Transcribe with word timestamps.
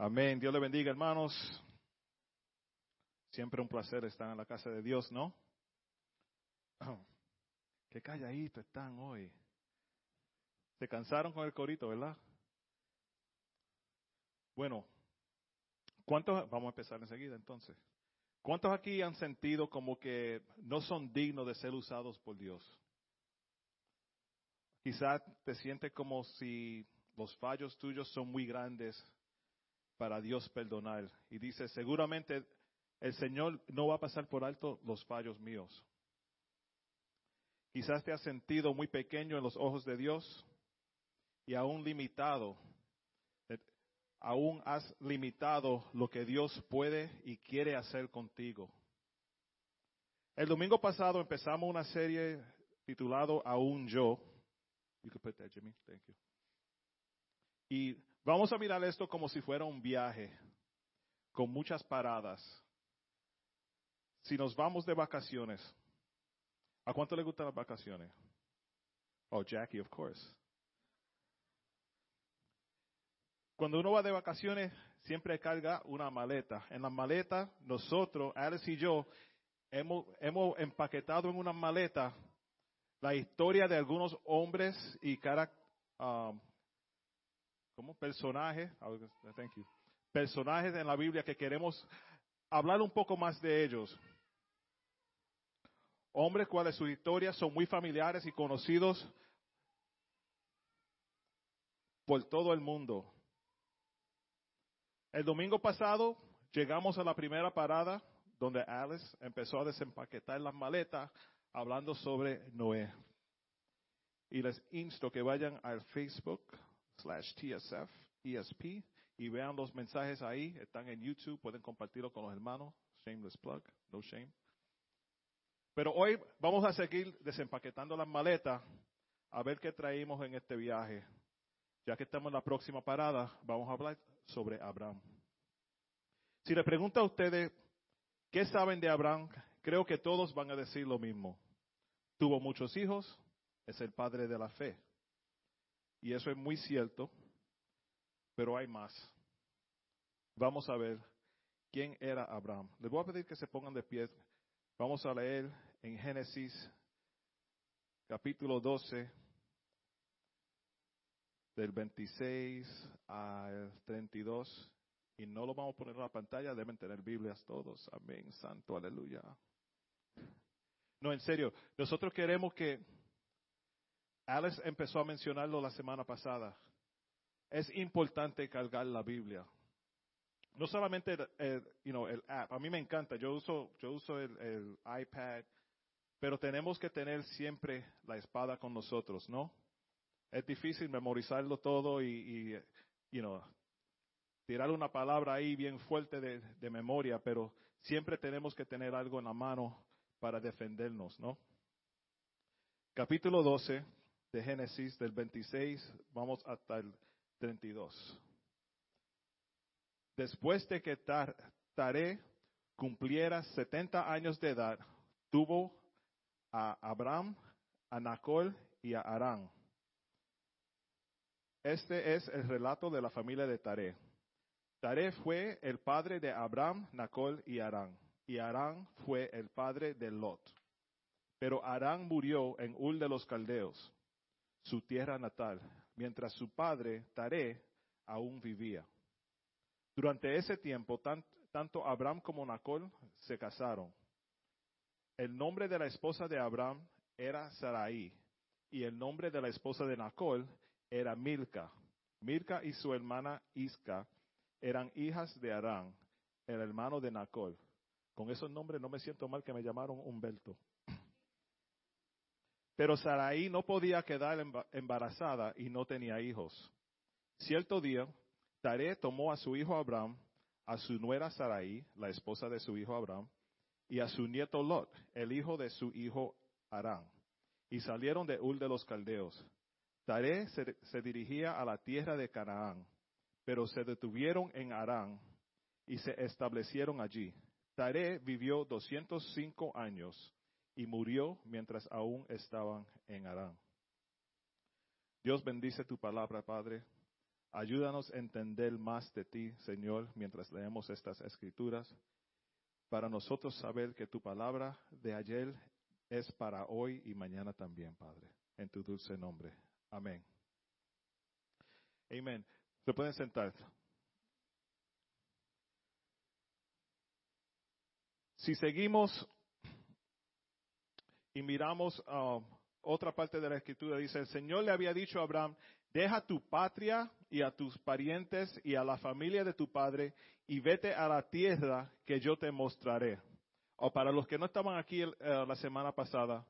Amén. 0.00 0.38
Dios 0.38 0.52
le 0.52 0.60
bendiga, 0.60 0.92
hermanos. 0.92 1.34
Siempre 3.30 3.60
un 3.60 3.66
placer 3.66 4.04
estar 4.04 4.30
en 4.30 4.36
la 4.36 4.46
casa 4.46 4.70
de 4.70 4.80
Dios, 4.80 5.10
¿no? 5.10 5.34
Qué 7.90 8.00
calladito 8.00 8.60
están 8.60 8.96
hoy. 9.00 9.28
Se 10.78 10.86
cansaron 10.86 11.32
con 11.32 11.44
el 11.44 11.52
corito, 11.52 11.88
¿verdad? 11.88 12.16
Bueno, 14.54 14.84
¿cuántos? 16.04 16.48
Vamos 16.48 16.66
a 16.66 16.70
empezar 16.70 17.02
enseguida 17.02 17.34
entonces. 17.34 17.76
¿Cuántos 18.40 18.70
aquí 18.70 19.02
han 19.02 19.16
sentido 19.16 19.68
como 19.68 19.98
que 19.98 20.42
no 20.58 20.80
son 20.80 21.12
dignos 21.12 21.44
de 21.44 21.56
ser 21.56 21.74
usados 21.74 22.16
por 22.20 22.38
Dios? 22.38 22.62
Quizás 24.80 25.20
te 25.42 25.56
sientes 25.56 25.90
como 25.90 26.22
si 26.22 26.86
los 27.16 27.36
fallos 27.38 27.76
tuyos 27.78 28.08
son 28.12 28.28
muy 28.30 28.46
grandes 28.46 28.96
para 29.98 30.20
Dios 30.20 30.48
perdonar. 30.50 31.10
Y 31.28 31.38
dice, 31.38 31.68
seguramente 31.68 32.44
el 33.00 33.12
Señor 33.14 33.60
no 33.68 33.88
va 33.88 33.96
a 33.96 34.00
pasar 34.00 34.26
por 34.28 34.44
alto 34.44 34.80
los 34.84 35.04
fallos 35.04 35.38
míos. 35.40 35.84
Quizás 37.72 38.02
te 38.02 38.12
has 38.12 38.22
sentido 38.22 38.72
muy 38.72 38.86
pequeño 38.86 39.36
en 39.36 39.42
los 39.42 39.56
ojos 39.56 39.84
de 39.84 39.96
Dios 39.96 40.46
y 41.44 41.54
aún 41.54 41.84
limitado. 41.84 42.56
Aún 44.20 44.60
has 44.64 44.82
limitado 45.00 45.84
lo 45.92 46.08
que 46.08 46.24
Dios 46.24 46.52
puede 46.68 47.08
y 47.24 47.36
quiere 47.36 47.76
hacer 47.76 48.10
contigo. 48.10 48.68
El 50.34 50.48
domingo 50.48 50.80
pasado 50.80 51.20
empezamos 51.20 51.70
una 51.70 51.84
serie 51.84 52.42
titulado 52.84 53.46
Aún 53.46 53.86
yo. 53.86 54.18
Y 57.68 57.96
vamos 58.24 58.52
a 58.52 58.58
mirar 58.58 58.82
esto 58.84 59.08
como 59.08 59.28
si 59.28 59.40
fuera 59.40 59.64
un 59.64 59.80
viaje 59.80 60.30
con 61.32 61.50
muchas 61.50 61.82
paradas. 61.84 62.40
Si 64.22 64.36
nos 64.36 64.54
vamos 64.54 64.84
de 64.84 64.94
vacaciones, 64.94 65.60
¿a 66.84 66.92
cuánto 66.92 67.16
le 67.16 67.22
gustan 67.22 67.46
las 67.46 67.54
vacaciones? 67.54 68.10
Oh, 69.30 69.42
Jackie, 69.42 69.80
of 69.80 69.88
course. 69.88 70.20
Cuando 73.56 73.80
uno 73.80 73.92
va 73.92 74.02
de 74.02 74.10
vacaciones, 74.10 74.72
siempre 75.02 75.38
carga 75.38 75.82
una 75.84 76.10
maleta. 76.10 76.64
En 76.70 76.82
la 76.82 76.90
maleta, 76.90 77.50
nosotros, 77.60 78.32
Alice 78.36 78.70
y 78.70 78.76
yo, 78.76 79.06
hemos, 79.70 80.06
hemos 80.20 80.58
empaquetado 80.58 81.28
en 81.28 81.36
una 81.36 81.52
maleta 81.52 82.14
la 83.00 83.14
historia 83.14 83.68
de 83.68 83.76
algunos 83.76 84.16
hombres 84.24 84.76
y 85.02 85.16
cara, 85.18 85.50
um, 85.98 86.40
como 87.78 87.94
personajes, 87.94 88.68
thank 89.36 89.54
you, 89.54 89.64
personajes 90.10 90.74
en 90.74 90.84
la 90.84 90.96
Biblia 90.96 91.22
que 91.22 91.36
queremos 91.36 91.86
hablar 92.50 92.82
un 92.82 92.90
poco 92.90 93.16
más 93.16 93.40
de 93.40 93.62
ellos. 93.62 93.96
Hombres 96.10 96.48
cuales 96.48 96.74
sus 96.74 96.90
historias 96.90 97.36
son 97.36 97.54
muy 97.54 97.66
familiares 97.66 98.26
y 98.26 98.32
conocidos 98.32 99.08
por 102.04 102.24
todo 102.24 102.52
el 102.52 102.58
mundo. 102.58 103.04
El 105.12 105.24
domingo 105.24 105.60
pasado 105.60 106.16
llegamos 106.50 106.98
a 106.98 107.04
la 107.04 107.14
primera 107.14 107.54
parada 107.54 108.02
donde 108.40 108.60
Alice 108.62 109.16
empezó 109.20 109.60
a 109.60 109.66
desempaquetar 109.66 110.40
las 110.40 110.52
maletas 110.52 111.08
hablando 111.52 111.94
sobre 111.94 112.42
Noé. 112.50 112.92
Y 114.30 114.42
les 114.42 114.60
insto 114.72 115.12
que 115.12 115.22
vayan 115.22 115.60
al 115.62 115.80
Facebook 115.92 116.42
slash 116.98 117.34
TSF 117.34 117.90
ESP 118.22 118.84
y 119.16 119.28
vean 119.28 119.56
los 119.56 119.74
mensajes 119.74 120.22
ahí. 120.22 120.56
Están 120.60 120.88
en 120.88 121.00
YouTube, 121.00 121.40
pueden 121.40 121.60
compartirlo 121.60 122.12
con 122.12 122.24
los 122.24 122.32
hermanos. 122.32 122.74
Shameless 123.04 123.36
plug, 123.38 123.62
no 123.90 124.00
shame. 124.00 124.32
Pero 125.74 125.92
hoy 125.94 126.18
vamos 126.38 126.64
a 126.64 126.72
seguir 126.72 127.16
desempaquetando 127.20 127.96
las 127.96 128.08
maletas 128.08 128.62
a 129.30 129.42
ver 129.42 129.60
qué 129.60 129.72
traímos 129.72 130.24
en 130.24 130.34
este 130.34 130.56
viaje. 130.56 131.04
Ya 131.86 131.96
que 131.96 132.02
estamos 132.02 132.30
en 132.30 132.34
la 132.34 132.42
próxima 132.42 132.82
parada, 132.82 133.32
vamos 133.42 133.68
a 133.68 133.72
hablar 133.72 133.98
sobre 134.26 134.60
Abraham. 134.60 135.00
Si 136.44 136.54
le 136.54 136.64
pregunto 136.64 137.00
a 137.00 137.04
ustedes 137.04 137.52
qué 138.30 138.44
saben 138.46 138.80
de 138.80 138.88
Abraham, 138.88 139.28
creo 139.62 139.84
que 139.86 139.98
todos 139.98 140.34
van 140.34 140.50
a 140.50 140.56
decir 140.56 140.86
lo 140.86 140.98
mismo. 140.98 141.38
Tuvo 142.18 142.40
muchos 142.40 142.76
hijos, 142.76 143.18
es 143.66 143.80
el 143.80 143.92
padre 143.92 144.26
de 144.26 144.38
la 144.38 144.48
fe. 144.50 144.76
Y 146.00 146.12
eso 146.12 146.30
es 146.30 146.36
muy 146.36 146.56
cierto, 146.56 147.10
pero 148.34 148.56
hay 148.56 148.66
más. 148.66 148.92
Vamos 150.36 150.68
a 150.68 150.76
ver 150.76 150.98
quién 151.70 151.96
era 152.00 152.24
Abraham. 152.24 152.68
Les 152.78 152.90
voy 152.90 153.02
a 153.02 153.06
pedir 153.06 153.26
que 153.26 153.36
se 153.36 153.46
pongan 153.46 153.74
de 153.74 153.82
pie. 153.82 154.08
Vamos 154.78 155.04
a 155.04 155.14
leer 155.14 155.50
en 155.82 155.98
Génesis 155.98 156.70
capítulo 158.06 158.60
12, 158.60 159.10
del 161.56 161.72
26 161.72 162.90
al 163.08 163.72
32. 163.84 164.70
Y 165.18 165.26
no 165.26 165.44
lo 165.44 165.54
vamos 165.54 165.74
a 165.74 165.76
poner 165.76 165.94
en 165.94 166.00
la 166.00 166.08
pantalla, 166.08 166.54
deben 166.54 166.76
tener 166.76 167.02
Biblias 167.02 167.44
todos. 167.44 167.90
Amén, 167.92 168.32
santo, 168.32 168.76
aleluya. 168.76 169.20
No, 171.00 171.12
en 171.12 171.20
serio, 171.20 171.52
nosotros 171.76 172.12
queremos 172.12 172.54
que 172.54 172.80
Alex 174.28 174.60
empezó 174.62 175.00
a 175.00 175.04
mencionarlo 175.06 175.58
la 175.58 175.70
semana 175.70 176.04
pasada. 176.04 176.54
Es 177.48 177.74
importante 177.74 178.46
cargar 178.50 178.84
la 178.84 179.02
Biblia. 179.02 179.42
No 180.52 180.66
solamente 180.66 181.16
el, 181.38 181.66
el 181.84 182.22
app, 182.28 182.52
a 182.52 182.58
mí 182.58 182.68
me 182.68 182.76
encanta, 182.76 183.16
yo 183.16 183.34
uso, 183.34 183.70
yo 183.80 183.92
uso 183.92 184.20
el, 184.20 184.78
iPad, 184.84 185.44
pero 186.20 186.38
tenemos 186.38 186.78
que 186.78 186.90
tener 186.90 187.22
siempre 187.22 187.86
la 188.06 188.18
espada 188.18 188.58
con 188.58 188.74
nosotros, 188.74 189.26
¿no? 189.30 189.50
Es 190.30 190.44
difícil 190.44 190.90
memorizarlo 190.90 191.56
todo 191.56 192.02
y, 192.02 192.52
you 193.10 193.22
know, 193.22 193.40
tirar 194.44 194.70
una 194.70 194.92
palabra 194.92 195.34
ahí 195.34 195.56
bien 195.56 195.78
fuerte 195.80 196.20
de 196.20 196.70
memoria, 196.70 197.18
pero 197.18 197.50
siempre 197.80 198.18
tenemos 198.18 198.54
que 198.54 198.66
tener 198.66 198.94
algo 198.94 199.20
en 199.20 199.24
la 199.24 199.32
mano 199.32 199.82
para 200.20 200.38
defendernos, 200.38 201.18
¿no? 201.18 201.38
Capítulo 202.92 203.42
12 203.42 203.97
de 204.32 204.42
Génesis, 204.42 204.98
del 204.98 205.12
26, 205.12 205.92
vamos 206.12 206.44
hasta 206.46 206.78
el 206.78 206.94
32. 207.38 208.18
Después 210.16 210.68
de 210.68 210.82
que 210.82 210.96
Taré 211.74 212.20
cumpliera 212.76 213.42
70 213.42 214.12
años 214.12 214.40
de 214.40 214.50
edad, 214.50 214.78
tuvo 215.30 215.72
a 216.52 216.76
Abraham, 216.80 217.36
a 217.90 218.00
Nacol 218.00 218.56
y 218.82 218.94
a 218.94 219.00
Arán. 219.00 219.50
Este 221.62 222.14
es 222.14 222.28
el 222.28 222.48
relato 222.48 222.90
de 222.90 223.02
la 223.02 223.10
familia 223.10 223.46
de 223.46 223.58
Taré. 223.58 223.96
Taré 224.80 225.12
fue 225.12 225.58
el 225.62 225.78
padre 225.78 226.20
de 226.20 226.32
Abraham, 226.32 226.88
Nacol 226.92 227.42
y 227.46 227.58
Arán 227.58 227.96
y 228.28 228.38
Arán 228.38 228.86
fue 229.06 229.30
el 229.32 229.48
padre 229.48 229.94
de 229.94 230.10
Lot. 230.10 230.40
Pero 231.38 231.64
Arán 231.64 232.06
murió 232.06 232.60
en 232.60 232.74
Ul 232.78 232.98
de 232.98 233.08
los 233.08 233.24
Caldeos, 233.24 233.92
su 234.68 234.82
tierra 234.82 235.18
natal, 235.18 235.60
mientras 235.96 236.32
su 236.34 236.50
padre, 236.50 237.06
Taré, 237.14 237.60
aún 238.06 238.40
vivía. 238.40 238.86
Durante 239.96 240.36
ese 240.36 240.56
tiempo, 240.56 241.00
tanto 241.50 241.86
Abraham 241.86 242.20
como 242.20 242.44
Nacol 242.44 242.90
se 243.16 243.38
casaron. 243.38 243.92
El 245.16 245.36
nombre 245.36 245.68
de 245.68 245.78
la 245.78 245.86
esposa 245.86 246.28
de 246.28 246.38
Abraham 246.38 246.86
era 247.16 247.50
Sarai, 247.52 248.12
y 248.70 248.84
el 248.84 248.96
nombre 248.96 249.30
de 249.30 249.40
la 249.40 249.48
esposa 249.48 249.84
de 249.86 249.96
Nacol 249.96 250.46
era 250.90 251.16
Milca. 251.16 251.72
Milca 252.20 252.62
y 252.62 252.72
su 252.74 252.92
hermana 252.92 253.42
Isca 253.54 254.06
eran 254.60 254.92
hijas 254.94 255.40
de 255.40 255.52
Arán, 255.52 255.94
el 256.46 256.60
hermano 256.60 257.00
de 257.00 257.10
Nacol. 257.10 257.58
Con 258.14 258.30
esos 258.30 258.50
nombres 258.50 258.80
no 258.80 258.88
me 258.88 258.98
siento 258.98 259.28
mal 259.28 259.42
que 259.42 259.52
me 259.52 259.62
llamaron 259.62 259.98
Humberto. 259.98 260.56
Pero 262.78 262.96
Sarai 262.96 263.50
no 263.50 263.64
podía 263.64 264.04
quedar 264.04 264.38
embarazada 264.70 265.52
y 265.56 265.68
no 265.68 265.84
tenía 265.84 266.20
hijos. 266.20 266.54
Cierto 267.38 267.80
día, 267.80 268.06
Taré 268.60 268.94
tomó 268.94 269.32
a 269.32 269.36
su 269.36 269.56
hijo 269.56 269.74
Abraham, 269.74 270.16
a 270.64 270.78
su 270.78 270.92
nuera 270.92 271.28
Sarai, 271.28 271.84
la 271.96 272.08
esposa 272.08 272.48
de 272.48 272.60
su 272.60 272.78
hijo 272.78 272.94
Abraham, 272.94 273.28
y 273.88 273.98
a 273.98 274.06
su 274.06 274.28
nieto 274.28 274.62
Lot, 274.62 274.88
el 275.12 275.32
hijo 275.32 275.56
de 275.56 275.70
su 275.70 275.88
hijo 275.88 276.36
Arán, 276.70 277.04
y 277.68 277.80
salieron 277.80 278.28
de 278.28 278.38
Ul 278.38 278.60
de 278.60 278.68
los 278.68 278.84
Caldeos. 278.84 279.44
Taré 280.04 280.46
se, 280.50 280.76
se 280.82 281.02
dirigía 281.02 281.60
a 281.60 281.64
la 281.64 281.78
tierra 281.78 282.16
de 282.16 282.30
Canaán, 282.30 282.86
pero 283.44 283.66
se 283.66 283.82
detuvieron 283.82 284.52
en 284.54 284.72
Arán 284.72 285.18
y 285.84 285.98
se 285.98 286.14
establecieron 286.24 287.00
allí. 287.00 287.34
Taré 287.74 288.20
vivió 288.20 288.64
205 288.64 289.76
años 289.76 290.37
y 290.78 290.86
murió 290.86 291.36
mientras 291.44 291.88
aún 291.90 292.24
estaban 292.28 292.86
en 293.08 293.26
Arán. 293.26 293.58
Dios 295.24 295.42
bendice 295.42 295.84
tu 295.84 295.98
palabra, 295.98 296.40
Padre. 296.40 296.84
Ayúdanos 297.50 298.08
a 298.14 298.16
entender 298.16 298.78
más 298.78 299.12
de 299.12 299.24
ti, 299.24 299.52
Señor, 299.64 300.08
mientras 300.14 300.52
leemos 300.52 300.88
estas 300.88 301.20
escrituras, 301.22 301.92
para 302.88 303.08
nosotros 303.08 303.58
saber 303.58 303.92
que 303.92 304.06
tu 304.06 304.20
palabra 304.20 304.78
de 305.02 305.14
ayer 305.14 305.52
es 306.10 306.30
para 306.34 306.64
hoy 306.66 307.02
y 307.04 307.12
mañana 307.12 307.52
también, 307.52 307.96
Padre. 307.96 308.30
En 308.56 308.68
tu 308.68 308.84
dulce 308.84 309.18
nombre. 309.18 309.52
Amén. 309.90 310.24
Amén. 312.08 312.46
Se 312.84 312.94
pueden 312.94 313.14
sentar. 313.14 313.52
Si 318.36 318.54
seguimos 318.54 319.28
y 321.38 321.42
miramos 321.42 322.02
uh, 322.08 322.42
otra 322.82 323.12
parte 323.12 323.40
de 323.40 323.48
la 323.48 323.56
escritura, 323.58 323.96
dice, 323.96 324.18
el 324.18 324.26
Señor 324.26 324.64
le 324.64 324.72
había 324.72 324.92
dicho 324.92 325.20
a 325.20 325.22
Abraham, 325.22 325.54
deja 325.92 326.20
tu 326.20 326.40
patria 326.48 327.08
y 327.30 327.42
a 327.42 327.52
tus 327.52 327.78
parientes 327.78 328.60
y 328.64 328.74
a 328.74 328.82
la 328.82 328.98
familia 328.98 329.44
de 329.44 329.52
tu 329.52 329.70
padre 329.70 330.14
y 330.48 330.58
vete 330.58 330.92
a 330.92 331.06
la 331.06 331.22
tierra 331.22 331.92
que 332.04 332.18
yo 332.18 332.36
te 332.36 332.50
mostraré. 332.50 333.20
O 333.76 333.92
para 333.92 334.10
los 334.10 334.26
que 334.26 334.36
no 334.36 334.46
estaban 334.46 334.76
aquí 334.76 335.04
uh, 335.04 335.14
la 335.46 335.54
semana 335.54 335.92
pasada, 335.92 336.44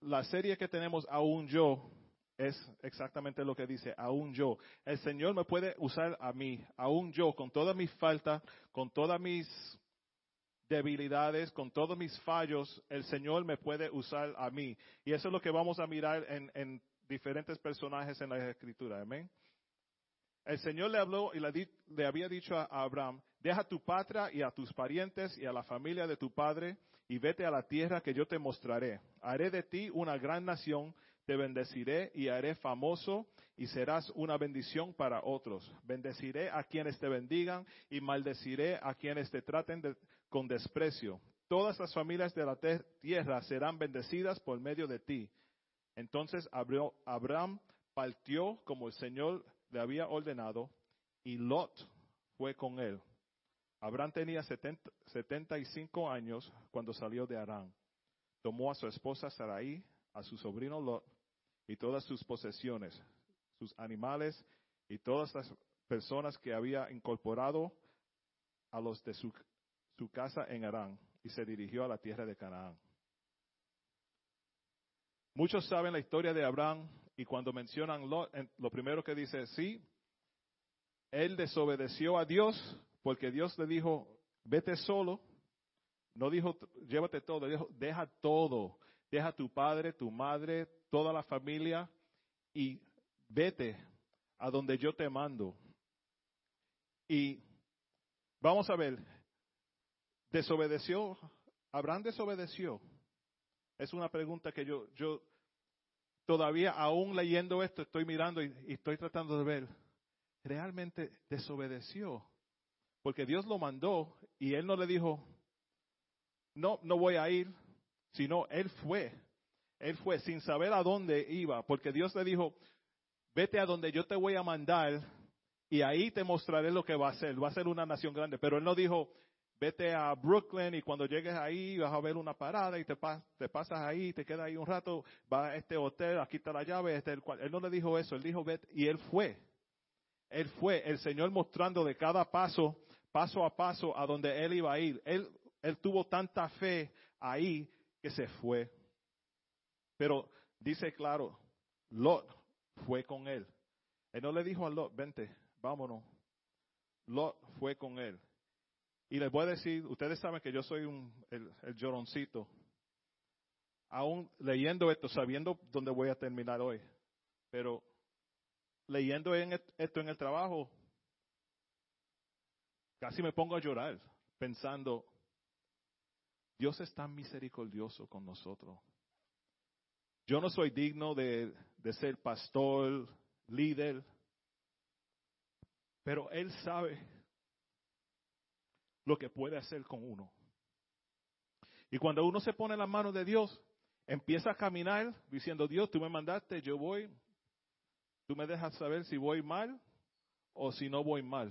la 0.00 0.22
serie 0.22 0.56
que 0.56 0.68
tenemos 0.68 1.04
Aún 1.10 1.48
yo 1.48 1.90
es 2.36 2.56
exactamente 2.82 3.44
lo 3.44 3.56
que 3.56 3.66
dice, 3.66 3.92
aún 3.96 4.32
yo. 4.32 4.56
El 4.84 4.98
Señor 4.98 5.34
me 5.34 5.44
puede 5.44 5.74
usar 5.78 6.16
a 6.20 6.32
mí, 6.32 6.64
aún 6.76 7.10
yo, 7.10 7.32
con 7.32 7.50
todas 7.50 7.74
mis 7.74 7.90
faltas, 7.94 8.40
con 8.70 8.88
todas 8.90 9.20
mis 9.20 9.48
debilidades, 10.68 11.50
con 11.52 11.70
todos 11.70 11.96
mis 11.96 12.18
fallos, 12.20 12.82
el 12.88 13.04
Señor 13.04 13.44
me 13.44 13.56
puede 13.56 13.90
usar 13.90 14.34
a 14.36 14.50
mí. 14.50 14.76
Y 15.04 15.12
eso 15.12 15.28
es 15.28 15.32
lo 15.32 15.40
que 15.40 15.50
vamos 15.50 15.78
a 15.78 15.86
mirar 15.86 16.26
en, 16.28 16.80
diferentes 17.08 17.58
personajes 17.58 18.20
en 18.20 18.28
la 18.28 18.50
Escritura. 18.50 19.00
Amén. 19.00 19.30
El 20.44 20.58
Señor 20.58 20.90
le 20.90 20.98
habló 20.98 21.30
y 21.34 21.40
le, 21.40 22.06
había 22.06 22.28
dicho 22.28 22.56
a 22.56 22.64
Abraham, 22.64 23.20
deja 23.40 23.64
tu 23.64 23.80
patria 23.80 24.30
y 24.32 24.42
a 24.42 24.50
tus 24.50 24.72
parientes 24.72 25.36
y 25.38 25.46
a 25.46 25.52
la 25.52 25.62
familia 25.62 26.06
de 26.06 26.16
tu 26.16 26.30
padre 26.30 26.76
y 27.06 27.18
vete 27.18 27.44
a 27.44 27.50
la 27.50 27.62
tierra 27.62 28.02
que 28.02 28.14
yo 28.14 28.26
te 28.26 28.38
mostraré. 28.38 29.00
Haré 29.20 29.50
de 29.50 29.62
ti 29.62 29.90
una 29.92 30.16
gran 30.18 30.44
nación, 30.44 30.94
te 31.24 31.36
bendeciré 31.36 32.10
y 32.14 32.28
haré 32.28 32.54
famoso 32.54 33.26
y 33.56 33.66
serás 33.66 34.10
una 34.10 34.38
bendición 34.38 34.94
para 34.94 35.20
otros. 35.22 35.70
Bendeciré 35.84 36.50
a 36.50 36.62
quienes 36.62 36.98
te 36.98 37.08
bendigan 37.08 37.66
y 37.90 38.00
maldeciré 38.00 38.78
a 38.82 38.94
quienes 38.94 39.30
te 39.30 39.42
traten 39.42 39.82
de, 39.82 39.96
con 40.28 40.48
desprecio. 40.48 41.20
Todas 41.48 41.78
las 41.78 41.92
familias 41.94 42.34
de 42.34 42.44
la 42.44 42.58
tierra 43.00 43.40
serán 43.42 43.78
bendecidas 43.78 44.38
por 44.40 44.60
medio 44.60 44.86
de 44.86 44.98
ti. 44.98 45.30
Entonces 45.96 46.48
Abraham 46.52 47.58
partió 47.94 48.60
como 48.64 48.86
el 48.86 48.92
Señor 48.92 49.44
le 49.70 49.80
había 49.80 50.08
ordenado 50.08 50.70
y 51.24 51.36
Lot 51.36 51.72
fue 52.36 52.54
con 52.54 52.78
él. 52.78 53.00
Abraham 53.80 54.12
tenía 54.12 54.42
setenta 54.42 55.58
y 55.58 55.64
cinco 55.66 56.10
años 56.10 56.52
cuando 56.70 56.92
salió 56.92 57.26
de 57.26 57.36
Arán. 57.36 57.72
Tomó 58.42 58.70
a 58.70 58.74
su 58.74 58.86
esposa 58.86 59.30
Sarai, 59.30 59.82
a 60.12 60.22
su 60.22 60.36
sobrino 60.36 60.80
Lot 60.80 61.04
y 61.66 61.76
todas 61.76 62.04
sus 62.04 62.22
posesiones, 62.24 63.00
sus 63.58 63.74
animales 63.78 64.44
y 64.88 64.98
todas 64.98 65.34
las 65.34 65.52
personas 65.86 66.36
que 66.38 66.54
había 66.54 66.90
incorporado 66.90 67.72
a 68.70 68.80
los 68.80 69.02
de 69.04 69.14
su 69.14 69.32
su 69.98 70.08
casa 70.10 70.46
en 70.48 70.64
Arán 70.64 70.98
y 71.24 71.28
se 71.28 71.44
dirigió 71.44 71.84
a 71.84 71.88
la 71.88 71.98
tierra 71.98 72.24
de 72.24 72.36
Canaán. 72.36 72.78
Muchos 75.34 75.66
saben 75.68 75.92
la 75.92 75.98
historia 75.98 76.32
de 76.32 76.44
Abraham 76.44 76.88
y 77.16 77.24
cuando 77.24 77.52
mencionan 77.52 78.08
Lot, 78.08 78.30
lo 78.58 78.70
primero 78.70 79.02
que 79.02 79.14
dice, 79.14 79.46
sí, 79.48 79.84
él 81.10 81.36
desobedeció 81.36 82.16
a 82.16 82.24
Dios 82.24 82.56
porque 83.02 83.30
Dios 83.30 83.58
le 83.58 83.66
dijo, 83.66 84.08
vete 84.44 84.76
solo. 84.76 85.20
No 86.14 86.30
dijo, 86.30 86.58
llévate 86.86 87.20
todo, 87.20 87.48
dijo, 87.48 87.68
deja 87.70 88.06
todo, 88.20 88.78
deja 89.10 89.32
tu 89.32 89.52
padre, 89.52 89.92
tu 89.92 90.10
madre, 90.10 90.66
toda 90.90 91.12
la 91.12 91.22
familia 91.22 91.88
y 92.52 92.80
vete 93.28 93.76
a 94.38 94.50
donde 94.50 94.78
yo 94.78 94.92
te 94.92 95.08
mando. 95.08 95.56
Y 97.08 97.42
vamos 98.40 98.68
a 98.70 98.76
ver, 98.76 98.98
desobedeció, 100.30 101.16
Abraham 101.72 102.02
desobedeció. 102.02 102.80
Es 103.78 103.92
una 103.92 104.08
pregunta 104.08 104.52
que 104.52 104.64
yo, 104.64 104.86
yo 104.94 105.22
todavía 106.26 106.72
aún 106.72 107.14
leyendo 107.14 107.62
esto 107.62 107.82
estoy 107.82 108.04
mirando 108.04 108.42
y, 108.42 108.52
estoy 108.66 108.96
tratando 108.96 109.38
de 109.38 109.44
ver. 109.44 109.68
Realmente 110.44 111.10
desobedeció. 111.28 112.24
Porque 113.02 113.24
Dios 113.24 113.46
lo 113.46 113.58
mandó 113.58 114.16
y 114.38 114.54
él 114.54 114.66
no 114.66 114.76
le 114.76 114.86
dijo, 114.86 115.22
no, 116.54 116.80
no 116.82 116.98
voy 116.98 117.16
a 117.16 117.30
ir, 117.30 117.52
sino 118.12 118.46
él 118.48 118.68
fue. 118.82 119.12
Él 119.78 119.96
fue 119.98 120.18
sin 120.20 120.40
saber 120.40 120.72
a 120.72 120.82
dónde 120.82 121.24
iba, 121.30 121.62
porque 121.64 121.92
Dios 121.92 122.14
le 122.16 122.24
dijo, 122.24 122.52
vete 123.34 123.60
a 123.60 123.66
donde 123.66 123.92
yo 123.92 124.04
te 124.04 124.16
voy 124.16 124.34
a 124.34 124.42
mandar 124.42 125.00
y 125.70 125.82
ahí 125.82 126.10
te 126.10 126.24
mostraré 126.24 126.72
lo 126.72 126.84
que 126.84 126.96
va 126.96 127.10
a 127.10 127.14
ser. 127.14 127.40
Va 127.40 127.48
a 127.48 127.54
ser 127.54 127.68
una 127.68 127.86
nación 127.86 128.12
grande. 128.12 128.38
Pero 128.38 128.58
él 128.58 128.64
no 128.64 128.74
dijo, 128.74 129.08
vete 129.60 129.92
a 129.94 130.14
Brooklyn 130.14 130.74
y 130.74 130.82
cuando 130.82 131.06
llegues 131.06 131.34
ahí 131.34 131.78
vas 131.78 131.92
a 131.92 132.00
ver 132.00 132.16
una 132.16 132.34
parada 132.34 132.78
y 132.78 132.84
te, 132.84 132.96
te 133.36 133.48
pasas 133.48 133.80
ahí, 133.80 134.12
te 134.12 134.24
quedas 134.24 134.46
ahí 134.46 134.56
un 134.56 134.66
rato, 134.66 135.04
va 135.32 135.48
a 135.48 135.56
este 135.56 135.76
hotel, 135.76 136.20
aquí 136.20 136.36
está 136.36 136.52
la 136.52 136.62
llave, 136.62 136.96
este 136.96 137.12
el 137.12 137.22
cual. 137.22 137.40
Él 137.40 137.50
no 137.50 137.60
le 137.60 137.70
dijo 137.70 137.98
eso, 137.98 138.14
él 138.14 138.22
dijo 138.22 138.44
vete 138.44 138.68
y 138.72 138.86
él 138.86 138.98
fue. 139.10 139.36
Él 140.30 140.48
fue, 140.60 140.82
el 140.88 140.98
Señor 140.98 141.30
mostrando 141.30 141.84
de 141.84 141.96
cada 141.96 142.30
paso, 142.30 142.76
paso 143.10 143.44
a 143.44 143.56
paso, 143.56 143.96
a 143.96 144.06
donde 144.06 144.44
él 144.44 144.52
iba 144.54 144.72
a 144.72 144.78
ir. 144.78 145.00
Él, 145.04 145.28
él 145.62 145.78
tuvo 145.78 146.04
tanta 146.06 146.48
fe 146.50 146.92
ahí 147.18 147.68
que 148.00 148.10
se 148.10 148.28
fue. 148.28 148.70
Pero 149.96 150.30
dice 150.60 150.92
claro, 150.92 151.38
Lot 151.90 152.28
fue 152.86 153.04
con 153.04 153.26
él. 153.26 153.46
Él 154.12 154.22
no 154.22 154.32
le 154.32 154.44
dijo 154.44 154.66
a 154.66 154.70
Lot, 154.70 154.94
vente, 154.94 155.34
vámonos. 155.60 156.04
Lot 157.06 157.36
fue 157.58 157.76
con 157.76 157.98
él. 157.98 158.20
Y 159.10 159.18
les 159.18 159.30
voy 159.30 159.44
a 159.44 159.50
decir, 159.50 159.86
ustedes 159.86 160.18
saben 160.20 160.40
que 160.40 160.52
yo 160.52 160.62
soy 160.62 160.84
un, 160.84 161.12
el, 161.30 161.50
lloroncito. 161.76 162.46
Aún 163.88 164.30
leyendo 164.38 164.90
esto, 164.90 165.08
sabiendo 165.08 165.58
dónde 165.72 165.90
voy 165.90 166.10
a 166.10 166.14
terminar 166.14 166.60
hoy. 166.60 166.80
Pero 167.50 167.82
leyendo 168.86 169.34
esto 169.34 170.00
en 170.00 170.08
el 170.08 170.18
trabajo, 170.18 170.70
casi 173.00 173.22
me 173.22 173.32
pongo 173.32 173.56
a 173.56 173.60
llorar 173.60 173.98
pensando, 174.36 175.06
Dios 176.58 176.78
es 176.80 176.92
tan 176.92 177.14
misericordioso 177.14 178.06
con 178.08 178.26
nosotros. 178.26 178.78
Yo 180.26 180.38
no 180.42 180.50
soy 180.50 180.68
digno 180.68 181.14
de, 181.14 181.54
de 181.78 181.92
ser 181.94 182.18
pastor, 182.18 183.08
líder, 183.46 184.04
pero 186.02 186.30
Él 186.30 186.52
sabe 186.62 187.17
lo 189.08 189.18
que 189.18 189.30
puede 189.30 189.56
hacer 189.56 189.82
con 189.84 190.04
uno. 190.04 190.30
Y 191.90 191.98
cuando 191.98 192.24
uno 192.24 192.38
se 192.40 192.52
pone 192.52 192.74
en 192.74 192.80
las 192.80 192.88
manos 192.88 193.14
de 193.14 193.24
Dios, 193.24 193.60
empieza 194.06 194.50
a 194.50 194.54
caminar 194.54 195.14
diciendo, 195.30 195.66
Dios, 195.66 195.90
tú 195.90 196.00
me 196.00 196.08
mandaste, 196.08 196.60
yo 196.60 196.76
voy, 196.76 197.10
tú 198.26 198.36
me 198.36 198.46
dejas 198.46 198.74
saber 198.76 199.04
si 199.06 199.16
voy 199.16 199.42
mal 199.42 199.80
o 200.52 200.70
si 200.72 200.88
no 200.88 201.02
voy 201.02 201.22
mal. 201.22 201.50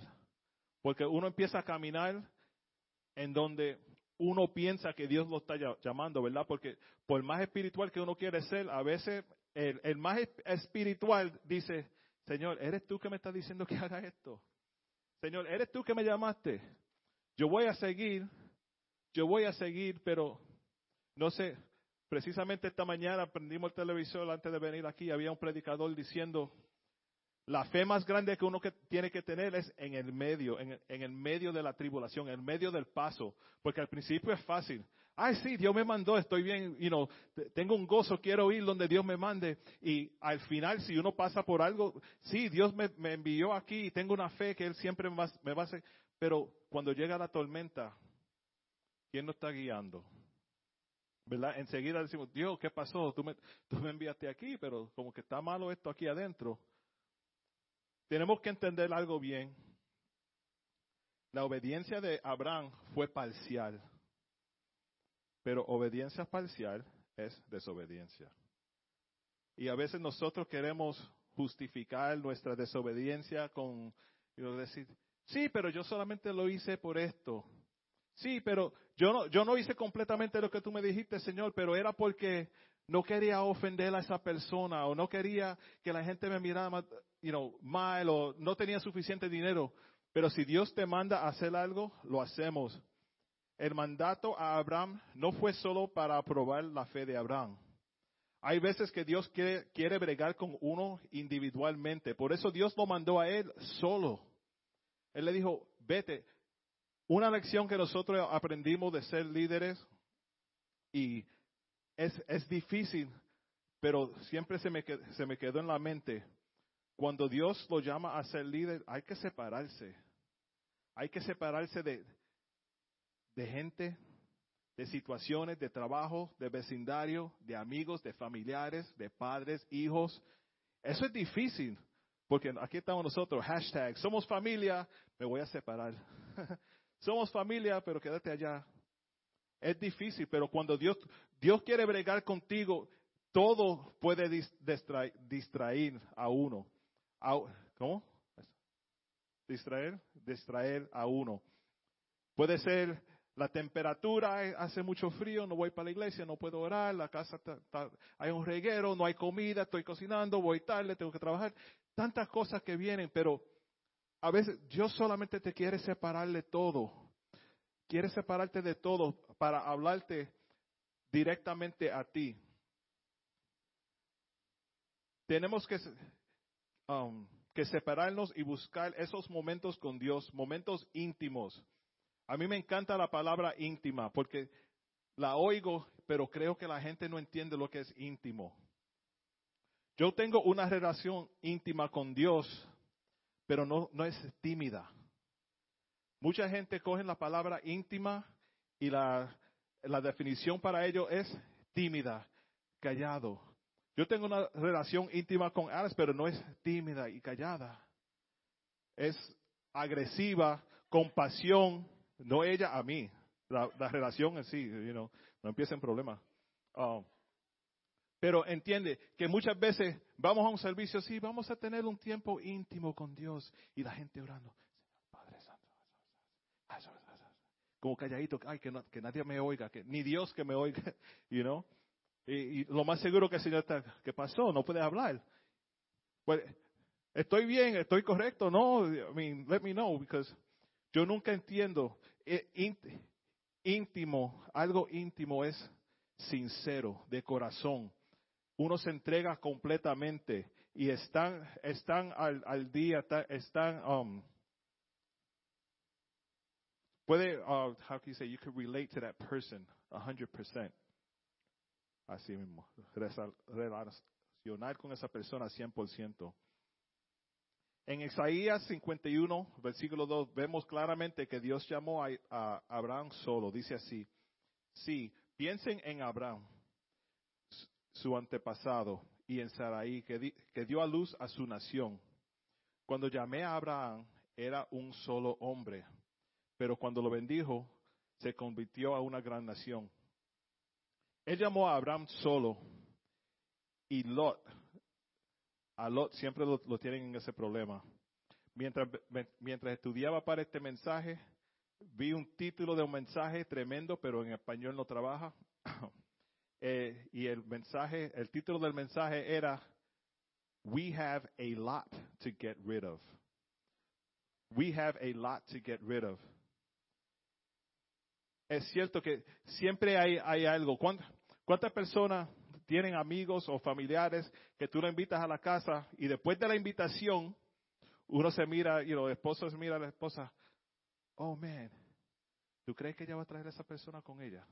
Porque 0.81 1.05
uno 1.05 1.27
empieza 1.27 1.59
a 1.59 1.63
caminar 1.63 2.23
en 3.15 3.33
donde 3.33 3.79
uno 4.19 4.53
piensa 4.53 4.93
que 4.93 5.07
Dios 5.07 5.27
lo 5.27 5.37
está 5.37 5.55
llamando, 5.81 6.21
¿verdad? 6.21 6.45
Porque 6.47 6.77
por 7.07 7.21
más 7.23 7.41
espiritual 7.41 7.91
que 7.91 8.01
uno 8.01 8.15
quiere 8.15 8.41
ser, 8.43 8.69
a 8.69 8.83
veces 8.83 9.25
el, 9.55 9.81
el 9.83 9.97
más 9.97 10.19
espiritual 10.45 11.39
dice, 11.43 11.89
Señor, 12.27 12.61
¿eres 12.61 12.85
tú 12.85 12.99
que 12.99 13.09
me 13.09 13.15
estás 13.15 13.33
diciendo 13.33 13.65
que 13.65 13.75
haga 13.75 13.99
esto? 13.99 14.39
Señor, 15.19 15.47
¿eres 15.47 15.71
tú 15.71 15.83
que 15.83 15.95
me 15.95 16.03
llamaste? 16.03 16.61
Yo 17.37 17.47
voy 17.47 17.65
a 17.65 17.75
seguir, 17.75 18.27
yo 19.13 19.27
voy 19.27 19.43
a 19.43 19.53
seguir, 19.53 20.01
pero 20.03 20.39
no 21.15 21.29
sé, 21.29 21.55
precisamente 22.09 22.67
esta 22.67 22.83
mañana 22.83 23.27
prendimos 23.27 23.69
el 23.69 23.75
televisor 23.75 24.27
antes 24.31 24.51
de 24.51 24.57
venir 24.57 24.87
aquí, 24.87 25.11
había 25.11 25.31
un 25.31 25.37
predicador 25.37 25.93
diciendo, 25.93 26.51
la 27.45 27.63
fe 27.65 27.85
más 27.85 28.07
grande 28.07 28.35
que 28.35 28.43
uno 28.43 28.59
tiene 28.89 29.11
que 29.11 29.21
tener 29.21 29.53
es 29.53 29.71
en 29.77 29.93
el 29.93 30.11
medio, 30.11 30.59
en 30.59 30.79
el, 30.89 31.09
medio 31.11 31.53
de 31.53 31.61
la 31.61 31.73
tribulación, 31.73 32.27
en 32.27 32.33
el 32.33 32.41
medio 32.41 32.71
del 32.71 32.87
paso, 32.87 33.35
porque 33.61 33.81
al 33.81 33.87
principio 33.87 34.33
es 34.33 34.43
fácil. 34.43 34.83
Ay, 35.15 35.35
sí, 35.35 35.57
Dios 35.57 35.75
me 35.75 35.83
mandó, 35.83 36.17
estoy 36.17 36.41
bien, 36.41 36.75
you 36.79 36.89
know, 36.89 37.07
tengo 37.53 37.75
un 37.75 37.85
gozo, 37.85 38.19
quiero 38.19 38.51
ir 38.51 38.65
donde 38.65 38.87
Dios 38.87 39.05
me 39.05 39.15
mande. 39.15 39.59
Y 39.81 40.11
al 40.21 40.39
final, 40.41 40.81
si 40.81 40.97
uno 40.97 41.11
pasa 41.11 41.43
por 41.43 41.61
algo, 41.61 42.01
sí, 42.21 42.49
Dios 42.49 42.73
me, 42.75 42.89
me 42.97 43.13
envió 43.13 43.53
aquí 43.53 43.85
y 43.85 43.91
tengo 43.91 44.15
una 44.15 44.29
fe 44.31 44.55
que 44.55 44.65
Él 44.65 44.75
siempre 44.75 45.09
me 45.09 45.15
va, 45.15 45.31
me 45.43 45.53
va 45.53 45.63
a 45.63 45.65
hacer. 45.65 45.83
Pero 46.19 46.51
cuando 46.69 46.91
llega 46.91 47.17
la 47.17 47.27
tormenta, 47.27 47.95
¿quién 49.09 49.25
nos 49.25 49.35
está 49.35 49.49
guiando? 49.51 50.03
¿Verdad? 51.25 51.59
Enseguida 51.59 52.01
decimos, 52.01 52.31
Dios, 52.31 52.57
¿qué 52.59 52.69
pasó? 52.69 53.13
Tú 53.13 53.23
me, 53.23 53.35
tú 53.67 53.77
me 53.77 53.89
enviaste 53.89 54.29
aquí, 54.29 54.57
pero 54.57 54.89
como 54.95 55.13
que 55.13 55.21
está 55.21 55.41
malo 55.41 55.71
esto 55.71 55.89
aquí 55.89 56.07
adentro. 56.07 56.59
tenemos 58.07 58.39
que 58.39 58.49
entender 58.49 58.91
algo 58.93 59.19
bien. 59.19 59.53
La 61.33 61.43
obediencia 61.43 61.99
de 61.99 62.19
Abraham 62.23 62.71
fue 62.93 63.07
parcial, 63.07 63.81
pero 65.43 65.65
obediencia 65.65 66.23
parcial 66.25 66.85
es 67.17 67.43
desobediencia. 67.49 68.31
Y 69.57 69.67
a 69.67 69.75
veces 69.75 69.99
nosotros 69.99 70.47
queremos 70.47 70.97
justificar 71.35 72.17
nuestra 72.17 72.55
desobediencia 72.55 73.49
con 73.49 73.93
decir, 74.35 74.87
sí, 75.27 75.47
pero 75.49 75.69
yo 75.69 75.83
solamente 75.83 76.33
lo 76.33 76.49
hice 76.49 76.77
por 76.77 76.97
esto. 76.97 77.45
Sí, 78.15 78.41
pero 78.41 78.73
yo 78.97 79.13
no, 79.13 79.27
yo 79.27 79.45
no 79.45 79.57
hice 79.57 79.75
completamente 79.75 80.41
lo 80.41 80.49
que 80.49 80.61
tú 80.61 80.71
me 80.71 80.81
dijiste, 80.81 81.19
Señor, 81.19 81.53
pero 81.53 81.75
era 81.75 81.93
porque 81.93 82.49
no 82.87 83.03
quería 83.03 83.41
ofender 83.43 83.93
a 83.93 83.99
esa 83.99 84.21
persona 84.21 84.85
o 84.85 84.95
no 84.95 85.07
quería 85.07 85.57
que 85.83 85.93
la 85.93 86.03
gente 86.03 86.29
me 86.29 86.39
mirara 86.39 86.69
you 87.21 87.29
know, 87.29 87.57
mal 87.61 88.09
o 88.09 88.33
no 88.37 88.55
tenía 88.55 88.79
suficiente 88.79 89.29
dinero. 89.29 89.73
Pero 90.13 90.29
si 90.29 90.45
Dios 90.45 90.73
te 90.73 90.85
manda 90.85 91.19
a 91.19 91.27
hacer 91.27 91.55
algo, 91.55 91.91
lo 92.03 92.21
hacemos. 92.21 92.81
El 93.57 93.75
mandato 93.75 94.39
a 94.39 94.57
Abraham 94.57 94.99
no 95.13 95.31
fue 95.33 95.53
solo 95.53 95.87
para 95.87 96.17
aprobar 96.17 96.63
la 96.63 96.85
fe 96.87 97.05
de 97.05 97.17
Abraham. 97.17 97.57
Hay 98.41 98.59
veces 98.59 98.91
que 98.91 99.03
Dios 99.03 99.27
quiere, 99.29 99.67
quiere 99.73 99.97
bregar 99.97 100.35
con 100.35 100.57
uno 100.61 100.99
individualmente. 101.11 102.15
Por 102.15 102.33
eso 102.33 102.49
Dios 102.51 102.75
lo 102.77 102.85
mandó 102.85 103.19
a 103.19 103.27
él 103.27 103.51
solo. 103.79 104.19
Él 105.13 105.25
le 105.25 105.33
dijo, 105.33 105.67
vete. 105.79 106.25
Una 107.07 107.31
lección 107.31 107.67
que 107.67 107.77
nosotros 107.77 108.27
aprendimos 108.31 108.91
de 108.91 109.01
ser 109.03 109.25
líderes 109.25 109.79
y 110.91 111.25
es, 111.95 112.21
es 112.27 112.47
difícil, 112.49 113.09
pero 113.79 114.11
siempre 114.23 114.59
se 114.59 114.69
me, 114.69 114.83
se 115.15 115.25
me 115.25 115.37
quedó 115.37 115.59
en 115.59 115.67
la 115.67 115.79
mente. 115.79 116.23
Cuando 116.95 117.29
Dios 117.29 117.65
lo 117.69 117.79
llama 117.79 118.17
a 118.17 118.23
ser 118.25 118.45
líder, 118.45 118.83
hay 118.87 119.03
que 119.03 119.15
separarse. 119.15 119.95
Hay 120.95 121.09
que 121.09 121.21
separarse 121.21 121.83
de, 121.83 122.03
de 123.35 123.45
gente, 123.45 123.95
de 124.75 124.85
situaciones, 124.87 125.59
de 125.59 125.69
trabajo, 125.69 126.31
de 126.39 126.49
vecindario, 126.49 127.31
de 127.41 127.55
amigos, 127.55 128.01
de 128.03 128.13
familiares, 128.13 128.91
de 128.97 129.09
padres, 129.09 129.65
hijos. 129.69 130.21
Eso 130.81 131.05
es 131.05 131.13
difícil, 131.13 131.77
porque 132.27 132.53
aquí 132.59 132.77
estamos 132.77 133.03
nosotros, 133.03 133.43
hashtag, 133.45 133.97
somos 133.97 134.25
familia, 134.27 134.87
me 135.17 135.25
voy 135.25 135.39
a 135.39 135.45
separar. 135.45 135.93
somos 136.99 137.31
familia, 137.31 137.79
pero 137.81 138.01
quédate 138.01 138.29
allá. 138.29 138.65
Es 139.59 139.79
difícil, 139.79 140.27
pero 140.27 140.47
cuando 140.47 140.77
Dios, 140.77 140.97
Dios 141.39 141.61
quiere 141.63 141.85
bregar 141.85 142.23
contigo, 142.23 142.89
todo 143.31 143.95
puede 143.99 144.29
distraer, 144.29 146.01
a 146.15 146.27
uno. 146.27 146.67
¿Cómo? 147.77 148.03
Distraer, 149.47 149.99
distraer 150.25 150.89
a 150.91 151.05
uno. 151.05 151.41
Puede 152.35 152.57
ser 152.57 153.01
la 153.35 153.47
temperatura, 153.47 154.39
hace 154.57 154.81
mucho 154.83 155.11
frío, 155.11 155.45
no 155.47 155.55
voy 155.55 155.69
para 155.69 155.85
la 155.85 155.91
iglesia, 155.91 156.25
no 156.25 156.35
puedo 156.35 156.59
orar, 156.59 156.93
la 156.95 157.07
casa 157.07 157.39
hay 158.17 158.31
un 158.31 158.45
reguero, 158.45 158.95
no 158.95 159.05
hay 159.05 159.13
comida, 159.13 159.61
estoy 159.61 159.83
cocinando, 159.83 160.41
voy 160.41 160.59
tarde, 160.61 160.95
tengo 160.95 161.11
que 161.11 161.19
trabajar. 161.19 161.53
Tantas 161.97 162.29
cosas 162.29 162.61
que 162.61 162.77
vienen, 162.77 163.09
pero 163.11 163.41
a 164.21 164.29
veces 164.29 164.55
Dios 164.69 164.93
solamente 164.93 165.39
te 165.39 165.51
quiere 165.51 165.79
separarle 165.79 166.43
todo. 166.43 166.93
Quiere 167.87 168.07
separarte 168.09 168.61
de 168.61 168.75
todo 168.75 169.17
para 169.39 169.67
hablarte 169.67 170.31
directamente 171.11 171.91
a 171.91 172.03
ti. 172.03 172.39
Tenemos 175.25 175.65
que, 175.65 175.79
um, 176.87 177.25
que 177.55 177.65
separarnos 177.65 178.31
y 178.35 178.43
buscar 178.43 178.93
esos 178.95 179.27
momentos 179.27 179.75
con 179.79 179.97
Dios, 179.97 180.31
momentos 180.35 180.87
íntimos. 180.93 181.65
A 182.27 182.37
mí 182.37 182.47
me 182.47 182.57
encanta 182.57 182.95
la 182.95 183.09
palabra 183.09 183.55
íntima 183.57 184.13
porque 184.13 184.51
la 185.15 185.35
oigo, 185.35 185.87
pero 186.05 186.27
creo 186.27 186.55
que 186.59 186.67
la 186.67 186.79
gente 186.79 187.09
no 187.09 187.17
entiende 187.17 187.57
lo 187.57 187.71
que 187.71 187.79
es 187.79 187.91
íntimo. 187.97 188.55
Yo 189.97 190.11
tengo 190.13 190.41
una 190.43 190.69
relación 190.69 191.27
íntima 191.41 191.89
con 191.89 192.13
Dios, 192.13 192.47
pero 193.47 193.65
no, 193.65 193.89
no 193.93 194.05
es 194.05 194.15
tímida. 194.41 194.87
Mucha 196.19 196.47
gente 196.47 196.79
coge 196.79 197.03
la 197.03 197.15
palabra 197.15 197.59
íntima 197.63 198.25
y 198.79 198.91
la, 198.91 199.35
la 199.81 199.99
definición 199.99 200.59
para 200.59 200.85
ello 200.85 201.09
es 201.09 201.27
tímida, 201.73 202.27
callado. 202.79 203.41
Yo 203.95 204.07
tengo 204.07 204.27
una 204.27 204.47
relación 204.53 205.09
íntima 205.11 205.49
con 205.49 205.71
Alex, 205.71 205.95
pero 205.95 206.13
no 206.13 206.27
es 206.27 206.39
tímida 206.61 207.09
y 207.09 207.19
callada. 207.19 207.83
Es 208.95 209.15
agresiva, 209.73 210.63
con 210.89 211.09
pasión, 211.09 211.87
no 212.19 212.43
ella 212.43 212.77
a 212.77 212.83
mí. 212.83 213.09
La, 213.49 213.69
relación 213.89 214.37
en 214.37 214.43
sí, 214.43 214.69
you 214.69 214.91
know, 214.91 215.09
no 215.41 215.49
empieza 215.49 215.73
en 215.73 215.81
problemas. 215.81 216.19
Um, 216.75 217.03
pero 218.19 218.45
entiende 218.45 218.99
que 219.15 219.27
muchas 219.27 219.57
veces 219.59 220.01
vamos 220.17 220.45
a 220.45 220.49
un 220.49 220.57
servicio, 220.57 221.01
sí, 221.01 221.19
vamos 221.19 221.49
a 221.51 221.55
tener 221.55 221.85
un 221.85 221.97
tiempo 221.97 222.39
íntimo 222.39 222.93
con 222.93 223.13
Dios 223.15 223.51
y 223.75 223.83
la 223.83 223.91
gente 223.91 224.21
orando. 224.21 224.53
Padre 225.11 225.39
Santo, 225.39 225.67
como 227.79 227.95
calladito, 227.95 228.39
ay, 228.45 228.59
que, 228.59 228.71
que 228.91 229.01
nadie 229.01 229.23
me 229.23 229.39
oiga, 229.39 229.69
que 229.69 229.83
ni 229.83 230.03
Dios 230.03 230.33
que 230.33 230.43
me 230.43 230.55
oiga, 230.55 230.81
you 231.29 231.41
know. 231.43 231.63
Y, 232.25 232.65
lo 232.65 232.83
más 232.83 232.99
seguro 232.99 233.29
que 233.29 233.37
el 233.37 233.41
Señor 233.41 233.59
está, 233.59 233.83
¿qué 234.03 234.11
pasó? 234.11 234.51
No 234.51 234.65
puede 234.65 234.81
hablar. 234.81 235.23
Pues, 236.25 236.43
estoy 237.13 237.45
bien, 237.45 237.77
estoy 237.77 238.03
correcto, 238.03 238.49
no, 238.49 238.85
I 238.87 239.13
mean, 239.13 239.45
let 239.47 239.61
me 239.61 239.73
know, 239.73 239.97
because 239.99 240.29
yo 240.91 241.05
nunca 241.05 241.31
entiendo. 241.31 241.97
Eh, 242.25 242.49
íntimo, 243.63 244.43
algo 244.53 244.87
íntimo 244.89 245.45
es 245.45 245.71
sincero, 246.17 247.05
de 247.09 247.21
corazón. 247.23 247.91
Uno 248.57 248.77
se 248.77 248.89
entrega 248.89 249.37
completamente 249.37 250.49
y 250.73 250.89
están, 250.89 251.47
están 251.63 252.13
al, 252.15 252.71
día, 252.71 253.05
están, 253.29 253.83
um, 253.85 254.21
Puede, 257.07 257.37
uh, 257.37 257.73
how 257.87 257.99
can 257.99 258.07
you 258.07 258.13
say, 258.15 258.25
you 258.27 258.37
can 258.37 258.53
relate 258.53 258.91
to 258.91 258.99
that 258.99 259.17
person 259.17 259.65
a 259.91 259.99
hundred 259.99 260.29
percent. 260.29 260.73
Así 262.05 262.35
mismo. 262.35 262.67
Relacionar 262.93 264.77
con 264.77 264.91
esa 264.91 265.07
persona 265.07 265.47
100%. 265.47 266.33
En 267.85 268.01
Isaías 268.01 268.61
51, 268.67 269.47
versículo 269.63 270.05
2, 270.05 270.33
vemos 270.33 270.65
claramente 270.65 271.25
que 271.27 271.39
Dios 271.39 271.65
llamó 271.69 272.03
a, 272.03 272.09
a, 272.29 272.61
Abraham 272.67 273.09
solo. 273.23 273.51
Dice 273.51 273.75
así, 273.75 274.05
sí, 274.73 275.09
piensen 275.37 275.79
en 275.85 276.01
Abraham, 276.01 276.45
su 278.01 278.15
antepasado, 278.17 279.01
y 279.27 279.39
en 279.39 279.49
Sarai, 279.49 280.03
que, 280.03 280.19
di, 280.19 280.33
que 280.53 280.65
dio 280.65 280.81
a 280.81 280.87
luz 280.87 281.15
a 281.19 281.27
su 281.27 281.45
nación. 281.45 281.99
Cuando 282.85 283.07
llamé 283.07 283.43
a 283.43 283.55
Abraham, 283.55 284.05
era 284.35 284.67
un 284.71 284.93
solo 284.93 285.31
hombre 285.39 285.83
pero 286.57 286.75
cuando 286.75 287.01
lo 287.01 287.09
bendijo, 287.09 287.69
se 288.17 288.35
convirtió 288.35 288.95
a 288.95 288.99
una 288.99 289.21
gran 289.21 289.45
nación. 289.45 289.89
Él 291.23 291.37
llamó 291.37 291.69
a 291.69 291.75
Abraham 291.75 292.07
solo 292.07 292.57
y 293.87 294.03
Lot, 294.03 294.41
a 295.75 295.89
Lot 295.89 296.13
siempre 296.13 296.45
lo, 296.45 296.79
tienen 296.79 297.05
en 297.05 297.15
ese 297.15 297.31
problema. 297.31 297.83
Mientras, 298.55 298.89
mientras 299.39 299.73
estudiaba 299.73 300.23
para 300.25 300.41
este 300.41 300.59
mensaje, 300.59 301.19
vi 301.93 302.11
un 302.11 302.25
título 302.35 302.75
de 302.75 302.81
un 302.81 302.91
mensaje 302.91 303.45
tremendo, 303.45 303.99
pero 303.99 304.23
en 304.25 304.33
español 304.33 304.75
no 304.75 304.83
trabaja. 304.83 305.31
Eh, 306.61 307.07
y 307.11 307.27
el 307.27 307.43
mensaje, 307.45 308.11
el 308.15 308.29
título 308.29 308.59
del 308.59 308.73
mensaje 308.73 309.35
era 309.35 309.61
We 310.63 310.93
have 310.93 311.29
a 311.37 311.59
lot 311.59 311.89
to 312.19 312.29
get 312.39 312.57
rid 312.65 312.83
of. 312.83 312.99
We 314.55 314.73
have 314.73 314.97
a 315.01 315.13
lot 315.13 315.45
to 315.47 315.59
get 315.59 315.79
rid 315.81 316.03
of 316.03 316.19
es 318.49 318.65
cierto 318.69 319.01
que 319.01 319.23
siempre 319.45 319.97
hay, 319.97 320.17
hay 320.23 320.45
algo. 320.45 320.77
¿Cuántas, 320.77 321.71
personas 321.71 322.29
tienen 322.65 322.95
amigos 322.95 323.47
o 323.49 323.59
familiares 323.59 324.31
que 324.57 324.67
tú 324.67 324.81
lo 324.81 324.89
invitas 324.89 325.21
a 325.21 325.27
la 325.27 325.37
casa 325.37 325.87
y 325.97 326.07
después 326.07 326.39
de 326.39 326.47
la 326.47 326.55
invitación 326.55 327.35
uno 328.07 328.31
se 328.31 328.45
mira, 328.45 328.83
y 328.83 328.89
los 328.89 329.11
esposos 329.11 329.51
se 329.51 329.57
mira 329.57 329.75
a 329.75 329.79
la 329.79 329.89
esposa, 329.89 330.31
oh 331.15 331.35
man, 331.35 331.69
¿tú 332.65 332.73
crees 332.73 332.95
que 332.95 333.03
ella 333.03 333.17
va 333.17 333.23
a 333.23 333.25
traer 333.25 333.45
a 333.47 333.49
esa 333.49 333.65
persona 333.65 334.01
con 334.01 334.21
ella? 334.21 334.47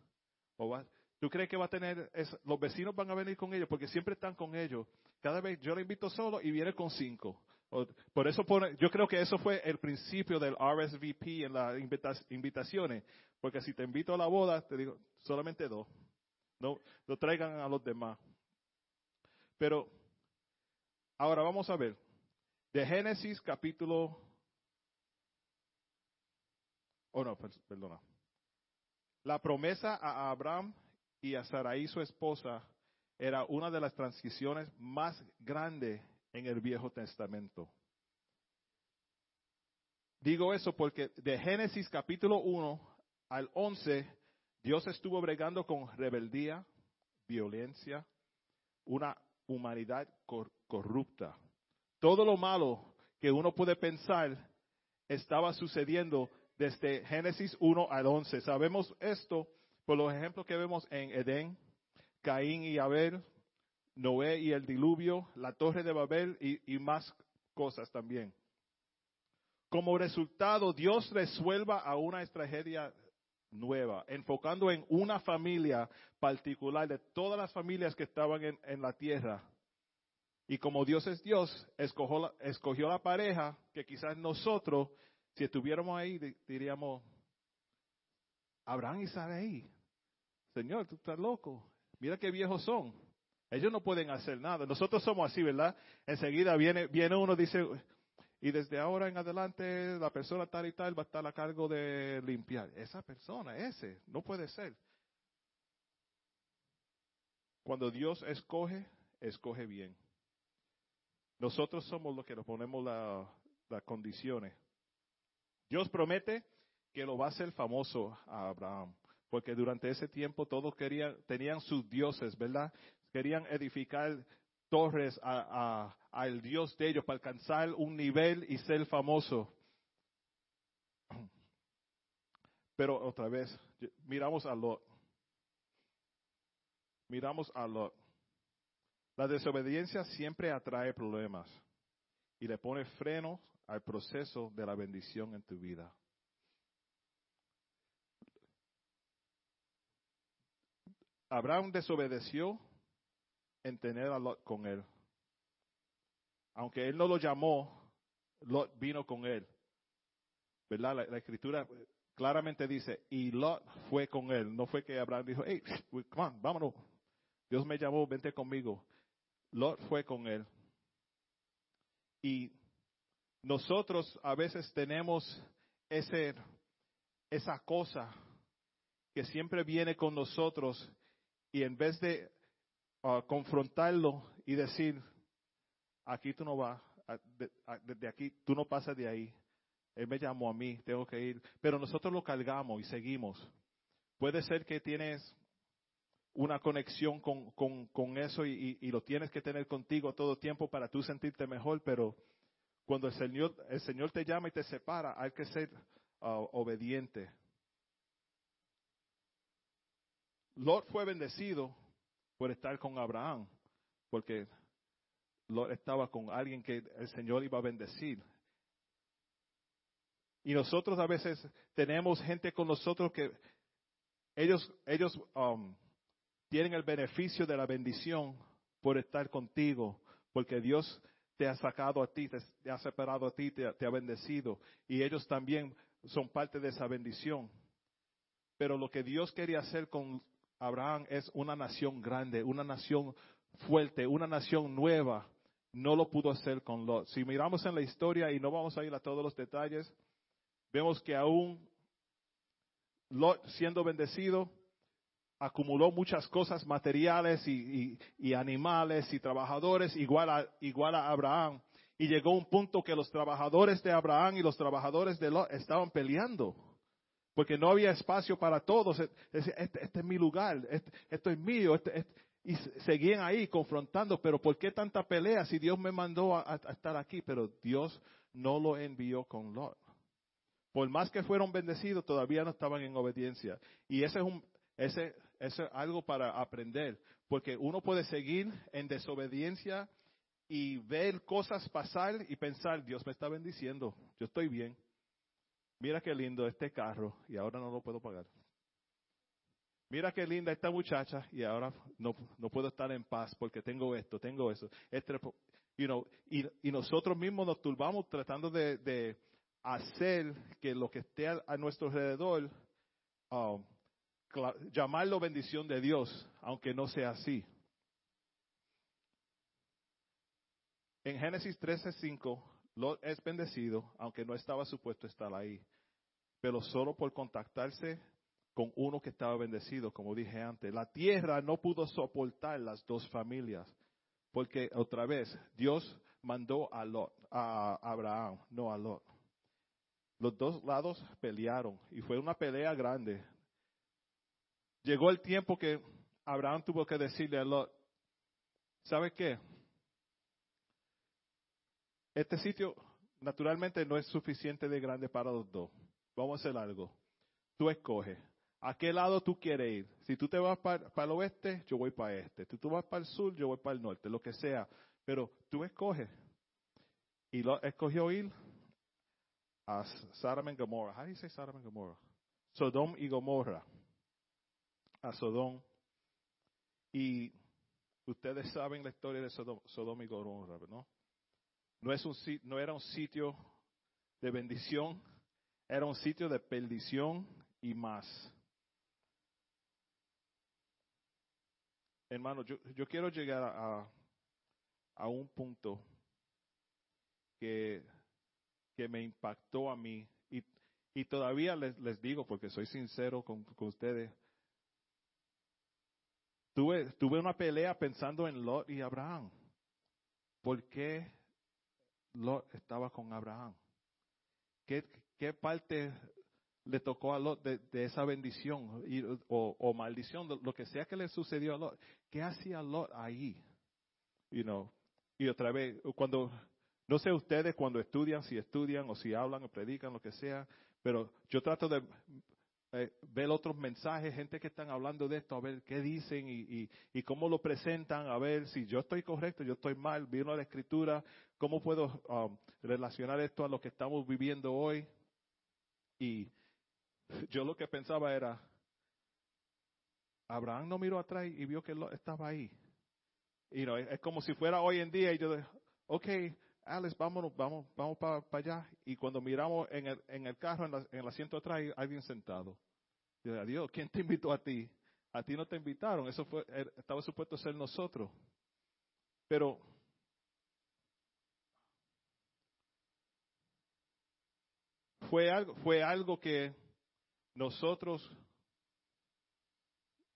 ¿O 0.58 0.70
va, 0.70 0.86
¿Tú 1.20 1.30
crees 1.30 1.50
que 1.50 1.58
va 1.58 1.66
a 1.66 1.70
tener, 1.70 2.12
los 2.44 2.60
vecinos 2.60 2.94
van 2.96 3.10
a 3.10 3.16
venir 3.16 3.38
con 3.38 3.54
ellos? 3.54 3.68
Porque 3.68 3.88
siempre 3.88 4.14
están 4.14 4.36
con 4.36 4.56
ellos. 4.56 4.86
Cada 5.22 5.42
vez 5.42 5.60
yo 5.62 5.74
la 5.74 5.82
invito 5.82 6.10
solo 6.10 6.42
y 6.42 6.52
viene 6.52 6.74
con 6.74 6.90
cinco. 6.90 7.42
Por 8.14 8.28
eso 8.28 8.46
yo 8.78 8.90
creo 8.90 9.08
que 9.08 9.20
eso 9.22 9.38
fue 9.40 9.62
el 9.64 9.78
principio 9.80 10.40
del 10.40 10.56
RSVP 10.56 11.46
en 11.46 11.54
las 11.54 11.76
invitaciones. 12.30 13.04
Porque 13.40 13.62
si 13.62 13.74
te 13.74 13.84
invito 13.84 14.14
a 14.14 14.18
la 14.18 14.28
boda, 14.28 14.62
te 14.66 14.78
digo, 14.78 14.98
solamente 15.24 15.68
dos. 15.68 15.88
No, 16.60 16.80
lo 17.08 17.18
traigan 17.18 17.60
a 17.60 17.68
los 17.68 17.84
demás. 17.84 18.18
Pero 19.58 19.90
ahora 21.18 21.42
vamos 21.42 21.70
a 21.70 21.76
ver. 21.76 21.98
De 22.74 22.86
Génesis 22.86 23.42
capítulo... 23.42 24.22
Oh, 27.12 27.24
no, 27.24 27.38
per- 27.38 27.52
perdona. 27.68 28.00
La 29.24 29.40
promesa 29.40 29.96
a 29.96 30.30
Abraham 30.30 30.74
y 31.26 31.34
a 31.34 31.44
Sarai, 31.44 31.88
su 31.88 32.02
esposa, 32.02 32.64
era 33.18 33.46
una 33.46 33.72
de 33.72 33.82
las 33.82 33.96
transiciones 33.96 34.70
más 34.78 35.20
grandes 35.40 36.00
en 36.32 36.46
el 36.46 36.62
Viejo 36.62 36.92
Testamento. 36.92 37.68
Digo 40.20 40.54
eso 40.54 40.76
porque 40.76 41.10
de 41.18 41.40
Génesis 41.40 41.90
capítulo 41.90 42.38
1 42.38 42.80
al 43.30 43.50
11, 43.56 44.08
Dios 44.62 44.86
estuvo 44.86 45.20
bregando 45.20 45.66
con 45.66 45.88
rebeldía, 45.98 46.64
violencia, 47.28 48.06
una 48.86 49.18
humanidad 49.48 50.08
cor- 50.28 50.52
corrupta. 50.68 51.36
Todo 52.00 52.24
lo 52.24 52.38
malo 52.38 52.94
que 53.20 53.32
uno 53.32 53.52
puede 53.52 53.76
pensar 53.76 54.38
estaba 55.08 55.54
sucediendo 55.54 56.30
desde 56.56 57.04
Génesis 57.06 57.58
1 57.60 57.88
al 57.90 58.06
11. 58.06 58.42
Sabemos 58.42 58.96
esto 59.00 59.48
por 59.86 59.98
los 59.98 60.14
ejemplos 60.14 60.46
que 60.46 60.58
vemos 60.58 60.86
en 60.90 61.12
Edén, 61.12 61.58
Caín 62.22 62.64
y 62.64 62.78
Abel, 62.80 63.24
Noé 63.96 64.40
y 64.40 64.52
el 64.52 64.66
diluvio, 64.66 65.30
la 65.36 65.54
torre 65.54 65.84
de 65.84 65.94
Babel 65.94 66.38
y, 66.42 66.78
más 66.80 67.14
cosas 67.54 67.90
también. 67.92 68.34
Como 69.70 69.98
resultado, 69.98 70.74
Dios 70.74 71.10
resuelva 71.12 71.80
a 71.80 71.96
una 71.96 72.26
tragedia 72.26 72.94
nueva, 73.52 74.04
enfocando 74.08 74.70
en 74.70 74.86
una 74.90 75.20
familia 75.20 75.90
particular 76.20 76.88
de 76.88 76.98
todas 77.14 77.38
las 77.38 77.54
familias 77.54 77.96
que 77.96 78.04
estaban 78.04 78.42
en, 78.44 78.82
la 78.82 78.92
tierra. 78.94 79.44
Y 80.48 80.58
como 80.58 80.84
Dios 80.84 81.08
es 81.08 81.24
Dios, 81.24 81.68
escogió 81.78 82.20
la, 82.20 82.34
escogió 82.42 82.90
la 82.90 83.00
pareja 83.00 83.58
que 83.74 83.86
quizás 83.86 84.18
nosotros, 84.18 84.90
si 85.36 85.46
estuviéramos 85.46 85.98
ahí, 85.98 86.18
di- 86.20 86.36
diríamos, 86.48 87.02
Abraham 88.66 89.02
y 89.02 89.08
Sarai, 89.08 89.75
Señor, 90.56 90.88
tú 90.88 90.96
estás 90.96 91.20
loco, 91.20 91.62
mira 92.00 92.18
qué 92.18 92.32
viejos 92.32 92.64
son. 92.64 92.94
Ellos 93.52 93.72
no 93.74 93.82
pueden 93.82 94.10
hacer 94.10 94.40
nada. 94.40 94.66
Nosotros 94.66 95.04
somos 95.04 95.30
así, 95.30 95.44
¿verdad? 95.44 95.76
Enseguida 96.08 96.56
viene, 96.56 96.88
viene 96.88 97.14
uno, 97.14 97.36
dice, 97.36 97.68
y 98.40 98.52
desde 98.52 98.80
ahora 98.80 99.10
en 99.10 99.18
adelante 99.18 100.00
la 100.00 100.10
persona 100.10 100.48
tal 100.48 100.66
y 100.66 100.72
tal 100.72 100.98
va 100.98 101.04
a 101.04 101.06
estar 101.06 101.28
a 101.28 101.34
cargo 101.34 101.68
de 101.68 102.22
limpiar. 102.26 102.70
Esa 102.78 103.02
persona, 103.02 103.58
ese, 103.58 104.02
no 104.08 104.22
puede 104.22 104.48
ser. 104.48 104.74
Cuando 107.62 107.92
Dios 107.92 108.24
escoge, 108.24 108.86
escoge 109.20 109.66
bien. 109.66 109.94
Nosotros 111.38 111.84
somos 111.86 112.16
los 112.16 112.26
que 112.26 112.36
nos 112.36 112.46
ponemos 112.46 112.82
la- 112.82 113.30
las 113.70 113.84
condiciones. 113.84 114.54
Dios 115.70 115.90
promete 115.90 116.46
que 116.94 117.06
lo 117.06 117.18
va 117.18 117.26
a 117.26 117.30
hacer 117.30 117.52
famoso 117.52 118.18
a 118.28 118.48
Abraham, 118.48 118.96
porque 119.36 119.54
durante 119.54 119.90
ese 119.90 120.08
tiempo 120.08 120.46
todos 120.46 120.74
querían, 120.76 121.14
tenían 121.28 121.60
sus 121.60 121.90
dioses, 121.90 122.38
¿verdad? 122.38 122.72
Querían 123.12 123.46
edificar 123.48 124.26
torres 124.70 125.20
a- 125.22 125.94
a- 126.14 126.26
Dios 126.42 126.74
de 126.78 126.88
ellos 126.88 127.04
para 127.04 127.18
alcanzar 127.18 127.74
un 127.74 127.98
nivel 127.98 128.46
y 128.50 128.58
ser 128.60 128.86
famoso. 128.86 129.54
Pero 132.78 132.98
otra 133.06 133.28
vez, 133.28 133.60
miramos 134.06 134.46
a 134.46 134.56
Lot. 134.56 134.82
Miramos 137.10 137.52
a 137.54 137.68
Lot. 137.68 137.94
La 139.18 139.28
desobediencia 139.28 140.06
siempre 140.06 140.50
atrae 140.50 140.94
problemas 140.94 141.46
y 142.40 142.48
le 142.48 142.58
pone 142.58 142.86
freno 142.86 143.42
al 143.68 143.82
proceso 143.82 144.50
de 144.56 144.66
la 144.66 144.76
bendición 144.76 145.36
en 145.36 145.42
tu 145.44 145.60
vida. 145.60 145.94
Abraham 151.30 151.72
desobedeció 151.72 152.60
en 153.64 153.78
tener 153.78 154.08
a 154.08 154.20
Lot 154.20 154.44
con 154.44 154.66
él. 154.66 154.84
Aunque 156.54 156.88
él 156.88 156.98
no 156.98 157.08
lo 157.08 157.18
llamó, 157.18 157.86
Lot 158.42 158.78
vino 158.80 159.06
con 159.06 159.26
él. 159.26 159.46
¿Verdad? 160.70 161.08
La, 161.10 161.18
escritura 161.18 161.68
claramente 162.16 162.68
dice, 162.68 163.02
y 163.10 163.32
Lot 163.32 163.64
fue 163.90 164.08
con 164.08 164.32
él. 164.32 164.56
No 164.56 164.66
fue 164.66 164.84
que 164.84 165.00
Abraham 165.00 165.26
dijo, 165.26 165.44
hey, 165.46 165.62
come 166.10 166.28
on, 166.28 166.42
vámonos. 166.42 166.74
Dios 167.50 167.66
me 167.66 167.78
llamó, 167.78 168.06
vente 168.08 168.34
conmigo. 168.34 168.84
Lot 169.52 169.80
fue 169.88 170.04
con 170.04 170.28
él. 170.28 170.46
Y 172.22 172.52
nosotros 173.42 174.20
a 174.24 174.34
veces 174.36 174.72
tenemos 174.74 175.44
ese, 175.90 176.34
esa 177.30 177.60
cosa 177.60 178.12
que 179.14 179.24
siempre 179.26 179.64
viene 179.64 179.96
con 179.96 180.16
nosotros 180.16 180.92
y 181.56 181.64
en 181.64 181.78
vez 181.78 181.98
de 182.02 182.30
uh, 183.02 183.22
confrontarlo 183.26 184.22
y 184.46 184.56
decir, 184.56 185.02
aquí 186.04 186.34
tú 186.34 186.44
no 186.44 186.58
vas, 186.58 186.82
desde 187.86 188.10
aquí 188.10 188.30
tú 188.44 188.54
no 188.54 188.66
pasas 188.66 188.98
de 188.98 189.08
ahí. 189.08 189.34
Él 189.96 190.06
me 190.06 190.20
llamó 190.20 190.50
a 190.50 190.54
mí, 190.54 190.82
tengo 190.84 191.06
que 191.06 191.18
ir. 191.18 191.42
Pero 191.62 191.80
nosotros 191.80 192.12
lo 192.12 192.22
cargamos 192.22 192.82
y 192.82 192.84
seguimos. 192.84 193.42
Puede 194.18 194.42
ser 194.42 194.66
que 194.66 194.82
tienes 194.82 195.34
una 196.34 196.60
conexión 196.60 197.22
con, 197.22 197.52
con, 197.52 198.18
eso 198.18 198.46
y, 198.46 198.52
y, 198.82 198.88
y, 198.90 198.92
lo 198.92 199.00
tienes 199.00 199.32
que 199.32 199.42
tener 199.42 199.66
contigo 199.66 200.14
todo 200.14 200.38
tiempo 200.38 200.70
para 200.70 200.90
tú 200.90 201.02
sentirte 201.04 201.48
mejor, 201.48 201.82
pero 201.84 202.18
cuando 202.86 203.08
el 203.08 203.14
Señor, 203.14 203.56
el 203.70 203.80
Señor 203.80 204.12
te 204.12 204.26
llama 204.26 204.50
y 204.50 204.52
te 204.52 204.64
separa, 204.64 205.16
hay 205.18 205.32
que 205.32 205.46
ser 205.46 205.70
uh, 206.20 206.50
obediente. 206.52 207.30
Lot 210.56 210.88
fue 210.90 211.06
bendecido 211.06 211.76
por 212.38 212.52
estar 212.52 212.80
con 212.80 212.98
Abraham, 212.98 213.48
porque 214.10 214.48
Lot 215.48 215.72
estaba 215.72 216.10
con 216.10 216.30
alguien 216.30 216.64
que 216.64 216.84
el 216.98 217.08
Señor 217.10 217.44
iba 217.44 217.58
a 217.58 217.62
bendecir. 217.62 218.24
Y 220.44 220.54
nosotros 220.54 220.98
a 221.00 221.08
veces 221.08 221.46
tenemos 221.74 222.22
gente 222.22 222.54
con 222.54 222.68
nosotros 222.68 223.12
que 223.12 223.32
ellos, 224.36 224.74
ellos 224.86 225.20
um, 225.34 225.76
tienen 226.50 226.74
el 226.74 226.84
beneficio 226.84 227.46
de 227.46 227.58
la 227.58 227.66
bendición 227.66 228.38
por 228.82 228.98
estar 228.98 229.30
contigo, 229.30 230.00
porque 230.32 230.62
Dios 230.62 231.02
te 231.38 231.48
ha 231.48 231.56
sacado 231.56 232.02
a 232.02 232.08
ti, 232.08 232.30
te, 232.30 232.70
ha 232.70 232.78
separado 232.78 233.26
a 233.26 233.32
ti, 233.32 233.52
te, 233.52 233.72
te 233.74 233.86
ha 233.86 233.90
bendecido. 233.90 234.60
Y 234.88 235.02
ellos 235.02 235.28
también 235.28 235.76
son 236.06 236.30
parte 236.30 236.60
de 236.60 236.70
esa 236.70 236.88
bendición. 236.88 237.50
Pero 238.58 238.78
lo 238.78 238.90
que 238.90 239.04
Dios 239.04 239.32
quería 239.34 239.60
hacer 239.60 239.90
con 239.90 240.22
Abraham 240.60 241.06
es 241.10 241.30
una 241.34 241.56
nación 241.56 242.02
grande, 242.02 242.44
una 242.44 242.64
nación 242.64 243.14
fuerte, 243.68 244.08
una 244.08 244.28
nación 244.28 244.76
nueva. 244.76 245.28
No 245.72 245.96
lo 245.96 246.10
pudo 246.10 246.32
hacer 246.32 246.62
con 246.62 246.86
Lot. 246.86 247.08
Si 247.08 247.26
miramos 247.26 247.66
en 247.66 247.76
la 247.76 247.82
historia, 247.82 248.32
y 248.32 248.40
no 248.40 248.50
vamos 248.52 248.78
a 248.78 248.84
ir 248.84 248.94
a 248.94 249.00
todos 249.00 249.24
los 249.24 249.36
detalles, 249.36 249.92
vemos 250.72 251.02
que 251.02 251.16
aún 251.16 251.60
Lot 253.10 253.46
siendo 253.50 253.84
bendecido, 253.84 254.50
acumuló 255.40 255.92
muchas 255.92 256.28
cosas 256.28 256.66
materiales 256.66 257.46
y, 257.48 257.98
animales 258.34 259.12
y 259.14 259.20
trabajadores 259.20 259.96
igual 259.96 260.30
a, 260.30 260.48
igual 260.62 260.96
a 260.96 261.10
Abraham. 261.10 261.62
Y 261.98 262.08
llegó 262.08 262.32
un 262.32 262.46
punto 262.46 262.84
que 262.84 262.96
los 262.96 263.10
trabajadores 263.10 263.82
de 263.84 263.92
Abraham 263.92 264.38
y 264.38 264.42
los 264.42 264.58
trabajadores 264.58 265.20
de 265.20 265.32
Lot 265.32 265.52
estaban 265.52 265.90
peleando. 265.92 266.56
Porque 267.36 267.58
no 267.58 267.70
había 267.70 267.92
espacio 267.92 268.38
para 268.40 268.60
todos. 268.60 269.00
Este, 269.32 269.54
este 269.62 270.00
es 270.00 270.06
mi 270.06 270.18
lugar, 270.18 270.66
este, 270.72 270.92
esto 271.12 271.30
es 271.30 271.38
mío. 271.38 271.76
Este, 271.76 272.06
y 272.44 272.56
seguían 272.82 273.22
ahí 273.22 273.48
confrontando, 273.48 274.20
pero 274.20 274.40
¿por 274.40 274.58
qué 274.58 274.72
tanta 274.72 275.04
pelea 275.04 275.46
si 275.46 275.60
Dios 275.60 275.78
me 275.78 275.92
mandó 275.92 276.36
a, 276.36 276.54
a 276.54 276.72
estar 276.72 276.96
aquí? 276.96 277.22
Pero 277.22 277.52
Dios 277.62 278.02
no 278.34 278.60
lo 278.60 278.78
envió 278.78 279.24
con 279.26 279.54
Lot. 279.54 279.78
Por 280.72 280.90
más 280.90 281.10
que 281.10 281.24
fueron 281.24 281.52
bendecidos, 281.52 282.06
todavía 282.06 282.44
no 282.44 282.50
estaban 282.50 282.82
en 282.82 282.96
obediencia. 282.98 283.58
Y 283.88 284.04
ese 284.04 284.20
es 284.20 284.26
un, 284.26 284.44
ese, 284.78 285.16
ese 285.40 285.64
es 285.64 285.70
algo 285.74 286.02
para 286.02 286.32
aprender, 286.40 287.00
porque 287.28 287.56
uno 287.58 287.82
puede 287.82 288.04
seguir 288.04 288.52
en 288.72 288.88
desobediencia 288.88 289.90
y 290.48 290.78
ver 290.80 291.24
cosas 291.24 291.68
pasar 291.70 292.26
y 292.28 292.36
pensar, 292.36 292.84
Dios 292.84 293.06
me 293.06 293.14
está 293.14 293.28
bendiciendo, 293.30 293.96
yo 294.20 294.26
estoy 294.26 294.48
bien. 294.48 294.76
Mira 295.80 296.02
qué 296.02 296.16
lindo 296.16 296.48
este 296.48 296.72
carro 296.72 297.16
y 297.28 297.38
ahora 297.38 297.60
no 297.60 297.72
lo 297.72 297.82
puedo 297.82 298.00
pagar. 298.00 298.26
Mira 299.90 300.12
qué 300.12 300.26
linda 300.26 300.52
esta 300.52 300.72
muchacha 300.72 301.28
y 301.32 301.44
ahora 301.44 301.72
no, 302.00 302.16
no 302.38 302.50
puedo 302.50 302.70
estar 302.70 302.92
en 302.92 303.04
paz 303.04 303.36
porque 303.36 303.62
tengo 303.62 303.96
esto, 303.96 304.20
tengo 304.20 304.52
eso. 304.52 304.70
Este, 304.90 305.14
you 305.78 305.86
know, 305.86 306.08
y, 306.30 306.46
y, 306.64 306.72
nosotros 306.72 307.16
mismos 307.16 307.46
nos 307.46 307.62
turbamos 307.62 308.08
tratando 308.10 308.50
de, 308.50 308.78
de, 308.78 309.18
hacer 309.62 310.34
que 310.60 310.76
lo 310.76 310.90
que 310.90 311.00
esté 311.00 311.28
a, 311.28 311.58
nuestro 311.58 311.88
alrededor 311.88 312.50
um, 313.32 313.64
llamarlo 314.72 315.20
bendición 315.20 315.68
de 315.68 315.82
Dios, 315.82 316.28
aunque 316.42 316.74
no 316.74 316.88
sea 316.88 317.12
así. 317.12 317.44
En 321.04 321.20
Génesis 321.20 321.60
13:5, 321.60 322.42
Lot 322.76 323.00
es 323.04 323.24
bendecido, 323.24 323.92
aunque 323.98 324.26
no 324.26 324.36
estaba 324.36 324.66
supuesto 324.66 325.08
estar 325.08 325.34
ahí, 325.34 325.62
pero 326.42 326.62
solo 326.62 326.94
por 326.96 327.14
contactarse 327.14 328.00
con 328.54 328.72
uno 328.76 329.00
que 329.02 329.10
estaba 329.10 329.38
bendecido, 329.38 329.92
como 329.92 330.14
dije 330.14 330.42
antes. 330.42 330.74
La 330.74 330.92
tierra 330.92 331.42
no 331.42 331.58
pudo 331.58 331.88
soportar 331.88 332.60
las 332.60 332.86
dos 332.86 333.08
familias, 333.10 333.68
porque 334.32 334.70
otra 334.74 335.06
vez 335.06 335.34
Dios 335.56 335.84
mandó 336.22 336.74
a, 336.74 336.84
Lot, 336.86 337.14
a 337.32 337.78
Abraham, 337.82 338.40
no 338.50 338.74
a 338.74 338.78
Lot. 338.78 339.04
Los 340.20 340.38
dos 340.38 340.64
lados 340.64 341.02
pelearon 341.20 341.80
y 341.92 342.02
fue 342.02 342.18
una 342.18 342.34
pelea 342.34 342.74
grande. 342.74 343.24
Llegó 344.84 345.10
el 345.10 345.22
tiempo 345.22 345.58
que 345.58 345.82
Abraham 346.26 346.64
tuvo 346.64 346.86
que 346.86 346.98
decirle 346.98 347.38
a 347.38 347.44
Lot, 347.44 347.72
¿sabe 348.84 349.12
qué? 349.12 349.38
Este 352.16 352.38
sitio 352.38 352.74
naturalmente 353.20 353.86
no 353.86 353.98
es 353.98 354.08
suficiente 354.08 354.70
de 354.70 354.80
grande 354.80 355.10
para 355.10 355.34
los 355.34 355.52
dos. 355.52 355.70
Vamos 356.16 356.40
a 356.40 356.48
hacer 356.48 356.58
algo. 356.58 356.90
Tú 357.58 357.70
escoges. 357.70 358.18
¿A 358.62 358.74
qué 358.74 358.94
lado 358.94 359.22
tú 359.22 359.38
quieres 359.38 359.80
ir? 359.80 359.88
Si 360.06 360.16
tú 360.16 360.30
te 360.30 360.40
vas 360.40 360.58
para, 360.60 360.90
el 360.96 361.12
oeste, 361.12 361.66
yo 361.68 361.78
voy 361.78 361.92
para 361.92 362.16
este. 362.16 362.46
Si 362.46 362.58
tú 362.58 362.70
vas 362.70 362.86
para 362.86 363.02
el 363.02 363.06
sur, 363.06 363.36
yo 363.36 363.48
voy 363.50 363.58
para 363.58 363.76
el 363.76 363.82
norte, 363.82 364.10
lo 364.10 364.22
que 364.22 364.32
sea. 364.32 364.66
Pero 365.04 365.30
tú 365.50 365.66
escoges. 365.66 366.10
Y 367.32 367.44
lo 367.44 367.62
escogió 367.62 368.10
ir 368.10 368.32
a 369.68 369.84
Sodom 370.14 370.48
y 370.50 370.56
Gomorra. 370.56 370.94
How 370.94 371.04
do 371.04 371.10
you 371.10 371.16
say 371.16 371.30
Sodom 371.30 371.60
y 371.60 371.64
Gomorra? 371.64 371.98
Sodom 372.54 372.96
y 372.98 373.10
Gomorra. 373.10 373.62
A 375.02 375.12
Sodom. 375.12 375.62
Y 376.94 377.34
ustedes 378.06 378.50
saben 378.54 378.84
la 378.86 378.90
historia 378.90 379.22
de 379.22 379.30
Sodom, 379.30 379.60
Sodom 379.66 380.02
y 380.02 380.08
Gomorra, 380.08 380.58
¿no? 380.70 380.88
No, 381.82 381.94
es 381.94 382.04
un, 382.06 382.16
no 382.44 382.60
era 382.60 382.74
un 382.74 382.82
sitio 382.82 383.36
de 384.22 384.32
bendición, 384.32 385.02
era 385.68 385.86
un 385.86 385.96
sitio 385.96 386.30
de 386.30 386.40
perdición 386.40 387.28
y 387.62 387.74
más. 387.74 388.06
Hermano, 392.10 392.44
yo, 392.44 392.58
yo 392.76 392.88
quiero 392.88 393.10
llegar 393.10 393.44
a, 393.44 393.88
a 394.96 395.08
un 395.08 395.28
punto 395.30 395.80
que, 397.40 397.84
que 398.76 398.88
me 398.88 399.02
impactó 399.02 399.70
a 399.70 399.76
mí 399.76 400.08
y, 400.30 400.44
y 400.94 401.06
todavía 401.06 401.56
les, 401.56 401.78
les, 401.80 402.02
digo, 402.02 402.26
porque 402.26 402.50
soy 402.50 402.66
sincero 402.66 403.22
con, 403.24 403.44
con 403.44 403.68
ustedes, 403.70 404.12
tuve, 406.54 406.92
tuve 406.94 407.20
una 407.20 407.36
pelea 407.36 407.78
pensando 407.78 408.28
en 408.28 408.44
Lot 408.46 408.70
y 408.70 408.82
Abraham. 408.82 409.30
¿Por 410.42 410.64
qué 410.70 411.12
Lot 412.16 412.54
estaba 412.56 412.90
con 412.90 413.12
Abraham? 413.14 413.54
¿Qué, 414.66 414.84
qué 415.18 415.34
parte 415.34 415.94
le 416.66 416.80
tocó 416.80 417.14
a 417.14 417.20
Lot 417.20 417.44
de, 417.44 417.84
esa 417.84 418.04
bendición 418.06 418.84
o, 419.28 419.74
maldición, 419.74 420.28
lo 420.42 420.54
que 420.54 420.66
sea 420.66 420.86
que 420.86 420.96
le 420.96 421.08
sucedió 421.10 421.56
a 421.56 421.58
Lot? 421.58 421.80
¿Qué 422.10 422.22
hacía 422.22 422.62
Lot 422.62 422.92
ahí? 422.94 423.42
You 424.32 424.44
know, 424.44 424.72
y 425.18 425.28
otra 425.28 425.52
vez, 425.52 425.78
cuando, 425.96 426.32
no 426.88 427.00
sé 427.00 427.12
ustedes 427.12 427.56
cuando 427.56 427.80
estudian, 427.80 428.24
si 428.24 428.38
estudian 428.38 428.90
o 428.90 428.96
si 428.96 429.14
hablan 429.14 429.44
o 429.44 429.50
predican, 429.50 429.94
lo 429.94 430.02
que 430.02 430.12
sea, 430.12 430.48
pero 430.82 431.12
yo 431.30 431.42
trato 431.42 431.70
de 431.70 431.82
eh, 432.78 432.92
ver 433.14 433.30
otros 433.30 433.56
mensajes, 433.56 434.14
gente 434.14 434.38
que 434.38 434.48
están 434.48 434.70
hablando 434.70 435.08
de 435.08 435.18
esto, 435.18 435.38
a 435.38 435.40
ver 435.40 435.64
qué 435.64 435.80
dicen 435.80 436.28
y, 436.28 436.70
y, 436.92 437.04
cómo 437.04 437.30
lo 437.30 437.42
presentan, 437.42 438.08
a 438.08 438.18
ver 438.18 438.50
si 438.50 438.66
yo 438.66 438.80
estoy 438.80 439.02
correcto, 439.02 439.44
yo 439.44 439.54
estoy 439.54 439.76
mal, 439.76 440.06
vino 440.08 440.36
la 440.36 440.42
escritura, 440.42 441.02
cómo 441.38 441.64
puedo 441.64 442.02
um, 442.10 442.38
relacionar 442.62 443.22
esto 443.22 443.46
a 443.46 443.48
lo 443.48 443.62
que 443.62 443.70
estamos 443.70 444.06
viviendo 444.06 444.54
hoy. 444.54 444.86
Y 446.00 446.28
yo 447.30 447.46
lo 447.46 447.56
que 447.56 447.66
pensaba 447.66 448.14
era, 448.14 448.42
Abraham 450.28 450.68
no 450.68 450.78
miró 450.78 451.00
atrás 451.00 451.28
y 451.28 451.46
vio 451.46 451.64
que 451.64 451.74
estaba 451.94 452.28
ahí. 452.28 452.52
Y 453.52 453.66
no, 453.66 453.78
es, 453.78 454.02
como 454.02 454.20
si 454.20 454.34
fuera 454.34 454.60
hoy 454.60 454.82
en 454.82 454.92
día 454.92 455.14
y 455.14 455.18
yo, 455.18 455.34
ok, 455.88 456.08
Alex, 456.66 456.98
vámonos, 456.98 457.36
vamos, 457.36 457.68
vamos 457.76 457.98
para 457.98 458.24
allá. 458.32 458.70
Y 458.84 458.96
cuando 458.96 459.22
miramos 459.22 459.68
en 459.72 459.88
el, 459.88 460.04
en 460.08 460.26
el 460.26 460.38
carro, 460.38 460.66
en, 460.66 460.74
en 460.92 461.00
el 461.00 461.08
asiento 461.08 461.38
atrás, 461.38 461.60
hay 461.60 461.72
alguien 461.78 462.02
sentado. 462.02 462.58
Y 463.24 463.30
yo, 463.30 463.46
Dios, 463.46 463.72
¿quién 463.72 463.88
te 463.90 464.00
invitó 464.02 464.32
a 464.32 464.38
ti? 464.38 464.70
A 465.14 465.24
ti 465.24 465.38
no 465.38 465.46
te 465.46 465.56
invitaron, 465.56 466.08
eso 466.08 466.26
fue, 466.26 466.44
er, 466.48 466.74
estaba 466.76 467.02
supuesto 467.02 467.38
ser 467.38 467.56
nosotros. 467.56 468.12
Pero 469.28 469.60
fue 475.10 475.30
algo, 475.30 475.56
fue 475.56 475.84
algo 475.84 476.20
que 476.20 476.54
nosotros 477.34 478.06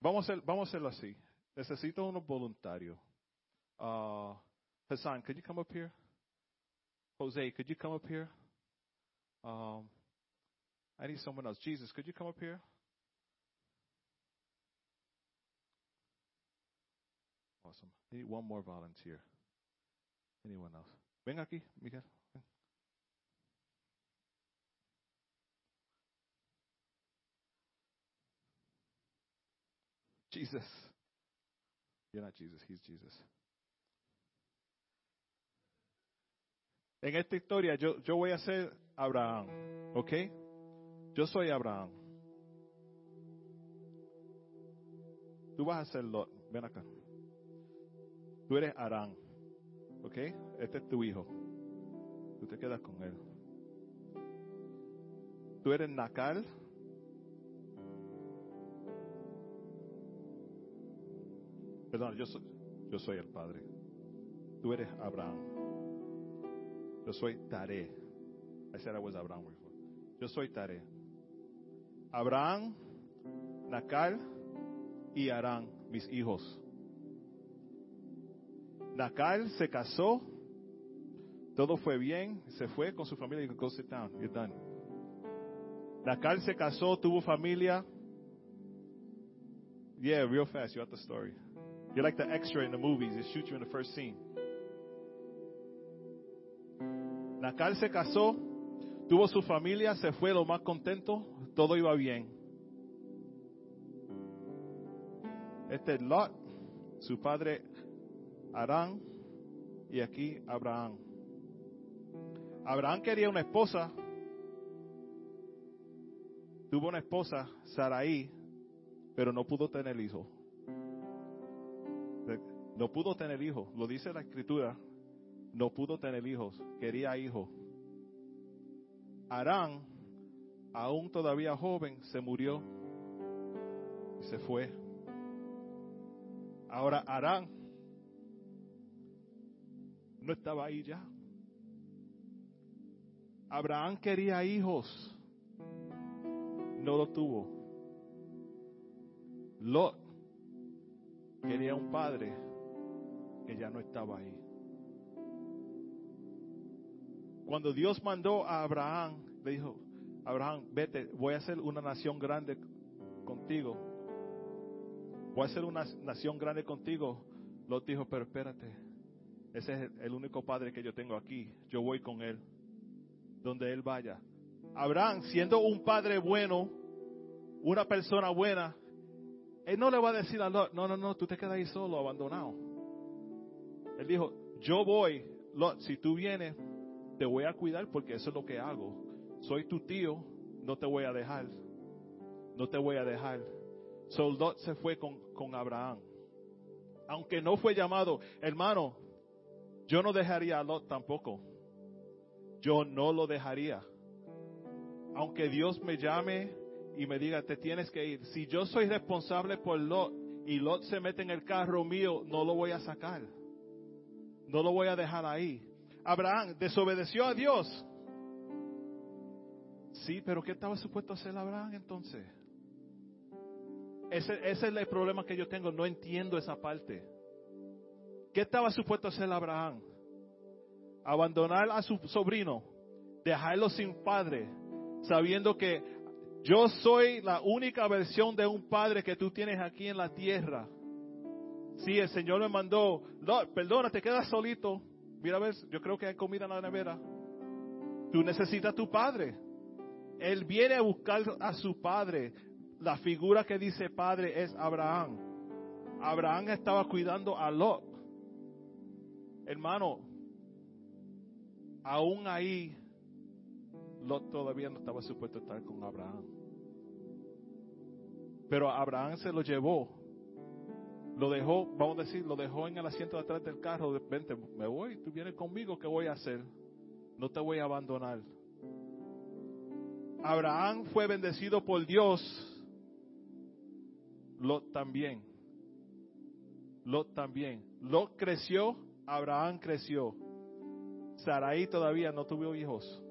vamos 0.00 0.28
a, 0.28 0.34
vamos 0.44 0.68
a 0.68 0.70
hacerlo 0.70 0.88
así. 0.88 1.16
Necesito 1.54 2.04
unos 2.04 2.26
voluntarios. 2.26 2.98
Uh, 3.78 4.34
Hassan, 4.88 5.22
could 5.22 5.36
you? 5.36 5.90
Jose, 7.20 7.50
could 7.50 7.68
you 7.68 7.76
come 7.76 7.92
up 7.92 8.06
here? 8.08 8.30
Um, 9.44 9.82
I 10.98 11.06
need 11.06 11.20
someone 11.20 11.46
else. 11.46 11.58
Jesus, 11.62 11.92
could 11.92 12.06
you 12.06 12.14
come 12.14 12.26
up 12.26 12.36
here? 12.40 12.58
Awesome. 17.62 17.90
I 18.10 18.16
need 18.16 18.26
one 18.26 18.48
more 18.48 18.62
volunteer. 18.62 19.20
Anyone 20.46 20.70
else? 20.74 20.88
Ven 21.26 21.36
aquí, 21.36 21.60
Miguel. 21.82 22.02
Jesus. 30.32 30.64
You're 32.14 32.22
not 32.22 32.34
Jesus, 32.34 32.62
he's 32.66 32.80
Jesus. 32.80 33.12
En 37.02 37.16
esta 37.16 37.36
historia 37.36 37.74
yo, 37.76 37.96
yo 38.02 38.16
voy 38.16 38.30
a 38.30 38.38
ser 38.38 38.72
Abraham, 38.94 39.46
¿ok? 39.94 40.12
Yo 41.14 41.26
soy 41.26 41.48
Abraham. 41.48 41.90
Tú 45.56 45.64
vas 45.64 45.88
a 45.88 45.92
ser 45.92 46.04
Lot, 46.04 46.28
ven 46.50 46.64
acá. 46.64 46.82
Tú 48.48 48.56
eres 48.56 48.74
Arán, 48.76 49.14
¿ok? 50.02 50.16
Este 50.58 50.78
es 50.78 50.88
tu 50.88 51.02
hijo. 51.04 51.26
Tú 52.38 52.46
te 52.46 52.58
quedas 52.58 52.80
con 52.80 53.02
él. 53.02 53.14
Tú 55.62 55.72
eres 55.72 55.88
Nakal. 55.88 56.44
Perdón, 61.90 62.16
yo 62.16 62.26
soy, 62.26 62.42
yo 62.90 62.98
soy 62.98 63.18
el 63.18 63.28
padre. 63.28 63.60
Tú 64.62 64.72
eres 64.72 64.88
Abraham. 65.00 65.69
Yo 67.10 67.14
soy 67.14 67.36
Tare. 67.50 67.90
I 68.72 68.78
said 68.84 68.94
I 68.94 69.00
was 69.00 69.16
Abraham 69.16 69.42
before. 69.42 69.72
Yo 70.20 70.28
soy 70.28 70.46
Tare. 70.46 70.80
Abraham, 72.14 72.72
Nakal 73.68 74.20
y 75.16 75.28
Arán, 75.28 75.66
mis 75.90 76.06
hijos. 76.08 76.40
Nakal 78.94 79.50
se 79.58 79.68
casó, 79.68 80.20
todo 81.56 81.78
fue 81.78 81.98
bien, 81.98 82.44
se 82.56 82.68
fue 82.68 82.94
con 82.94 83.06
su 83.06 83.16
familia 83.16 83.44
y 83.44 83.48
go 83.56 83.68
sit 83.70 83.90
down, 83.90 84.12
you're 84.20 84.32
done. 84.32 84.52
Nakal 86.06 86.40
se 86.42 86.54
casó, 86.54 86.96
tuvo 86.96 87.22
familia. 87.22 87.84
Yeah, 90.00 90.26
real 90.30 90.46
fast, 90.46 90.76
you 90.76 90.80
got 90.80 90.92
the 90.92 90.96
story. 90.98 91.32
You're 91.92 92.04
like 92.04 92.16
the 92.16 92.30
extra 92.30 92.64
in 92.64 92.70
the 92.70 92.78
movies, 92.78 93.14
they 93.16 93.32
shoot 93.32 93.48
you 93.48 93.56
in 93.56 93.60
the 93.60 93.70
first 93.72 93.96
scene. 93.96 94.14
Nacal 97.50 97.74
se 97.74 97.90
casó, 97.90 98.36
tuvo 99.08 99.26
su 99.26 99.42
familia, 99.42 99.96
se 99.96 100.12
fue 100.12 100.32
lo 100.32 100.44
más 100.44 100.60
contento, 100.60 101.26
todo 101.56 101.76
iba 101.76 101.92
bien. 101.94 102.30
Este 105.68 105.94
es 105.94 106.00
Lot, 106.00 106.30
su 107.00 107.18
padre 107.18 107.60
Arán 108.52 109.00
y 109.90 110.00
aquí 110.00 110.38
Abraham. 110.46 110.96
Abraham 112.64 113.02
quería 113.02 113.28
una 113.28 113.40
esposa, 113.40 113.90
tuvo 116.70 116.86
una 116.86 116.98
esposa, 116.98 117.48
Saraí, 117.64 118.30
pero 119.16 119.32
no 119.32 119.44
pudo 119.44 119.68
tener 119.68 119.98
hijo. 119.98 120.24
No 122.76 122.92
pudo 122.92 123.16
tener 123.16 123.42
hijo, 123.42 123.72
lo 123.76 123.88
dice 123.88 124.12
la 124.12 124.20
escritura, 124.20 124.78
no 125.52 125.70
pudo 125.70 125.98
tener 125.98 126.26
hijos, 126.26 126.60
quería 126.78 127.16
hijos. 127.16 127.48
Arán, 129.28 129.82
aún 130.72 131.10
todavía 131.10 131.56
joven, 131.56 132.02
se 132.04 132.20
murió 132.20 132.62
y 134.20 134.24
se 134.24 134.38
fue. 134.38 134.72
Ahora 136.68 137.00
Arán 137.06 137.48
no 140.20 140.32
estaba 140.32 140.66
ahí 140.66 140.82
ya. 140.82 141.02
Abraham 143.48 143.96
quería 143.96 144.44
hijos, 144.44 145.16
no 146.78 146.96
lo 146.96 147.08
tuvo. 147.08 147.48
Lot 149.60 149.96
quería 151.42 151.74
un 151.74 151.90
padre 151.90 152.32
que 153.46 153.56
ya 153.56 153.68
no 153.70 153.80
estaba 153.80 154.18
ahí. 154.18 154.49
Cuando 157.50 157.72
Dios 157.72 158.00
mandó 158.04 158.46
a 158.46 158.62
Abraham, 158.62 159.24
le 159.44 159.50
dijo, 159.50 159.76
Abraham, 160.24 160.66
vete, 160.70 161.06
voy 161.14 161.34
a 161.34 161.38
hacer 161.38 161.58
una 161.58 161.80
nación 161.80 162.16
grande 162.16 162.56
contigo. 163.24 163.76
Voy 165.34 165.42
a 165.42 165.46
hacer 165.46 165.64
una 165.64 165.84
nación 166.04 166.38
grande 166.38 166.62
contigo. 166.62 167.20
Lot 167.66 167.84
dijo, 167.84 168.04
pero 168.04 168.22
espérate, 168.22 168.72
ese 169.52 169.72
es 169.72 169.90
el 170.00 170.12
único 170.12 170.44
padre 170.44 170.72
que 170.72 170.80
yo 170.80 170.94
tengo 170.94 171.16
aquí. 171.16 171.50
Yo 171.70 171.82
voy 171.82 171.98
con 171.98 172.22
él, 172.22 172.38
donde 173.42 173.72
él 173.72 173.82
vaya. 173.82 174.20
Abraham, 174.76 175.22
siendo 175.22 175.58
un 175.58 175.82
padre 175.82 176.18
bueno, 176.18 176.70
una 177.64 177.84
persona 177.84 178.30
buena, 178.30 178.76
él 179.66 179.76
no 179.76 179.90
le 179.90 179.98
va 179.98 180.10
a 180.10 180.22
decir 180.22 180.40
a 180.40 180.48
Lot, 180.48 180.72
no, 180.72 180.86
no, 180.86 180.96
no, 180.96 181.16
tú 181.16 181.26
te 181.26 181.36
quedas 181.36 181.54
ahí 181.54 181.66
solo, 181.66 181.98
abandonado. 181.98 182.54
Él 183.98 184.06
dijo, 184.06 184.32
yo 184.60 184.84
voy, 184.84 185.24
Lot, 185.56 185.80
si 185.80 185.96
tú 185.96 186.14
vienes, 186.14 186.54
te 187.20 187.26
voy 187.26 187.44
a 187.44 187.52
cuidar 187.52 187.86
porque 187.88 188.14
eso 188.14 188.30
es 188.30 188.34
lo 188.34 188.46
que 188.46 188.58
hago. 188.58 188.94
Soy 189.42 189.64
tu 189.64 189.80
tío, 189.80 190.24
no 190.62 190.78
te 190.78 190.86
voy 190.86 191.04
a 191.04 191.12
dejar. 191.12 191.46
No 192.56 192.66
te 192.66 192.78
voy 192.78 192.96
a 192.96 193.04
dejar. 193.04 193.42
So 194.08 194.54
se 194.56 194.74
fue 194.76 194.98
con, 194.98 195.20
con 195.34 195.54
Abraham. 195.54 195.98
Aunque 197.08 197.42
no 197.42 197.58
fue 197.58 197.74
llamado, 197.74 198.20
hermano, 198.40 198.96
yo 199.86 200.02
no 200.02 200.14
dejaría 200.14 200.60
a 200.60 200.64
Lot 200.64 200.88
tampoco. 200.88 201.42
Yo 202.62 202.86
no 202.86 203.12
lo 203.12 203.26
dejaría. 203.26 203.82
Aunque 205.14 205.50
Dios 205.50 205.78
me 205.82 205.98
llame 205.98 206.54
y 206.96 207.06
me 207.06 207.18
diga, 207.18 207.42
te 207.42 207.58
tienes 207.58 207.90
que 207.90 208.02
ir. 208.02 208.24
Si 208.28 208.46
yo 208.46 208.64
soy 208.64 208.86
responsable 208.86 209.58
por 209.58 209.78
Lot 209.78 210.14
y 210.46 210.58
Lot 210.58 210.84
se 210.84 211.00
mete 211.00 211.20
en 211.20 211.30
el 211.30 211.44
carro 211.44 211.84
mío, 211.84 212.22
no 212.24 212.46
lo 212.46 212.54
voy 212.54 212.70
a 212.70 212.80
sacar. 212.80 213.20
No 214.46 214.62
lo 214.62 214.72
voy 214.72 214.88
a 214.88 214.96
dejar 214.96 215.26
ahí. 215.26 215.69
Abraham 216.04 216.56
desobedeció 216.58 217.24
a 217.24 217.34
Dios. 217.34 217.86
Sí, 219.92 220.20
pero 220.22 220.42
¿qué 220.42 220.52
estaba 220.52 220.76
supuesto 220.76 221.12
hacer 221.12 221.36
Abraham 221.36 221.74
entonces? 221.74 222.24
Ese, 224.10 224.34
ese, 224.50 224.68
es 224.68 224.76
el 224.76 224.86
problema 224.88 225.24
que 225.24 225.36
yo 225.36 225.46
tengo, 225.46 225.70
no 225.70 225.86
entiendo 225.86 226.36
esa 226.38 226.56
parte. 226.56 227.04
¿Qué 228.32 228.40
estaba 228.42 228.70
supuesto 228.70 229.08
a 229.08 229.10
hacer 229.10 229.30
Abraham? 229.30 229.80
Abandonar 231.04 231.70
a 231.70 231.82
su 231.82 231.96
sobrino, 232.08 232.62
dejarlo 233.24 233.68
sin 233.68 234.02
padre, 234.02 234.48
sabiendo 235.02 235.56
que 235.56 235.82
yo 236.42 236.68
soy 236.68 237.20
la 237.22 237.40
única 237.40 237.86
versión 237.88 238.34
de 238.34 238.46
un 238.46 238.68
padre 238.68 239.02
que 239.02 239.16
tú 239.16 239.30
tienes 239.30 239.60
aquí 239.60 239.88
en 239.88 239.96
la 239.96 240.08
tierra. 240.12 240.68
Sí, 241.84 241.98
el 241.98 242.08
Señor 242.08 242.40
me 242.40 242.48
mandó, 242.48 243.02
perdona, 243.54 243.90
te 243.90 244.02
quedas 244.02 244.28
solito, 244.28 244.82
Mira, 245.22 245.38
ves, 245.38 245.66
yo 245.70 245.80
creo 245.80 245.98
que 245.98 246.06
hay 246.06 246.14
comida 246.14 246.44
en 246.44 246.50
la 246.50 246.60
nevera. 246.60 246.98
Tú 248.12 248.22
necesitas 248.22 248.74
tu 248.74 248.90
padre. 248.90 249.34
Él 250.18 250.44
viene 250.44 250.74
a 250.74 250.82
buscar 250.82 251.22
a 251.38 251.52
su 251.54 251.80
padre. 251.80 252.32
La 252.80 252.96
figura 252.98 253.44
que 253.44 253.58
dice 253.58 253.90
padre 253.90 254.42
es 254.42 254.54
Abraham. 254.56 255.18
Abraham 256.00 256.48
estaba 256.48 256.84
cuidando 256.88 257.36
a 257.36 257.50
Lot. 257.50 257.84
Hermano, 259.46 260.00
aún 261.82 262.26
ahí, 262.26 262.76
Lot 264.02 264.30
todavía 264.30 264.70
no 264.70 264.78
estaba 264.78 265.02
supuesto 265.02 265.38
a 265.38 265.42
estar 265.42 265.64
con 265.64 265.82
Abraham. 265.84 266.24
Pero 268.48 268.70
Abraham 268.70 269.16
se 269.18 269.32
lo 269.32 269.42
llevó 269.42 269.99
lo 271.16 271.30
dejó, 271.30 271.66
vamos 271.76 271.98
a 271.98 272.04
decir, 272.04 272.24
lo 272.24 272.36
dejó 272.36 272.66
en 272.68 272.78
el 272.78 272.86
asiento 272.86 273.16
de 273.16 273.22
atrás 273.22 273.44
del 273.44 273.60
carro, 273.60 273.92
vente, 274.08 274.34
me 274.34 274.66
voy, 274.66 274.96
tú 275.04 275.10
vienes 275.10 275.34
conmigo, 275.34 275.78
¿qué 275.78 275.86
voy 275.86 276.06
a 276.06 276.12
hacer? 276.12 276.40
No 277.18 277.28
te 277.28 277.40
voy 277.40 277.58
a 277.58 277.64
abandonar. 277.64 278.20
Abraham 280.22 280.86
fue 280.92 281.06
bendecido 281.06 281.64
por 281.64 281.86
Dios, 281.86 282.20
Lot 284.40 284.72
también. 284.72 285.22
Lot 286.84 287.14
también. 287.14 287.62
Lot 287.82 288.16
creció, 288.16 288.76
Abraham 289.06 289.58
creció. 289.58 290.14
Sarai 291.16 291.66
todavía 291.66 292.10
no 292.10 292.24
tuvo 292.24 292.54
hijos. 292.54 293.02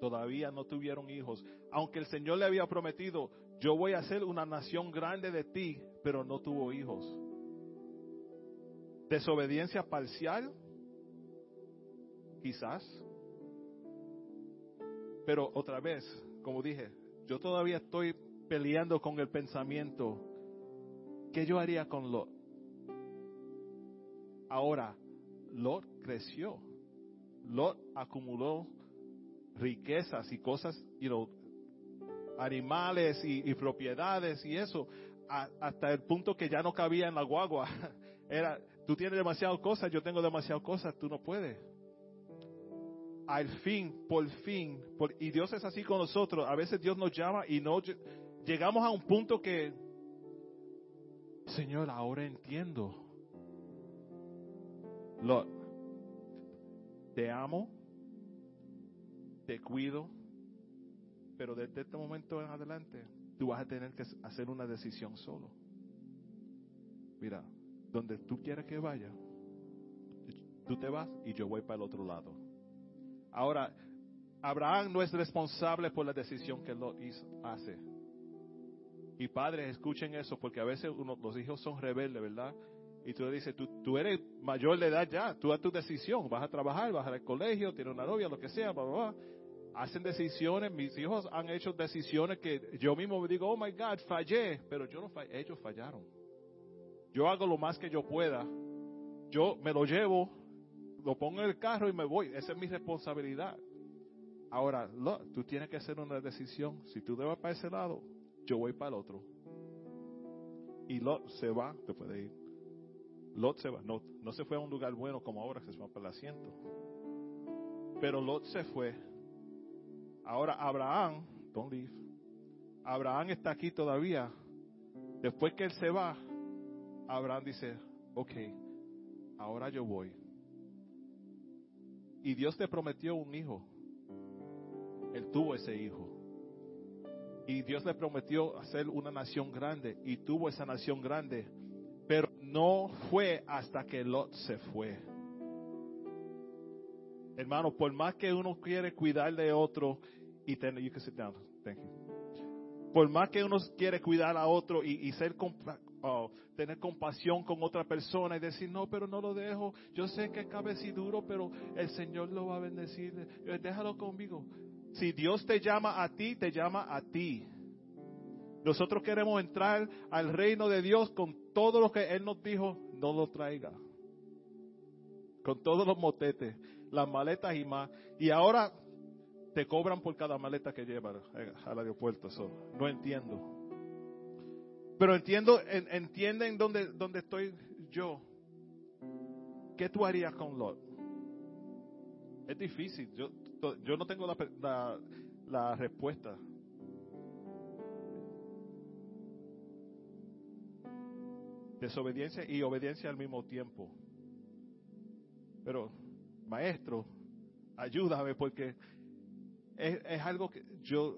Todavía 0.00 0.50
no 0.50 0.64
tuvieron 0.64 1.08
hijos. 1.08 1.44
Aunque 1.70 2.00
el 2.00 2.06
Señor 2.06 2.38
le 2.38 2.46
había 2.46 2.66
prometido, 2.66 3.30
yo 3.60 3.76
voy 3.76 3.92
a 3.92 3.98
hacer 3.98 4.24
una 4.24 4.46
nación 4.46 4.90
grande 4.90 5.30
de 5.30 5.44
ti, 5.44 5.80
pero 6.02 6.24
no 6.24 6.40
tuvo 6.40 6.72
hijos. 6.72 7.04
Desobediencia 9.08 9.82
parcial, 9.82 10.52
quizás. 12.42 12.82
Pero 15.26 15.50
otra 15.54 15.80
vez, 15.80 16.04
como 16.42 16.62
dije, 16.62 16.90
yo 17.26 17.40
todavía 17.40 17.78
estoy 17.78 18.14
peleando 18.48 19.00
con 19.00 19.18
el 19.20 19.28
pensamiento. 19.28 20.18
¿Qué 21.32 21.44
yo 21.44 21.58
haría 21.58 21.88
con 21.88 22.10
Lot? 22.10 22.28
Ahora, 24.48 24.96
Lot 25.52 25.84
creció. 26.02 26.58
Lot 27.44 27.78
acumuló 27.94 28.66
riquezas 29.56 30.30
y 30.32 30.38
cosas, 30.38 30.74
you 31.00 31.08
know, 31.08 31.28
animales 32.38 33.20
y, 33.24 33.54
propiedades 33.54 34.44
y 34.44 34.56
eso, 34.56 34.88
hasta 35.28 35.92
el 35.92 36.00
punto 36.02 36.36
que 36.36 36.48
ya 36.48 36.62
no 36.62 36.72
cabía 36.72 37.08
en 37.08 37.14
la 37.14 37.22
guagua. 37.22 37.68
Era, 38.30 38.58
tú 38.86 38.94
tienes 38.94 39.16
demasiadas 39.16 39.58
cosas, 39.60 39.90
yo 39.90 40.02
tengo 40.02 40.22
demasiadas 40.22 40.62
cosas, 40.62 40.94
tú 40.98 41.08
no 41.08 41.20
puedes. 41.20 41.58
Al 43.26 43.48
fin, 43.60 44.06
por 44.08 44.26
fin, 44.42 44.82
y 45.20 45.30
Dios 45.30 45.52
es 45.52 45.64
así 45.64 45.84
con 45.84 45.98
nosotros, 45.98 46.46
a 46.48 46.54
veces 46.54 46.80
Dios 46.80 46.96
nos 46.96 47.12
llama 47.12 47.44
y 47.46 47.60
no 47.60 47.82
llegamos 48.46 48.82
a 48.82 48.90
un 48.90 49.02
punto 49.02 49.40
que, 49.40 49.72
Señor, 51.48 51.90
ahora 51.90 52.24
entiendo. 52.24 52.94
Te 57.14 57.30
amo, 57.30 57.68
te 59.44 59.60
cuido, 59.60 60.08
pero 61.38 61.54
desde 61.54 61.82
este 61.82 61.96
momento 61.96 62.42
en 62.42 62.50
adelante, 62.50 63.00
tú 63.38 63.46
vas 63.46 63.60
a 63.60 63.64
tener 63.64 63.92
que 63.92 64.02
hacer 64.24 64.50
una 64.50 64.66
decisión 64.66 65.16
solo. 65.16 65.48
Mira, 67.20 67.44
donde 67.92 68.18
tú 68.18 68.42
quieras 68.42 68.64
que 68.64 68.76
vaya, 68.76 69.10
tú 70.66 70.76
te 70.76 70.88
vas 70.88 71.08
y 71.24 71.32
yo 71.32 71.46
voy 71.46 71.62
para 71.62 71.76
el 71.76 71.82
otro 71.82 72.04
lado. 72.04 72.34
Ahora, 73.30 73.72
Abraham 74.42 74.92
no 74.92 75.00
es 75.00 75.12
responsable 75.12 75.92
por 75.92 76.04
la 76.04 76.12
decisión 76.12 76.64
que 76.64 76.74
lo 76.74 76.96
hace. 77.44 77.78
Y 79.16 79.28
padres, 79.28 79.70
escuchen 79.70 80.14
eso, 80.16 80.38
porque 80.38 80.60
a 80.60 80.64
veces 80.64 80.90
uno, 80.90 81.16
los 81.22 81.36
hijos 81.38 81.60
son 81.60 81.80
rebeldes, 81.80 82.20
¿verdad? 82.20 82.52
Y 83.06 83.14
tú 83.14 83.24
le 83.24 83.32
dices, 83.32 83.54
tú, 83.54 83.82
tú 83.82 83.96
eres 83.96 84.20
mayor 84.42 84.78
de 84.78 84.88
edad 84.88 85.08
ya, 85.08 85.34
tú 85.34 85.52
haz 85.52 85.60
tu 85.60 85.70
decisión, 85.70 86.28
vas 86.28 86.42
a 86.42 86.48
trabajar, 86.48 86.92
vas 86.92 87.06
al 87.06 87.22
colegio, 87.22 87.72
tienes 87.72 87.94
una 87.94 88.04
novia, 88.04 88.28
lo 88.28 88.38
que 88.38 88.48
sea, 88.48 88.72
bla, 88.72 88.82
bla, 88.82 89.12
bla 89.12 89.37
hacen 89.78 90.02
decisiones, 90.02 90.72
mis 90.72 90.96
hijos 90.98 91.28
han 91.30 91.48
hecho 91.50 91.72
decisiones 91.72 92.38
que 92.38 92.76
yo 92.80 92.96
mismo 92.96 93.20
me 93.20 93.28
digo, 93.28 93.48
oh 93.48 93.56
my 93.56 93.70
God, 93.70 93.98
fallé, 94.08 94.60
pero 94.68 94.86
yo 94.86 95.00
no 95.00 95.08
fallé, 95.08 95.38
ellos 95.38 95.58
fallaron. 95.60 96.04
Yo 97.12 97.28
hago 97.28 97.46
lo 97.46 97.56
más 97.56 97.78
que 97.78 97.88
yo 97.88 98.02
pueda, 98.04 98.44
yo 99.30 99.56
me 99.62 99.72
lo 99.72 99.84
llevo, 99.84 100.28
lo 101.04 101.16
pongo 101.16 101.42
en 101.42 101.50
el 101.50 101.58
carro 101.58 101.88
y 101.88 101.92
me 101.92 102.04
voy, 102.04 102.32
esa 102.34 102.52
es 102.52 102.58
mi 102.58 102.66
responsabilidad. 102.66 103.56
Ahora, 104.50 104.90
tú 105.32 105.44
tienes 105.44 105.68
que 105.68 105.76
hacer 105.76 106.00
una 106.00 106.20
decisión, 106.20 106.82
si 106.86 107.00
tú 107.00 107.14
debes 107.14 107.38
para 107.38 107.54
ese 107.54 107.70
lado, 107.70 108.02
yo 108.46 108.58
voy 108.58 108.72
para 108.72 108.88
el 108.88 108.94
otro. 108.94 109.22
Y 110.88 110.98
Lot 110.98 111.28
se 111.28 111.50
va, 111.50 111.76
te 111.86 111.94
puede 111.94 112.22
ir. 112.22 112.32
Lot 113.36 113.58
se 113.58 113.68
va, 113.68 113.80
no, 113.82 114.02
no 114.22 114.32
se 114.32 114.44
fue 114.44 114.56
a 114.56 114.60
un 114.60 114.70
lugar 114.70 114.92
bueno 114.94 115.22
como 115.22 115.40
ahora, 115.40 115.60
que 115.60 115.72
se 115.72 115.78
va 115.78 115.86
para 115.86 116.08
el 116.08 116.16
asiento. 116.16 116.52
Pero 118.00 118.20
Lot 118.20 118.44
se 118.46 118.64
fue 118.64 118.94
Ahora 120.28 120.52
Abraham, 120.60 121.24
don't 121.54 121.72
leave. 121.72 121.90
Abraham 122.84 123.30
está 123.30 123.50
aquí 123.50 123.70
todavía. 123.70 124.30
Después 125.22 125.54
que 125.54 125.64
él 125.64 125.72
se 125.72 125.88
va, 125.88 126.18
Abraham 127.08 127.44
dice, 127.44 127.74
ok, 128.14 128.30
ahora 129.38 129.70
yo 129.70 129.86
voy. 129.86 130.12
Y 132.22 132.34
Dios 132.34 132.58
te 132.58 132.68
prometió 132.68 133.14
un 133.14 133.34
hijo. 133.34 133.62
Él 135.14 135.30
tuvo 135.30 135.54
ese 135.54 135.74
hijo. 135.74 136.06
Y 137.46 137.62
Dios 137.62 137.82
le 137.86 137.94
prometió 137.94 138.58
hacer 138.58 138.86
una 138.86 139.10
nación 139.10 139.50
grande. 139.50 139.96
Y 140.04 140.18
tuvo 140.18 140.50
esa 140.50 140.66
nación 140.66 141.00
grande. 141.00 141.48
Pero 142.06 142.28
no 142.42 142.90
fue 143.08 143.44
hasta 143.46 143.82
que 143.84 144.04
Lot 144.04 144.30
se 144.34 144.58
fue. 144.58 144.98
Hermano, 147.38 147.70
por 147.70 147.92
más 147.92 148.16
que 148.16 148.30
uno 148.32 148.60
quiere 148.60 148.92
cuidar 148.92 149.34
de 149.34 149.52
otro 149.52 150.00
y 150.48 150.56
tener, 150.56 150.82
you 150.82 150.90
can 150.90 151.02
sit 151.02 151.14
down, 151.14 151.34
thank 151.62 151.76
you. 151.76 152.92
Por 152.94 153.06
más 153.10 153.28
que 153.28 153.44
uno 153.44 153.58
quiere 153.76 154.00
cuidar 154.00 154.34
a 154.34 154.46
otro 154.46 154.82
y, 154.82 154.92
y 155.06 155.12
ser 155.12 155.36
oh, 156.00 156.32
tener 156.56 156.78
compasión 156.78 157.44
con 157.44 157.62
otra 157.62 157.84
persona 157.84 158.38
y 158.38 158.40
decir, 158.40 158.70
no, 158.70 158.88
pero 158.88 159.06
no 159.06 159.20
lo 159.20 159.34
dejo. 159.34 159.74
Yo 159.92 160.08
sé 160.08 160.30
que 160.30 160.40
es 160.40 160.94
duro, 160.94 161.22
pero 161.26 161.50
el 161.76 161.90
Señor 161.90 162.30
lo 162.30 162.46
va 162.46 162.56
a 162.56 162.60
bendecir. 162.60 163.12
Eh, 163.44 163.58
déjalo 163.62 163.98
conmigo. 163.98 164.46
Si 164.94 165.12
Dios 165.12 165.44
te 165.44 165.60
llama 165.60 166.02
a 166.02 166.08
ti, 166.08 166.34
te 166.34 166.50
llama 166.50 166.86
a 166.88 167.02
ti. 167.02 167.46
Nosotros 168.64 169.02
queremos 169.02 169.38
entrar 169.38 169.86
al 170.10 170.32
reino 170.32 170.66
de 170.66 170.80
Dios 170.80 171.10
con 171.10 171.52
todo 171.52 171.78
lo 171.78 171.92
que 171.92 172.08
Él 172.08 172.24
nos 172.24 172.42
dijo, 172.42 172.78
no 172.94 173.12
lo 173.12 173.28
traiga. 173.28 173.70
Con 175.44 175.62
todos 175.62 175.86
los 175.86 175.98
motetes, 175.98 176.56
las 176.90 177.06
maletas 177.06 177.54
y 177.54 177.66
más. 177.66 177.90
Y 178.18 178.30
ahora 178.30 178.72
te 179.54 179.66
cobran 179.66 180.00
por 180.00 180.16
cada 180.16 180.38
maleta 180.38 180.72
que 180.72 180.84
llevas 180.84 181.16
al 181.64 181.78
aeropuerto. 181.78 182.28
No 182.78 182.88
entiendo. 182.88 183.58
Pero 184.98 185.14
entiendo, 185.14 185.60
entienden 185.68 186.58
dónde, 186.58 186.86
dónde 186.86 187.20
estoy 187.20 187.54
yo. 187.90 188.20
¿Qué 189.76 189.88
tú 189.88 190.04
harías 190.04 190.34
con 190.34 190.58
Lot? 190.58 190.78
Es 192.48 192.58
difícil. 192.58 193.14
Yo, 193.14 193.30
yo 193.84 193.96
no 193.96 194.06
tengo 194.06 194.26
la, 194.26 194.36
la, 194.60 194.98
la 195.48 195.76
respuesta. 195.76 196.36
Desobediencia 201.80 202.44
y 202.50 202.60
obediencia 202.62 203.08
al 203.08 203.16
mismo 203.16 203.44
tiempo. 203.44 203.88
Pero, 205.64 205.92
maestro, 206.48 207.04
ayúdame 207.76 208.34
porque 208.34 208.74
es, 209.78 210.20
algo 210.22 210.50
que 210.50 210.62
yo 210.82 211.16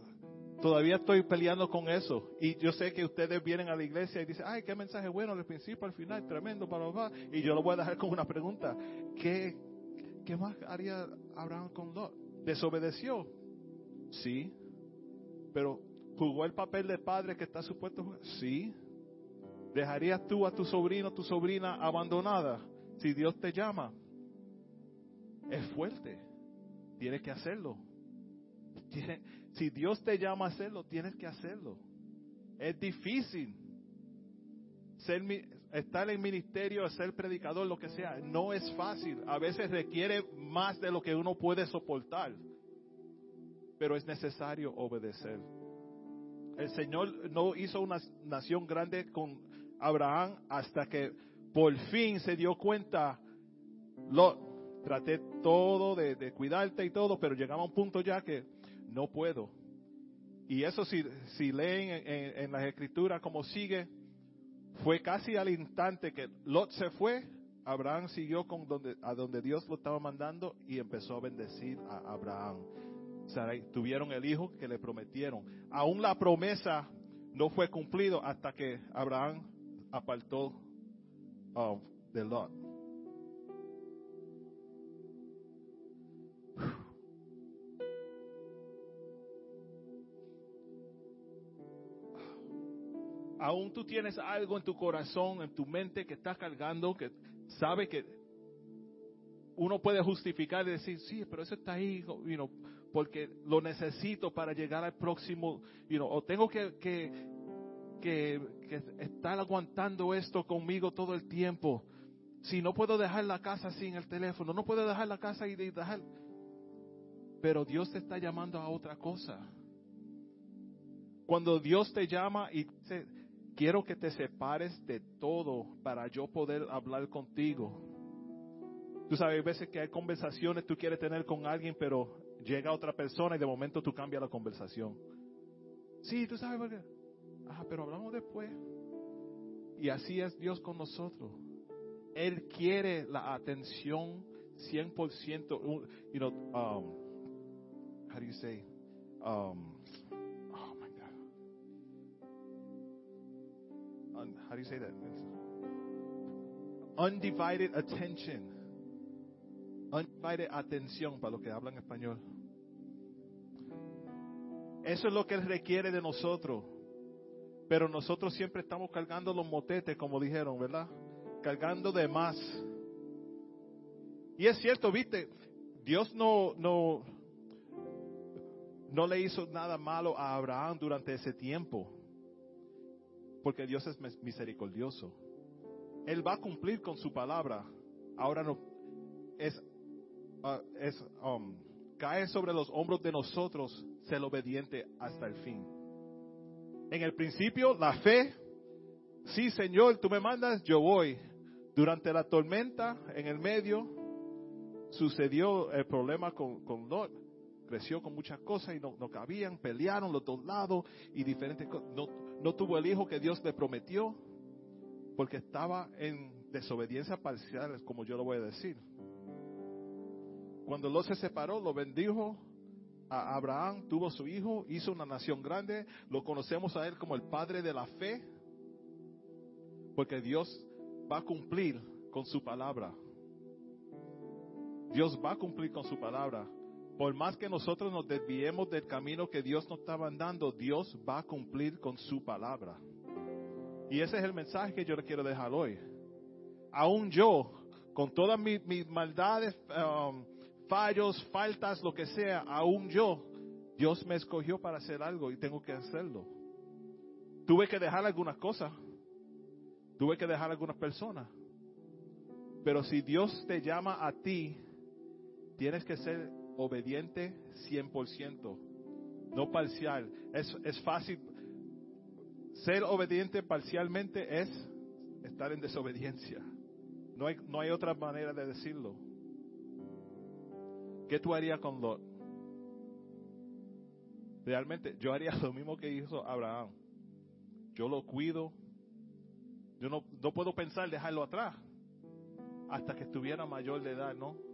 todavía 0.60 0.96
estoy 0.96 1.22
peleando 1.22 1.68
con 1.68 1.88
eso. 1.88 2.30
Y 2.40 2.56
yo 2.58 2.72
sé 2.72 2.92
que 2.92 3.04
ustedes 3.04 3.42
vienen 3.42 3.68
a 3.68 3.76
la 3.76 3.82
iglesia 3.82 4.20
y 4.22 4.26
dicen, 4.26 4.44
ay, 4.46 4.62
qué 4.62 4.74
mensaje 4.74 5.08
bueno 5.08 5.32
al 5.32 5.44
principio, 5.44 5.86
al 5.86 5.94
final, 5.94 6.26
tremendo, 6.26 6.68
para 6.68 6.84
los 6.84 7.12
Y 7.32 7.42
yo 7.42 7.54
lo 7.54 7.62
voy 7.62 7.74
a 7.74 7.76
dejar 7.78 7.96
con 7.96 8.10
una 8.10 8.26
pregunta. 8.26 8.76
¿Qué, 9.16 9.56
qué 10.24 10.36
más 10.36 10.56
haría 10.66 11.06
Abraham 11.36 11.70
con 11.70 11.94
Lot? 11.94 12.14
¿Desobedeció? 12.44 13.26
Sí. 14.10 14.52
Pero 15.54 15.80
¿jugó 16.18 16.44
el 16.44 16.52
papel 16.52 16.86
de 16.86 16.98
padre 16.98 17.36
que 17.36 17.44
está 17.44 17.62
supuesto? 17.62 18.18
Sí. 18.40 18.74
¿Dejarías 19.74 20.26
tú 20.26 20.46
a 20.46 20.50
tu 20.50 20.64
sobrino, 20.64 21.12
tu 21.12 21.22
sobrina 21.22 21.74
abandonada 21.76 22.60
si 22.98 23.14
Dios 23.14 23.38
te 23.40 23.52
llama? 23.52 23.92
Es 25.50 25.64
fuerte. 25.68 26.18
Tienes 26.98 27.22
que 27.22 27.30
hacerlo. 27.30 27.76
Si 29.52 29.70
Dios 29.70 30.02
te 30.04 30.18
llama 30.18 30.46
a 30.46 30.48
hacerlo, 30.48 30.84
tienes 30.84 31.14
que 31.16 31.26
hacerlo. 31.26 31.78
Es 32.58 32.78
difícil. 32.78 33.54
Ser, 34.98 35.22
estar 35.72 36.10
en 36.10 36.20
ministerio, 36.20 36.88
ser 36.90 37.14
predicador, 37.14 37.66
lo 37.66 37.78
que 37.78 37.88
sea, 37.90 38.18
no 38.22 38.52
es 38.52 38.70
fácil. 38.72 39.18
A 39.26 39.38
veces 39.38 39.70
requiere 39.70 40.22
más 40.36 40.80
de 40.80 40.90
lo 40.90 41.00
que 41.00 41.14
uno 41.14 41.34
puede 41.34 41.66
soportar. 41.66 42.34
Pero 43.78 43.96
es 43.96 44.04
necesario 44.04 44.72
obedecer. 44.74 45.40
El 46.58 46.68
Señor 46.70 47.30
no 47.30 47.56
hizo 47.56 47.80
una 47.80 47.98
nación 48.24 48.66
grande 48.66 49.10
con 49.10 49.40
Abraham 49.78 50.36
hasta 50.48 50.86
que 50.86 51.10
por 51.54 51.74
fin 51.90 52.20
se 52.20 52.36
dio 52.36 52.54
cuenta, 52.54 53.18
lo 54.10 54.82
traté 54.84 55.18
todo 55.42 55.94
de, 55.94 56.32
cuidarte 56.32 56.84
y 56.84 56.90
todo, 56.90 57.18
pero 57.18 57.34
llegaba 57.34 57.62
a 57.62 57.66
un 57.66 57.72
punto 57.72 58.00
ya 58.00 58.20
que 58.22 58.44
no 58.92 59.08
puedo. 59.08 59.50
Y 60.48 60.64
eso 60.64 60.84
si, 60.84 61.04
si 61.36 61.52
leen 61.52 62.02
en, 62.06 62.52
las 62.52 62.64
escrituras 62.64 63.20
como 63.20 63.44
sigue, 63.44 63.88
fue 64.82 65.00
casi 65.00 65.36
al 65.36 65.48
instante 65.48 66.12
que 66.12 66.28
Lot 66.44 66.72
se 66.72 66.90
fue, 66.90 67.24
Abraham 67.64 68.08
siguió 68.08 68.46
con 68.46 68.66
donde, 68.66 68.96
a 69.02 69.14
donde 69.14 69.42
Dios 69.42 69.68
lo 69.68 69.76
estaba 69.76 70.00
mandando 70.00 70.56
y 70.66 70.78
empezó 70.78 71.16
a 71.16 71.20
bendecir 71.20 71.78
a 71.88 71.98
Abraham. 72.12 72.56
tuvieron 73.72 74.10
el 74.10 74.24
hijo 74.24 74.56
que 74.58 74.66
le 74.66 74.78
prometieron. 74.78 75.44
Aún 75.70 76.02
la 76.02 76.18
promesa 76.18 76.88
no 77.32 77.50
fue 77.50 77.68
cumplido 77.68 78.24
hasta 78.24 78.52
que 78.52 78.80
Abraham 78.92 79.46
apartó 79.92 80.60
um, 81.54 81.80
de 82.12 82.24
Lot. 82.24 82.59
Aún 93.40 93.72
tú 93.72 93.84
tienes 93.84 94.18
algo 94.18 94.56
en 94.56 94.64
tu 94.64 94.76
corazón, 94.76 95.42
en 95.42 95.54
tu 95.54 95.66
mente 95.66 96.06
que 96.06 96.14
estás 96.14 96.36
cargando, 96.36 96.96
que 96.96 97.10
sabe 97.58 97.88
que 97.88 98.04
uno 99.56 99.80
puede 99.80 100.00
justificar 100.02 100.66
y 100.68 100.72
decir, 100.72 101.00
sí, 101.00 101.24
pero 101.28 101.42
eso 101.42 101.54
está 101.54 101.72
ahí, 101.72 102.04
porque 102.92 103.30
lo 103.46 103.60
necesito 103.60 104.32
para 104.32 104.52
llegar 104.52 104.84
al 104.84 104.94
próximo, 104.94 105.62
o 106.00 106.22
tengo 106.22 106.48
que, 106.48 106.76
que 106.78 107.30
que, 108.00 108.40
estar 108.98 109.38
aguantando 109.38 110.14
esto 110.14 110.44
conmigo 110.46 110.92
todo 110.92 111.14
el 111.14 111.28
tiempo. 111.28 111.84
Si 112.42 112.62
no 112.62 112.72
puedo 112.72 112.96
dejar 112.96 113.24
la 113.24 113.40
casa 113.40 113.70
sin 113.72 113.94
el 113.94 114.08
teléfono, 114.08 114.52
no 114.52 114.64
puedo 114.64 114.86
dejar 114.86 115.06
la 115.06 115.18
casa 115.18 115.46
y 115.46 115.54
dejar. 115.54 116.00
Pero 117.42 117.64
Dios 117.64 117.90
te 117.92 117.98
está 117.98 118.18
llamando 118.18 118.58
a 118.58 118.68
otra 118.68 118.96
cosa. 118.96 119.38
Cuando 121.26 121.60
Dios 121.60 121.92
te 121.92 122.06
llama 122.06 122.50
y 122.52 122.64
dice, 122.64 123.06
quiero 123.56 123.84
que 123.84 123.96
te 123.96 124.10
separes 124.10 124.84
de 124.86 125.00
todo 125.18 125.66
para 125.82 126.06
yo 126.08 126.26
poder 126.26 126.66
hablar 126.70 127.08
contigo. 127.08 127.90
Tú 129.08 129.16
sabes, 129.16 129.36
hay 129.36 129.42
veces 129.42 129.68
que 129.68 129.80
hay 129.80 129.88
conversaciones 129.88 130.66
tú 130.66 130.76
quieres 130.76 130.98
tener 130.98 131.24
con 131.24 131.46
alguien, 131.46 131.76
pero 131.78 132.16
llega 132.44 132.72
otra 132.72 132.92
persona 132.92 133.36
y 133.36 133.38
de 133.38 133.46
momento 133.46 133.82
tú 133.82 133.92
cambias 133.92 134.22
la 134.22 134.28
conversación. 134.28 134.96
Sí, 136.02 136.26
tú 136.26 136.36
sabes 136.36 136.58
por 136.58 136.70
qué. 136.70 136.80
Ah, 137.48 137.64
pero 137.68 137.82
hablamos 137.82 138.12
después. 138.12 138.50
Y 139.78 139.88
así 139.88 140.20
es 140.20 140.38
Dios 140.38 140.60
con 140.60 140.78
nosotros. 140.78 141.32
Él 142.14 142.48
quiere 142.48 143.04
la 143.06 143.34
atención 143.34 144.24
100%. 144.70 145.48
You 146.12 146.18
know, 146.18 146.30
um, 146.54 148.10
how 148.12 148.18
do 148.18 148.26
you 148.26 148.32
say? 148.34 148.64
Um, 149.24 149.79
how 154.48 154.54
do 154.54 154.58
you 154.58 154.64
say 154.64 154.78
that? 154.78 154.92
Undivided 156.98 157.74
attention. 157.74 158.42
Undivided 159.92 160.48
atención 160.50 161.20
para 161.20 161.32
los 161.32 161.40
que 161.40 161.50
hablan 161.50 161.74
español. 161.78 162.18
Eso 164.84 165.08
es 165.08 165.14
lo 165.14 165.26
que 165.26 165.34
Él 165.34 165.46
requiere 165.46 165.90
de 165.90 166.00
nosotros. 166.00 166.64
Pero 167.68 167.88
nosotros 167.88 168.34
siempre 168.34 168.62
estamos 168.62 168.90
cargando 168.90 169.32
los 169.32 169.46
motetes, 169.46 169.96
como 169.96 170.18
dijeron, 170.18 170.58
¿verdad? 170.58 170.88
Cargando 171.42 171.92
de 171.92 172.08
más. 172.08 172.36
Y 174.36 174.46
es 174.46 174.58
cierto, 174.58 174.90
viste, 174.90 175.28
Dios 175.84 176.12
no, 176.14 176.54
no, 176.56 177.02
no 178.90 179.06
le 179.06 179.20
hizo 179.20 179.46
nada 179.46 179.78
malo 179.78 180.18
a 180.18 180.34
Abraham 180.34 180.78
durante 180.78 181.14
ese 181.14 181.32
tiempo. 181.32 181.99
Porque 183.42 183.66
Dios 183.66 183.86
es 183.86 183.98
misericordioso. 184.22 185.14
Él 186.06 186.26
va 186.26 186.34
a 186.34 186.40
cumplir 186.40 186.80
con 186.80 186.96
su 186.96 187.12
palabra. 187.12 187.64
Ahora 188.16 188.42
no 188.42 188.58
es, 189.38 189.62
ah, 190.42 190.60
es 190.78 191.02
um, 191.22 191.56
cae 191.98 192.26
sobre 192.28 192.52
los 192.52 192.68
hombros 192.70 193.02
de 193.02 193.12
nosotros 193.12 193.86
ser 194.04 194.22
obediente 194.22 194.86
hasta 194.98 195.26
el 195.26 195.34
fin. 195.36 195.66
En 196.90 197.02
el 197.02 197.14
principio, 197.14 197.74
la 197.74 197.94
fe. 198.00 198.34
Sí, 199.26 199.50
Señor, 199.50 199.98
tú 199.98 200.10
me 200.10 200.20
mandas, 200.20 200.62
yo 200.64 200.80
voy. 200.80 201.16
Durante 201.74 202.12
la 202.12 202.24
tormenta, 202.24 202.98
en 203.14 203.26
el 203.26 203.38
medio, 203.38 203.86
sucedió 204.90 205.70
el 205.72 205.86
problema 205.86 206.32
con, 206.32 206.64
con 206.64 206.88
Lot. 206.88 207.10
Creció 207.66 208.02
con 208.02 208.14
muchas 208.14 208.40
cosas 208.40 208.74
y 208.74 208.80
no, 208.80 208.96
no 208.98 209.08
cabían, 209.08 209.58
pelearon 209.58 210.12
los 210.12 210.24
dos 210.24 210.44
lados 210.44 210.84
y 211.14 211.22
diferentes 211.22 211.68
cosas. 211.68 211.88
No, 211.94 212.08
no 212.42 212.54
tuvo 212.54 212.78
el 212.78 212.86
hijo 212.86 213.06
que 213.06 213.20
Dios 213.20 213.42
le 213.44 213.52
prometió 213.52 214.14
porque 215.16 215.38
estaba 215.38 215.88
en 215.98 216.50
desobediencia 216.50 217.16
parcial, 217.16 217.82
como 217.84 218.04
yo 218.04 218.16
lo 218.16 218.24
voy 218.24 218.38
a 218.38 218.40
decir. 218.40 218.76
Cuando 220.66 220.88
Lot 220.88 221.06
se 221.06 221.16
separó, 221.16 221.60
lo 221.60 221.74
bendijo 221.74 222.36
Abraham 223.10 223.88
tuvo 223.88 224.08
su 224.10 224.26
hijo, 224.28 224.64
hizo 224.68 224.92
una 224.92 225.04
nación 225.04 225.42
grande, 225.42 225.84
lo 226.08 226.22
conocemos 226.22 226.76
a 226.76 226.86
él 226.86 226.96
como 226.96 227.16
el 227.16 227.22
padre 227.22 227.60
de 227.60 227.72
la 227.72 227.84
fe, 227.86 228.22
porque 229.96 230.20
Dios 230.20 230.48
va 231.10 231.18
a 231.18 231.22
cumplir 231.22 231.80
con 232.12 232.24
su 232.24 232.42
palabra. 232.42 232.94
Dios 234.92 235.18
va 235.24 235.32
a 235.32 235.36
cumplir 235.36 235.72
con 235.72 235.84
su 235.84 235.98
palabra. 235.98 236.48
Por 237.00 237.14
más 237.14 237.34
que 237.34 237.48
nosotros 237.48 237.90
nos 237.90 238.06
desviemos 238.06 238.68
del 238.68 238.86
camino 238.86 239.26
que 239.26 239.40
Dios 239.40 239.66
nos 239.70 239.78
está 239.78 239.96
mandando, 239.96 240.52
Dios 240.52 240.94
va 241.08 241.20
a 241.20 241.22
cumplir 241.22 241.80
con 241.80 241.96
su 241.96 242.22
palabra. 242.22 242.78
Y 243.90 244.02
ese 244.02 244.18
es 244.18 244.22
el 244.22 244.34
mensaje 244.34 244.74
que 244.74 244.84
yo 244.84 244.94
le 244.94 245.04
quiero 245.06 245.22
dejar 245.22 245.50
hoy. 245.50 245.78
Aún 246.70 247.10
yo, 247.10 247.52
con 247.94 248.12
todas 248.12 248.38
mis, 248.38 248.86
maldades, 248.86 249.56
um, 249.70 250.26
fallos, 250.68 251.24
faltas, 251.32 251.82
lo 251.82 251.94
que 251.94 252.04
sea, 252.04 252.40
aún 252.40 252.90
yo, 252.90 253.24
Dios 253.78 254.04
me 254.04 254.16
escogió 254.16 254.60
para 254.60 254.76
hacer 254.76 255.02
algo 255.02 255.30
y 255.30 255.38
tengo 255.38 255.62
que 255.62 255.72
hacerlo. 255.72 256.26
Tuve 257.46 257.66
que 257.66 257.78
dejar 257.78 258.04
algunas 258.04 258.36
cosas. 258.36 258.74
Tuve 259.98 260.18
que 260.18 260.26
dejar 260.26 260.50
algunas 260.50 260.76
personas. 260.76 261.26
Pero 262.62 262.84
si 262.84 263.00
Dios 263.00 263.46
te 263.48 263.62
llama 263.62 264.06
a 264.06 264.12
ti, 264.12 264.54
tienes 265.56 265.82
que 265.82 265.96
ser 265.96 266.39
obediente 266.60 267.32
100%, 267.70 268.58
no 269.34 269.50
parcial. 269.50 270.10
Es, 270.34 270.54
es 270.64 270.80
fácil. 270.82 271.18
Ser 272.64 272.82
obediente 272.84 273.42
parcialmente 273.42 274.40
es 274.40 274.48
estar 275.24 275.52
en 275.52 275.60
desobediencia. 275.60 276.38
No 277.16 277.26
hay, 277.26 277.36
no 277.48 277.60
hay 277.60 277.70
otra 277.70 277.94
manera 277.94 278.32
de 278.32 278.46
decirlo. 278.46 278.94
¿Qué 281.08 281.18
tú 281.18 281.34
harías 281.34 281.58
con 281.60 281.80
Lot? 281.80 282.00
Realmente 284.44 284.96
yo 284.98 285.12
haría 285.12 285.34
lo 285.42 285.52
mismo 285.52 285.76
que 285.76 285.90
hizo 285.90 286.26
Abraham. 286.26 286.70
Yo 287.74 287.88
lo 287.88 288.04
cuido. 288.04 288.52
Yo 289.80 289.88
no, 289.88 290.04
no 290.22 290.32
puedo 290.32 290.54
pensar 290.54 290.90
dejarlo 290.90 291.22
atrás 291.22 291.56
hasta 292.68 292.94
que 292.94 293.04
estuviera 293.04 293.46
mayor 293.46 293.82
de 293.82 293.92
edad, 293.92 294.14
¿no? 294.14 294.49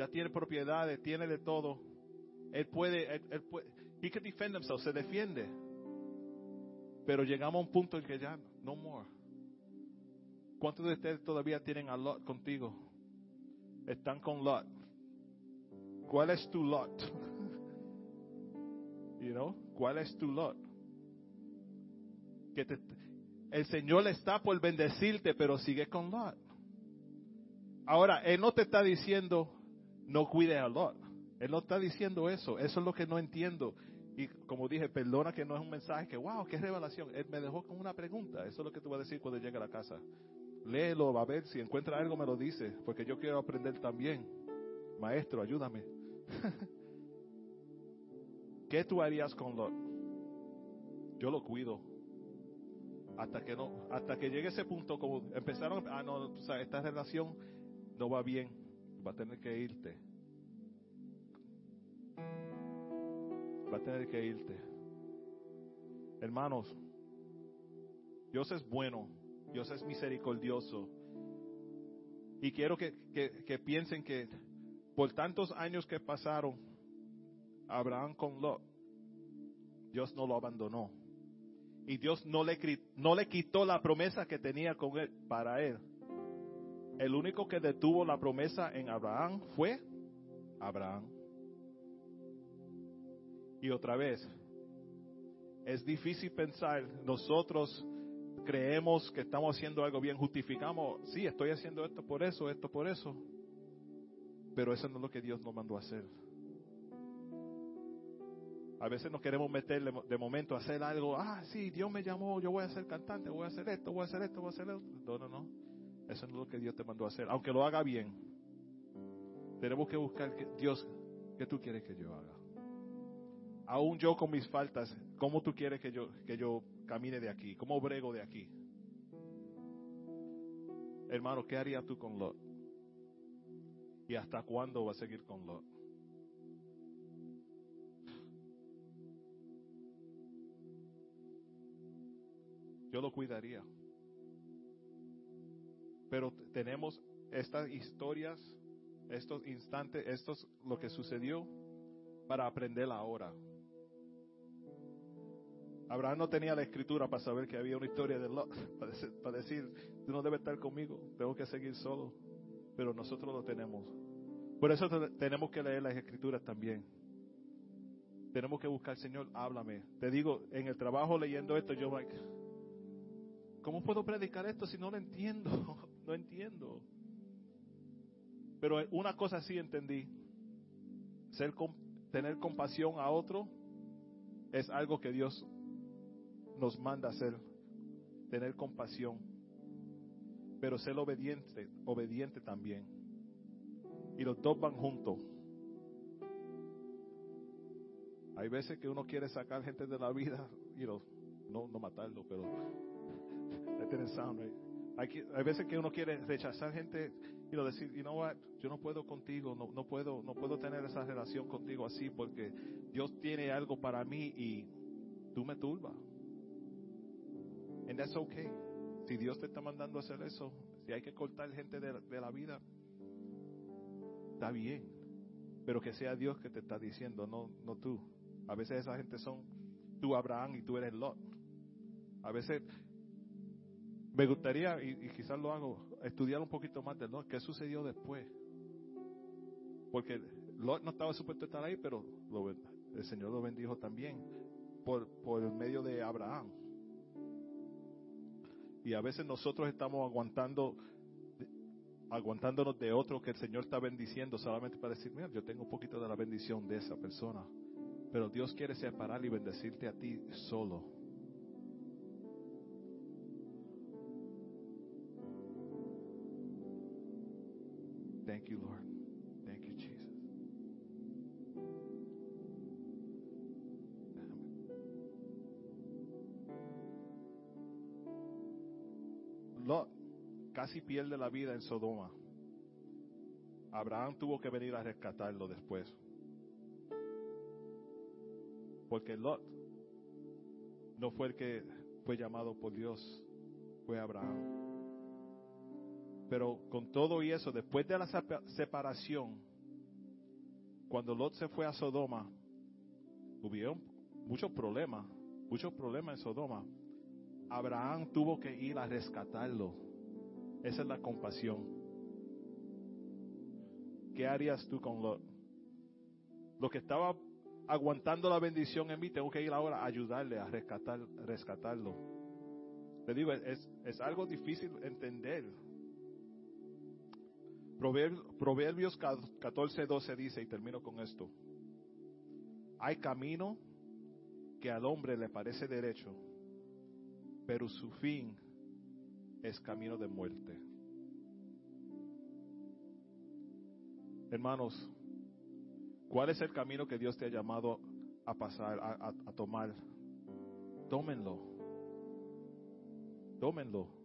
Ya 0.00 0.08
tiene 0.08 0.30
propiedades, 0.30 1.02
tiene 1.02 1.26
de 1.26 1.36
todo. 1.36 1.78
Él 2.54 2.66
puede, 2.68 3.16
él, 3.16 3.42
puede, 3.42 3.66
he 4.00 4.10
can 4.10 4.22
defend 4.22 4.56
himself, 4.56 4.80
se 4.80 4.94
defiende. 4.94 5.46
Pero 7.04 7.22
llegamos 7.22 7.56
a 7.56 7.66
un 7.66 7.70
punto 7.70 7.98
en 7.98 8.04
que 8.04 8.18
ya, 8.18 8.38
no 8.62 8.76
more. 8.76 9.06
¿Cuántos 10.58 10.86
de 10.86 10.94
ustedes 10.94 11.22
todavía 11.22 11.62
tienen 11.62 11.90
a 11.90 11.98
Lot 11.98 12.24
contigo? 12.24 12.74
Están 13.86 14.20
con 14.20 14.42
Lot. 14.42 14.64
¿Cuál 16.08 16.30
es 16.30 16.48
tu 16.48 16.64
Lot? 16.64 16.98
you 19.20 19.32
know, 19.32 19.54
¿cuál 19.74 19.98
es 19.98 20.16
tu 20.16 20.28
Lot? 20.28 20.56
Que 22.54 22.64
te, 22.64 22.78
el 23.50 23.66
Señor 23.66 24.08
está 24.08 24.40
por 24.40 24.58
bendecirte, 24.62 25.34
pero 25.34 25.58
sigue 25.58 25.88
con 25.88 26.10
Lot. 26.10 26.38
Ahora, 27.84 28.22
Él 28.22 28.40
no 28.40 28.52
te 28.52 28.62
está 28.62 28.82
diciendo, 28.82 29.59
no 30.10 30.28
cuide 30.28 30.58
a 30.58 30.68
Lot. 30.68 30.96
Él 31.38 31.50
no 31.50 31.58
está 31.58 31.78
diciendo 31.78 32.28
eso. 32.28 32.58
Eso 32.58 32.80
es 32.80 32.86
lo 32.86 32.92
que 32.92 33.06
no 33.06 33.18
entiendo. 33.18 33.74
Y 34.16 34.26
como 34.46 34.68
dije, 34.68 34.88
perdona 34.88 35.32
que 35.32 35.44
no 35.44 35.54
es 35.54 35.60
un 35.60 35.70
mensaje 35.70 36.08
que, 36.08 36.16
wow, 36.16 36.44
qué 36.46 36.58
revelación. 36.58 37.14
Él 37.14 37.26
me 37.30 37.40
dejó 37.40 37.62
con 37.62 37.78
una 37.78 37.94
pregunta. 37.94 38.44
Eso 38.44 38.62
es 38.62 38.64
lo 38.64 38.72
que 38.72 38.80
tú 38.80 38.90
vas 38.90 39.00
a 39.00 39.04
decir 39.04 39.20
cuando 39.20 39.38
llegue 39.38 39.56
a 39.56 39.60
la 39.60 39.68
casa. 39.68 39.98
Léelo, 40.66 41.12
va 41.12 41.22
a 41.22 41.24
ver. 41.24 41.46
Si 41.46 41.60
encuentra 41.60 41.96
algo, 41.96 42.16
me 42.16 42.26
lo 42.26 42.36
dice. 42.36 42.72
Porque 42.84 43.04
yo 43.04 43.20
quiero 43.20 43.38
aprender 43.38 43.80
también. 43.80 44.26
Maestro, 45.00 45.42
ayúdame. 45.42 45.84
¿Qué 48.68 48.84
tú 48.84 49.00
harías 49.00 49.34
con 49.34 49.56
Lot? 49.56 49.72
Yo 51.18 51.30
lo 51.30 51.42
cuido. 51.44 51.80
Hasta 53.16 53.44
que 53.44 53.54
no, 53.54 53.86
hasta 53.90 54.18
que 54.18 54.30
llegue 54.30 54.48
ese 54.48 54.64
punto, 54.64 54.98
como 54.98 55.30
empezaron, 55.34 55.86
ah, 55.88 56.02
no, 56.02 56.36
o 56.36 56.40
sea, 56.40 56.60
esta 56.60 56.80
relación 56.80 57.36
no 57.98 58.08
va 58.08 58.22
bien, 58.22 58.48
va 59.06 59.12
a 59.12 59.14
tener 59.14 59.38
que 59.38 59.58
irte. 59.58 59.96
Va 63.72 63.76
a 63.76 63.82
tener 63.82 64.08
que 64.08 64.24
irte. 64.24 64.56
Hermanos, 66.20 66.74
Dios 68.32 68.50
es 68.52 68.68
bueno, 68.68 69.08
Dios 69.52 69.70
es 69.70 69.82
misericordioso. 69.84 70.88
Y 72.42 72.52
quiero 72.52 72.76
que, 72.76 72.94
que, 73.46 73.58
piensen 73.58 74.02
que 74.02 74.28
por 74.94 75.12
tantos 75.12 75.52
años 75.52 75.86
que 75.86 76.00
pasaron, 76.00 76.58
Abraham 77.68 78.14
con 78.14 78.40
Lot, 78.40 78.62
Dios 79.92 80.14
no 80.14 80.26
lo 80.26 80.36
abandonó. 80.36 80.90
Y 81.86 81.96
Dios 81.96 82.24
no 82.26 82.44
le, 82.44 82.58
no 82.96 83.14
le 83.14 83.26
quitó 83.28 83.64
la 83.64 83.80
promesa 83.82 84.26
que 84.26 84.38
tenía 84.38 84.74
con 84.74 84.98
él, 84.98 85.10
para 85.28 85.62
él 85.62 85.78
el 87.00 87.14
único 87.14 87.48
que 87.48 87.60
detuvo 87.60 88.04
la 88.04 88.18
promesa 88.20 88.70
en 88.74 88.90
Abraham 88.90 89.40
fue 89.56 89.80
Abraham. 90.60 91.06
Y 93.62 93.70
otra 93.70 93.96
vez, 93.96 94.28
es 95.64 95.82
difícil 95.82 96.30
pensar, 96.32 96.86
nosotros 97.06 97.86
creemos 98.44 99.10
que 99.12 99.22
estamos 99.22 99.56
haciendo 99.56 99.82
algo 99.82 99.98
bien, 99.98 100.18
justificamos, 100.18 101.00
sí, 101.14 101.24
estoy 101.24 101.48
haciendo 101.50 101.86
esto 101.86 102.02
por 102.02 102.22
eso, 102.22 102.50
esto 102.50 102.70
por 102.70 102.86
eso, 102.86 103.16
pero 104.54 104.74
eso 104.74 104.86
no 104.90 104.96
es 104.96 105.02
lo 105.02 105.10
que 105.10 105.22
Dios 105.22 105.40
nos 105.40 105.54
mandó 105.54 105.76
a 105.76 105.80
hacer. 105.80 106.04
A 108.78 108.88
veces 108.90 109.10
nos 109.10 109.22
queremos 109.22 109.50
meter 109.50 109.82
de 109.82 110.18
momento 110.18 110.54
a 110.54 110.58
hacer 110.58 110.82
algo, 110.82 111.16
ah, 111.16 111.42
sí, 111.44 111.70
Dios 111.70 111.90
me 111.90 112.02
llamó, 112.02 112.42
yo 112.42 112.50
voy 112.50 112.64
a 112.64 112.68
ser 112.68 112.86
cantante, 112.86 113.30
voy 113.30 113.44
a 113.44 113.46
hacer 113.46 113.66
esto, 113.70 113.90
voy 113.90 114.02
a 114.02 114.04
hacer 114.04 114.20
esto, 114.20 114.42
voy 114.42 114.48
a 114.48 114.50
hacer 114.50 114.68
esto. 114.68 114.82
No, 115.06 115.18
no, 115.18 115.28
no. 115.30 115.69
Eso 116.10 116.26
no 116.26 116.32
es 116.32 116.38
lo 116.40 116.48
que 116.48 116.58
Dios 116.58 116.74
te 116.74 116.82
mandó 116.82 117.04
a 117.04 117.08
hacer. 117.08 117.28
Aunque 117.30 117.52
lo 117.52 117.64
haga 117.64 117.84
bien, 117.84 118.12
tenemos 119.60 119.88
que 119.88 119.96
buscar 119.96 120.34
que 120.34 120.44
Dios, 120.58 120.84
¿qué 121.38 121.46
tú 121.46 121.60
quieres 121.60 121.84
que 121.84 121.94
yo 121.94 122.12
haga? 122.12 122.34
Aún 123.66 123.96
yo 123.96 124.16
con 124.16 124.28
mis 124.28 124.48
faltas, 124.48 124.92
¿cómo 125.18 125.40
tú 125.40 125.54
quieres 125.54 125.78
que 125.80 125.92
yo, 125.92 126.08
que 126.26 126.36
yo 126.36 126.64
camine 126.86 127.20
de 127.20 127.28
aquí? 127.28 127.54
¿Cómo 127.54 127.80
brego 127.80 128.12
de 128.12 128.22
aquí? 128.22 128.48
Hermano, 131.08 131.46
¿qué 131.46 131.56
harías 131.56 131.86
tú 131.86 131.96
con 131.96 132.18
Lot? 132.18 132.36
¿Y 134.08 134.16
hasta 134.16 134.42
cuándo 134.42 134.84
va 134.84 134.90
a 134.90 134.94
seguir 134.94 135.22
con 135.22 135.46
Lot? 135.46 135.64
Yo 142.90 143.00
lo 143.00 143.12
cuidaría. 143.12 143.62
Pero 146.10 146.32
tenemos 146.52 147.00
estas 147.30 147.70
historias, 147.70 148.38
estos 149.08 149.46
instantes, 149.46 150.06
esto 150.06 150.32
es 150.32 150.46
lo 150.64 150.78
que 150.78 150.90
sucedió 150.90 151.46
para 152.26 152.46
aprender 152.46 152.90
ahora. 152.90 153.32
Abraham 155.88 156.18
no 156.18 156.28
tenía 156.28 156.54
la 156.54 156.62
escritura 156.62 157.08
para 157.08 157.22
saber 157.22 157.48
que 157.48 157.56
había 157.56 157.76
una 157.76 157.86
historia 157.86 158.18
de 158.18 158.28
Lot, 158.28 158.48
para 159.22 159.36
decir, 159.36 159.72
tú 160.04 160.12
no 160.12 160.22
debes 160.22 160.40
estar 160.40 160.58
conmigo, 160.58 161.00
tengo 161.18 161.34
que 161.34 161.46
seguir 161.46 161.74
solo. 161.74 162.12
Pero 162.76 162.94
nosotros 162.94 163.34
lo 163.34 163.42
tenemos. 163.42 163.84
Por 164.60 164.70
eso 164.70 164.88
tenemos 165.18 165.50
que 165.50 165.62
leer 165.62 165.82
las 165.82 165.96
escrituras 165.96 166.42
también. 166.42 166.84
Tenemos 168.32 168.60
que 168.60 168.68
buscar, 168.68 168.96
Señor, 168.96 169.28
háblame. 169.34 169.82
Te 169.98 170.10
digo, 170.10 170.44
en 170.52 170.68
el 170.68 170.76
trabajo 170.76 171.18
leyendo 171.18 171.56
esto, 171.56 171.72
yo, 171.72 171.90
¿cómo 173.62 173.82
puedo 173.82 174.04
predicar 174.04 174.46
esto 174.46 174.66
si 174.66 174.78
no 174.78 174.90
lo 174.90 174.96
entiendo? 174.96 175.88
no 176.10 176.14
entiendo. 176.14 176.82
Pero 178.60 178.78
una 178.90 179.16
cosa 179.16 179.40
sí 179.42 179.56
entendí. 179.56 180.08
Ser, 181.30 181.54
tener 182.10 182.36
compasión 182.38 182.94
a 182.98 183.08
otro 183.10 183.48
es 184.50 184.68
algo 184.70 185.00
que 185.00 185.12
Dios 185.12 185.46
nos 186.58 186.78
manda 186.80 187.10
hacer. 187.10 187.38
Tener 188.28 188.56
compasión. 188.56 189.18
Pero 190.60 190.78
ser 190.78 190.98
obediente, 190.98 191.70
obediente 191.84 192.40
también. 192.40 192.84
Y 194.18 194.24
los 194.24 194.42
dos 194.42 194.58
van 194.58 194.72
juntos. 194.72 195.16
Hay 198.36 198.48
veces 198.48 198.78
que 198.78 198.88
uno 198.88 199.06
quiere 199.06 199.28
sacar 199.28 199.62
gente 199.62 199.86
de 199.86 199.98
la 199.98 200.10
vida 200.10 200.48
y 200.76 200.84
no, 201.50 201.68
no 201.68 201.78
matarlo, 201.78 202.24
pero 202.28 202.50
hay, 205.00 205.24
hay 205.34 205.44
veces 205.44 205.66
que 205.66 205.78
uno 205.78 205.90
quiere 205.90 206.18
rechazar 206.26 206.74
gente 206.74 207.10
y 207.50 207.56
lo 207.56 207.64
decir, 207.64 207.90
you 207.92 208.02
know 208.02 208.18
what, 208.18 208.36
yo 208.58 208.68
no 208.68 208.78
puedo 208.78 209.06
contigo, 209.06 209.54
no, 209.54 209.72
no 209.72 209.86
puedo, 209.86 210.22
no 210.22 210.34
puedo 210.34 210.58
tener 210.58 210.84
esa 210.84 211.04
relación 211.04 211.48
contigo 211.48 211.86
así 211.86 212.10
porque 212.10 212.52
Dios 212.92 213.10
tiene 213.20 213.50
algo 213.50 213.80
para 213.80 214.04
mí 214.04 214.26
y 214.36 214.68
tú 215.34 215.44
me 215.44 215.56
turbas. 215.56 215.96
And 217.88 217.96
that's 217.96 218.14
okay. 218.14 218.50
Si 219.06 219.16
Dios 219.16 219.40
te 219.40 219.46
está 219.46 219.62
mandando 219.62 219.98
a 219.98 220.00
hacer 220.00 220.20
eso, 220.22 220.52
si 220.84 220.92
hay 220.92 221.00
que 221.00 221.14
cortar 221.14 221.50
gente 221.52 221.80
de, 221.80 221.98
de 221.98 222.20
la 222.20 222.30
vida, 222.30 222.60
está 224.34 224.50
bien. 224.50 224.84
Pero 225.64 225.80
que 225.80 225.94
sea 225.94 226.14
Dios 226.14 226.38
que 226.40 226.50
te 226.50 226.58
está 226.58 226.78
diciendo, 226.78 227.26
no, 227.26 227.50
no 227.64 227.74
tú. 227.76 227.98
A 228.48 228.54
veces 228.54 228.80
esa 228.80 228.96
gente 228.96 229.16
son 229.16 229.42
tú 229.98 230.14
Abraham 230.14 230.56
y 230.56 230.62
tú 230.62 230.76
eres 230.76 230.92
Lot. 230.92 231.16
A 232.22 232.32
veces 232.32 232.62
me 234.14 234.26
gustaría, 234.26 234.82
y, 234.82 235.10
quizás 235.10 235.38
lo 235.38 235.52
hago, 235.52 235.78
estudiar 236.02 236.40
un 236.40 236.48
poquito 236.48 236.82
más 236.82 236.98
de 236.98 237.08
¿no? 237.08 237.26
qué 237.26 237.40
sucedió 237.40 237.82
después. 237.84 238.26
Porque 239.90 240.20
Lot 240.58 240.82
no 240.82 240.90
estaba 240.90 241.12
supuesto 241.12 241.44
estar 241.44 241.62
ahí, 241.64 241.76
pero 241.76 242.04
lo- 242.30 242.50
el 242.50 243.04
Señor 243.04 243.30
lo 243.30 243.40
bendijo 243.42 243.76
también 243.76 244.22
por, 244.84 245.06
por 245.22 245.42
el 245.42 245.52
medio 245.52 245.82
de 245.82 246.02
Abraham. 246.02 246.50
Y 248.84 248.94
a 248.94 249.00
veces 249.00 249.26
nosotros 249.26 249.68
estamos 249.68 250.08
aguantando, 250.10 250.76
aguantándonos 252.10 252.78
de 252.78 252.92
otro 252.92 253.20
que 253.20 253.30
el 253.30 253.36
Señor 253.36 253.64
está 253.64 253.78
bendiciendo 253.78 254.38
solamente 254.38 254.76
para 254.78 254.94
decir, 254.94 255.12
mira, 255.12 255.28
yo 255.28 255.42
tengo 255.44 255.62
un 255.64 255.70
poquito 255.70 256.00
de 256.00 256.08
la 256.08 256.16
bendición 256.16 256.66
de 256.66 256.78
esa 256.78 256.96
persona. 256.96 257.44
Pero 258.12 258.28
Dios 258.28 258.54
quiere 258.54 258.74
separar 258.74 259.24
y 259.24 259.28
bendecirte 259.28 259.86
a 259.86 259.92
ti 259.92 260.20
solo. 260.30 260.82
You, 268.50 268.58
Lord. 268.58 268.82
Thank 269.46 269.64
you, 269.64 269.74
Jesus. 269.76 270.00
Lot 279.64 279.88
casi 280.52 280.80
pierde 280.80 281.16
la 281.16 281.28
vida 281.30 281.54
en 281.54 281.60
Sodoma. 281.60 282.10
Abraham 283.72 284.16
tuvo 284.18 284.40
que 284.40 284.50
venir 284.50 284.74
a 284.74 284.82
rescatarlo 284.82 285.46
después. 285.46 285.86
Porque 288.88 289.16
Lot 289.16 289.40
no 290.98 291.12
fue 291.12 291.28
el 291.28 291.36
que 291.36 291.62
fue 292.04 292.16
llamado 292.16 292.54
por 292.54 292.74
Dios, 292.74 293.22
fue 293.86 294.00
Abraham. 294.00 294.59
Pero 296.30 296.60
con 296.70 296.92
todo 296.92 297.22
y 297.24 297.32
eso, 297.32 297.50
después 297.50 297.86
de 297.88 297.98
la 297.98 298.06
sepa- 298.06 298.40
separación, 298.56 299.36
cuando 300.88 301.12
Lot 301.12 301.34
se 301.34 301.48
fue 301.48 301.66
a 301.66 301.72
Sodoma, 301.72 302.30
hubieron 303.42 303.82
muchos 304.26 304.52
problemas, 304.52 305.04
muchos 305.50 305.74
problemas 305.74 306.18
en 306.18 306.22
Sodoma. 306.22 306.64
Abraham 307.50 308.12
tuvo 308.12 308.38
que 308.38 308.54
ir 308.54 308.78
a 308.78 308.86
rescatarlo. 308.86 309.74
Esa 310.62 310.82
es 310.82 310.88
la 310.88 310.98
compasión. 310.98 311.66
¿Qué 314.14 314.26
harías 314.28 314.64
tú 314.68 314.80
con 314.80 315.02
Lot? 315.02 315.20
Lo 316.60 316.70
que 316.70 316.78
estaba 316.78 317.16
aguantando 317.66 318.30
la 318.30 318.38
bendición 318.38 318.88
en 318.92 319.00
mí, 319.00 319.10
tengo 319.10 319.30
que 319.30 319.42
ir 319.42 319.52
ahora 319.52 319.82
a 319.82 319.86
ayudarle 319.86 320.38
a 320.38 320.46
rescatar, 320.46 321.00
rescatarlo. 321.26 321.96
Te 323.04 323.14
digo, 323.14 323.32
es, 323.32 323.68
es 323.84 324.00
algo 324.00 324.26
difícil 324.26 324.70
entender. 324.84 325.44
Prover- 327.80 328.22
Proverbios 328.38 328.98
14, 328.98 329.86
12 329.86 330.14
dice, 330.16 330.42
y 330.42 330.46
termino 330.46 330.82
con 330.82 331.00
esto. 331.00 331.30
Hay 332.78 332.96
camino 332.96 333.56
que 334.60 334.70
al 334.70 334.84
hombre 334.84 335.16
le 335.16 335.30
parece 335.30 335.66
derecho, 335.66 336.14
pero 337.46 337.68
su 337.68 337.90
fin 337.92 338.36
es 339.42 339.58
camino 339.60 339.96
de 339.96 340.08
muerte. 340.08 340.60
Hermanos, 344.30 344.88
¿cuál 346.08 346.28
es 346.28 346.40
el 346.42 346.52
camino 346.52 346.86
que 346.86 346.98
Dios 346.98 347.16
te 347.16 347.24
ha 347.24 347.28
llamado 347.28 347.80
a 348.26 348.34
pasar, 348.34 348.78
a, 348.78 348.92
a- 349.08 349.14
a 349.26 349.32
tomar? 349.32 349.74
Tómenlo. 350.90 351.38
Tómenlo. 353.40 353.99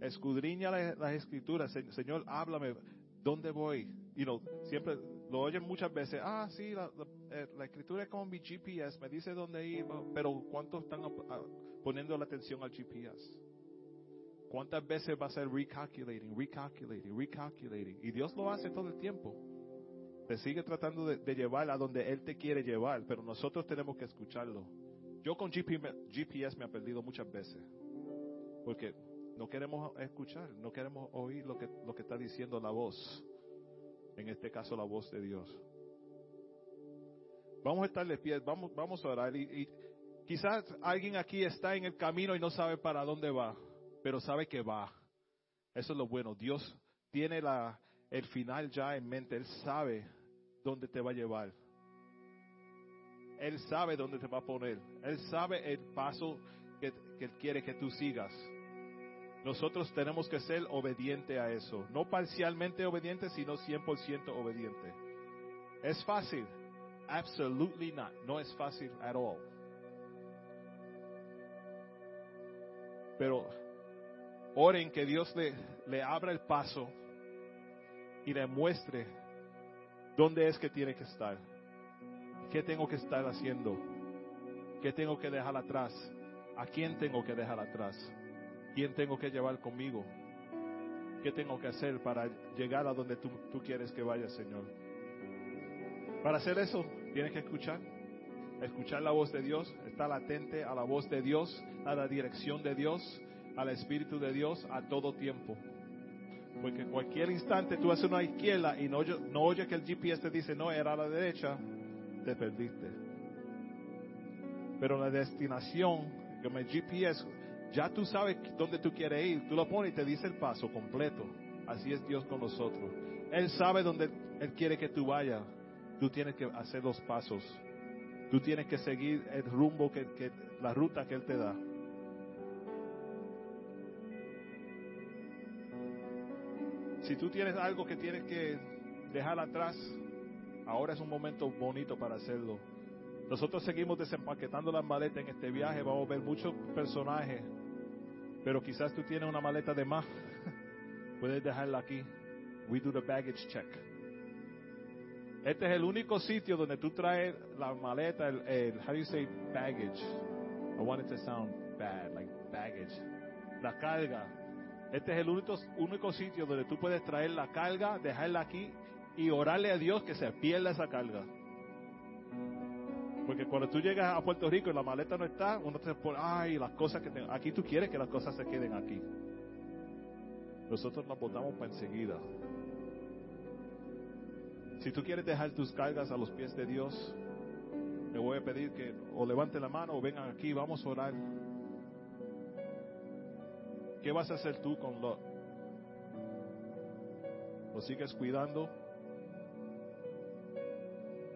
Escudriña 0.00 0.70
la- 0.70 0.94
las 0.94 1.12
escrituras. 1.14 1.72
Se- 1.72 1.90
Señor, 1.92 2.24
háblame. 2.26 2.74
¿Dónde 3.22 3.50
voy? 3.50 3.86
Y 4.16 4.24
no, 4.24 4.40
siempre 4.68 4.96
lo 5.30 5.40
oyen 5.40 5.62
muchas 5.62 5.92
veces. 5.92 6.20
Ah, 6.22 6.48
sí, 6.50 6.72
la, 6.72 6.90
eh, 7.30 7.46
escritura 7.64 8.02
es 8.04 8.08
como 8.08 8.26
mi 8.26 8.38
GPS. 8.40 8.98
Me 8.98 9.08
dice 9.08 9.32
dónde 9.34 9.66
ir. 9.66 9.84
Pero 10.14 10.42
¿cuántos 10.50 10.84
están 10.84 11.02
poniendo 11.84 12.16
la 12.16 12.24
atención 12.24 12.62
al 12.62 12.70
GPS? 12.70 13.38
¿Cuántas 14.48 14.84
veces 14.86 15.16
va 15.20 15.26
a 15.26 15.30
ser 15.30 15.48
recalculating, 15.48 16.36
recalculating, 16.36 17.16
recalculating? 17.16 17.98
Y 18.02 18.10
Dios 18.10 18.34
lo 18.34 18.50
hace 18.50 18.70
todo 18.70 18.88
el 18.88 18.98
tiempo. 18.98 19.34
Te 20.26 20.38
sigue 20.38 20.62
tratando 20.62 21.06
de, 21.06 21.34
llevar 21.34 21.70
a 21.70 21.76
donde 21.76 22.10
Él 22.10 22.22
te 22.22 22.36
quiere 22.36 22.62
llevar, 22.62 23.04
pero 23.06 23.22
nosotros 23.22 23.66
tenemos 23.66 23.96
que 23.96 24.06
escucharlo. 24.06 24.64
Yo 25.22 25.36
con 25.36 25.50
GP 25.50 25.78
me- 25.78 25.92
GPS 26.10 26.56
me 26.56 26.64
he 26.64 26.68
perdido 26.68 27.02
muchas 27.02 27.30
veces, 27.30 27.62
porque 28.64 28.94
no 29.40 29.48
queremos 29.48 29.98
escuchar, 29.98 30.50
no 30.56 30.70
queremos 30.70 31.08
oír 31.14 31.46
lo 31.46 31.56
que, 31.56 31.66
lo 31.86 31.94
que 31.94 32.02
está 32.02 32.18
diciendo 32.18 32.60
la 32.60 32.68
voz, 32.68 33.24
en 34.18 34.28
este 34.28 34.50
caso 34.50 34.76
la 34.76 34.84
voz 34.84 35.10
de 35.10 35.18
Dios. 35.18 35.48
Vamos 37.64 37.84
a 37.84 37.86
estar 37.86 38.06
de 38.06 38.18
pie, 38.18 38.38
vamos, 38.40 38.70
vamos 38.74 39.02
a 39.02 39.08
orar 39.08 39.34
y, 39.34 39.66
quizás 40.26 40.62
alguien 40.82 41.16
aquí 41.16 41.42
está 41.42 41.74
en 41.74 41.86
el 41.86 41.96
camino 41.96 42.36
y 42.36 42.38
no 42.38 42.50
sabe 42.50 42.76
para 42.76 43.02
dónde 43.02 43.30
va, 43.30 43.56
pero 44.02 44.20
sabe 44.20 44.46
que 44.46 44.60
va. 44.60 44.92
Eso 45.74 45.94
es 45.94 45.98
lo 45.98 46.06
bueno. 46.06 46.34
Dios 46.34 46.76
tiene 47.10 47.40
la, 47.40 47.80
el 48.10 48.26
final 48.26 48.68
ya 48.70 48.94
en 48.94 49.08
mente. 49.08 49.36
Él 49.36 49.46
sabe 49.64 50.06
dónde 50.62 50.86
te 50.86 51.00
va 51.00 51.12
a 51.12 51.14
llevar. 51.14 51.50
Él 53.38 53.58
sabe 53.70 53.96
dónde 53.96 54.18
te 54.18 54.26
va 54.26 54.36
a 54.36 54.44
poner. 54.44 54.78
Él 55.02 55.18
sabe 55.30 55.72
el 55.72 55.78
paso 55.94 56.38
que, 56.78 56.92
que 57.18 57.24
Él 57.24 57.32
quiere 57.38 57.62
que 57.62 57.72
tú 57.72 57.90
sigas. 57.92 58.34
Nosotros 59.44 59.90
tenemos 59.94 60.28
que 60.28 60.38
ser 60.40 60.64
obedientes 60.70 61.38
a 61.38 61.50
eso. 61.50 61.86
No 61.90 62.08
parcialmente 62.08 62.84
obedientes, 62.84 63.32
sino 63.32 63.56
100% 63.56 64.28
obedientes. 64.28 64.94
¿Es 65.82 66.04
fácil? 66.04 66.46
Absolutely 67.08 67.92
not. 67.92 68.12
No 68.26 68.38
es 68.38 68.54
fácil 68.56 68.90
at 69.00 69.16
all. 69.16 69.38
Pero 73.18 73.46
oren 74.54 74.90
que 74.90 75.06
Dios 75.06 75.34
le, 75.34 75.54
le 75.86 76.02
abra 76.02 76.32
el 76.32 76.40
paso 76.40 76.88
y 78.24 78.34
le 78.34 78.46
muestre 78.46 79.06
dónde 80.16 80.48
es 80.48 80.58
que 80.58 80.68
tiene 80.68 80.94
que 80.94 81.04
estar. 81.04 81.38
¿Qué 82.50 82.62
tengo 82.62 82.86
que 82.86 82.96
estar 82.96 83.24
haciendo? 83.26 83.78
¿Qué 84.82 84.92
tengo 84.92 85.18
que 85.18 85.30
dejar 85.30 85.56
atrás? 85.56 85.92
¿A 86.56 86.66
quién 86.66 86.98
tengo 86.98 87.24
que 87.24 87.34
dejar 87.34 87.58
atrás? 87.60 87.96
¿Quién 88.74 88.94
tengo 88.94 89.18
que 89.18 89.30
llevar 89.30 89.58
conmigo? 89.60 90.04
¿Qué 91.22 91.32
tengo 91.32 91.58
que 91.60 91.66
hacer 91.68 92.00
para 92.00 92.28
llegar 92.56 92.86
a 92.86 92.94
donde 92.94 93.16
tú, 93.16 93.28
tú 93.52 93.60
quieres 93.62 93.92
que 93.92 94.02
vaya, 94.02 94.28
Señor? 94.30 94.64
Para 96.22 96.38
hacer 96.38 96.58
eso, 96.58 96.84
tienes 97.12 97.32
que 97.32 97.40
escuchar. 97.40 97.78
Escuchar 98.62 99.00
la 99.02 99.10
voz 99.10 99.32
de 99.32 99.40
Dios, 99.40 99.74
estar 99.86 100.12
atente 100.12 100.64
a 100.64 100.74
la 100.74 100.82
voz 100.82 101.08
de 101.08 101.22
Dios, 101.22 101.64
a 101.86 101.94
la 101.94 102.06
dirección 102.06 102.62
de 102.62 102.74
Dios, 102.74 103.00
al 103.56 103.70
Espíritu 103.70 104.18
de 104.18 104.32
Dios 104.32 104.66
a 104.70 104.82
todo 104.82 105.14
tiempo. 105.14 105.56
Porque 106.60 106.82
en 106.82 106.90
cualquier 106.90 107.30
instante 107.30 107.78
tú 107.78 107.90
haces 107.90 108.04
una 108.04 108.22
izquierda 108.22 108.78
y 108.78 108.86
no, 108.88 108.98
oye- 108.98 109.18
no 109.30 109.48
que 109.66 109.74
el 109.74 109.82
GPS 109.82 110.20
te 110.20 110.30
dice 110.30 110.54
no, 110.54 110.70
era 110.70 110.92
a 110.92 110.96
la 110.96 111.08
derecha, 111.08 111.56
te 112.24 112.36
perdiste. 112.36 112.86
Pero 114.78 114.98
la 114.98 115.10
destinación, 115.10 116.00
como 116.42 116.58
el 116.58 116.66
GPS, 116.66 117.24
ya 117.72 117.88
tú 117.90 118.04
sabes 118.04 118.36
dónde 118.58 118.78
tú 118.78 118.92
quieres 118.92 119.24
ir, 119.26 119.48
tú 119.48 119.54
lo 119.54 119.68
pones 119.68 119.92
y 119.92 119.94
te 119.94 120.04
dice 120.04 120.26
el 120.26 120.34
paso 120.34 120.72
completo. 120.72 121.24
Así 121.66 121.92
es 121.92 122.06
Dios 122.08 122.24
con 122.26 122.40
nosotros. 122.40 122.90
Él 123.32 123.48
sabe 123.50 123.82
dónde 123.82 124.10
Él 124.40 124.52
quiere 124.54 124.76
que 124.76 124.88
tú 124.88 125.06
vayas. 125.06 125.42
Tú 126.00 126.08
tienes 126.10 126.34
que 126.34 126.44
hacer 126.46 126.82
los 126.82 127.00
pasos. 127.02 127.42
Tú 128.30 128.40
tienes 128.40 128.66
que 128.66 128.78
seguir 128.78 129.24
el 129.32 129.44
rumbo, 129.44 129.90
que, 129.90 130.06
que- 130.14 130.30
la 130.62 130.72
ruta 130.74 131.06
que 131.06 131.14
Él 131.14 131.24
te 131.24 131.36
da. 131.36 131.54
Si 137.02 137.16
tú 137.16 137.28
tienes 137.30 137.56
algo 137.56 137.84
que 137.84 137.96
tienes 137.96 138.24
que 138.24 138.58
dejar 139.12 139.38
atrás, 139.38 139.76
ahora 140.66 140.92
es 140.92 141.00
un 141.00 141.08
momento 141.08 141.50
bonito 141.50 141.96
para 141.98 142.16
hacerlo. 142.16 142.58
Nosotros 143.28 143.62
seguimos 143.64 143.98
desempaquetando 143.98 144.70
las 144.72 144.84
maletas 144.84 145.18
en 145.18 145.28
este 145.28 145.50
viaje, 145.50 145.82
vamos 145.82 146.06
a 146.06 146.10
ver 146.10 146.20
muchos 146.20 146.52
personajes, 146.74 147.42
pero 148.44 148.62
quizás 148.62 148.92
tú 148.94 149.02
tienes 149.02 149.28
una 149.28 149.40
maleta 149.40 149.74
de 149.74 149.84
más, 149.84 150.04
puedes 151.20 151.42
dejarla 151.42 151.78
aquí. 151.78 152.02
We 152.68 152.80
do 152.80 152.92
the 152.92 153.00
baggage 153.00 153.48
check. 153.48 153.66
Este 155.44 155.66
es 155.66 155.72
el 155.72 155.84
único 155.84 156.20
sitio 156.20 156.56
donde 156.56 156.76
tú 156.76 156.90
traes 156.90 157.34
la 157.58 157.74
maleta, 157.74 158.28
el, 158.28 158.40
el 158.46 158.78
how 158.80 158.92
do 158.92 158.96
you 158.96 159.04
say 159.04 159.26
baggage? 159.52 160.00
I 160.78 160.82
want 160.82 161.02
it 161.02 161.08
to 161.08 161.18
sound 161.18 161.52
bad, 161.78 162.12
like 162.14 162.30
baggage. 162.52 162.92
La 163.62 163.78
carga. 163.78 164.26
Este 164.92 165.12
es 165.12 165.18
el 165.18 165.28
único, 165.28 165.54
único 165.78 166.12
sitio 166.12 166.46
donde 166.46 166.64
tú 166.64 166.78
puedes 166.78 167.04
traer 167.04 167.30
la 167.30 167.50
carga, 167.52 167.98
dejarla 167.98 168.40
aquí 168.40 168.70
y 169.16 169.30
orarle 169.30 169.70
a 169.70 169.78
Dios 169.78 170.02
que 170.02 170.14
se 170.14 170.30
pierda 170.32 170.70
esa 170.70 170.88
carga. 170.88 171.24
Porque 173.30 173.46
cuando 173.46 173.68
tú 173.68 173.78
llegas 173.78 174.16
a 174.16 174.20
Puerto 174.20 174.50
Rico 174.50 174.70
y 174.70 174.72
la 174.72 174.82
maleta 174.82 175.16
no 175.16 175.24
está, 175.24 175.56
uno 175.60 175.78
te 175.78 175.94
pone, 175.94 176.18
ay, 176.20 176.58
las 176.58 176.72
cosas 176.72 177.00
que 177.00 177.10
tengo. 177.10 177.30
Aquí 177.30 177.52
tú 177.52 177.62
quieres 177.62 177.88
que 177.88 177.96
las 177.96 178.08
cosas 178.08 178.34
se 178.34 178.44
queden 178.44 178.74
aquí. 178.74 179.00
Nosotros 180.68 181.06
nos 181.06 181.16
botamos 181.16 181.54
para 181.54 181.70
enseguida. 181.70 182.16
Si 184.80 184.90
tú 184.90 185.04
quieres 185.04 185.24
dejar 185.24 185.50
tus 185.50 185.70
cargas 185.70 186.10
a 186.10 186.16
los 186.16 186.28
pies 186.30 186.56
de 186.56 186.66
Dios, 186.66 187.14
me 188.12 188.18
voy 188.18 188.38
a 188.38 188.40
pedir 188.44 188.72
que 188.72 188.92
o 189.14 189.24
levanten 189.24 189.62
la 189.62 189.68
mano 189.68 189.92
o 189.92 190.00
vengan 190.00 190.28
aquí, 190.30 190.52
vamos 190.52 190.84
a 190.84 190.88
orar. 190.88 191.14
¿Qué 194.02 194.10
vas 194.10 194.28
a 194.32 194.34
hacer 194.34 194.56
tú 194.60 194.76
con 194.76 195.00
Lot? 195.00 195.20
¿Lo 197.74 197.80
sigues 197.80 198.12
cuidando? 198.12 198.68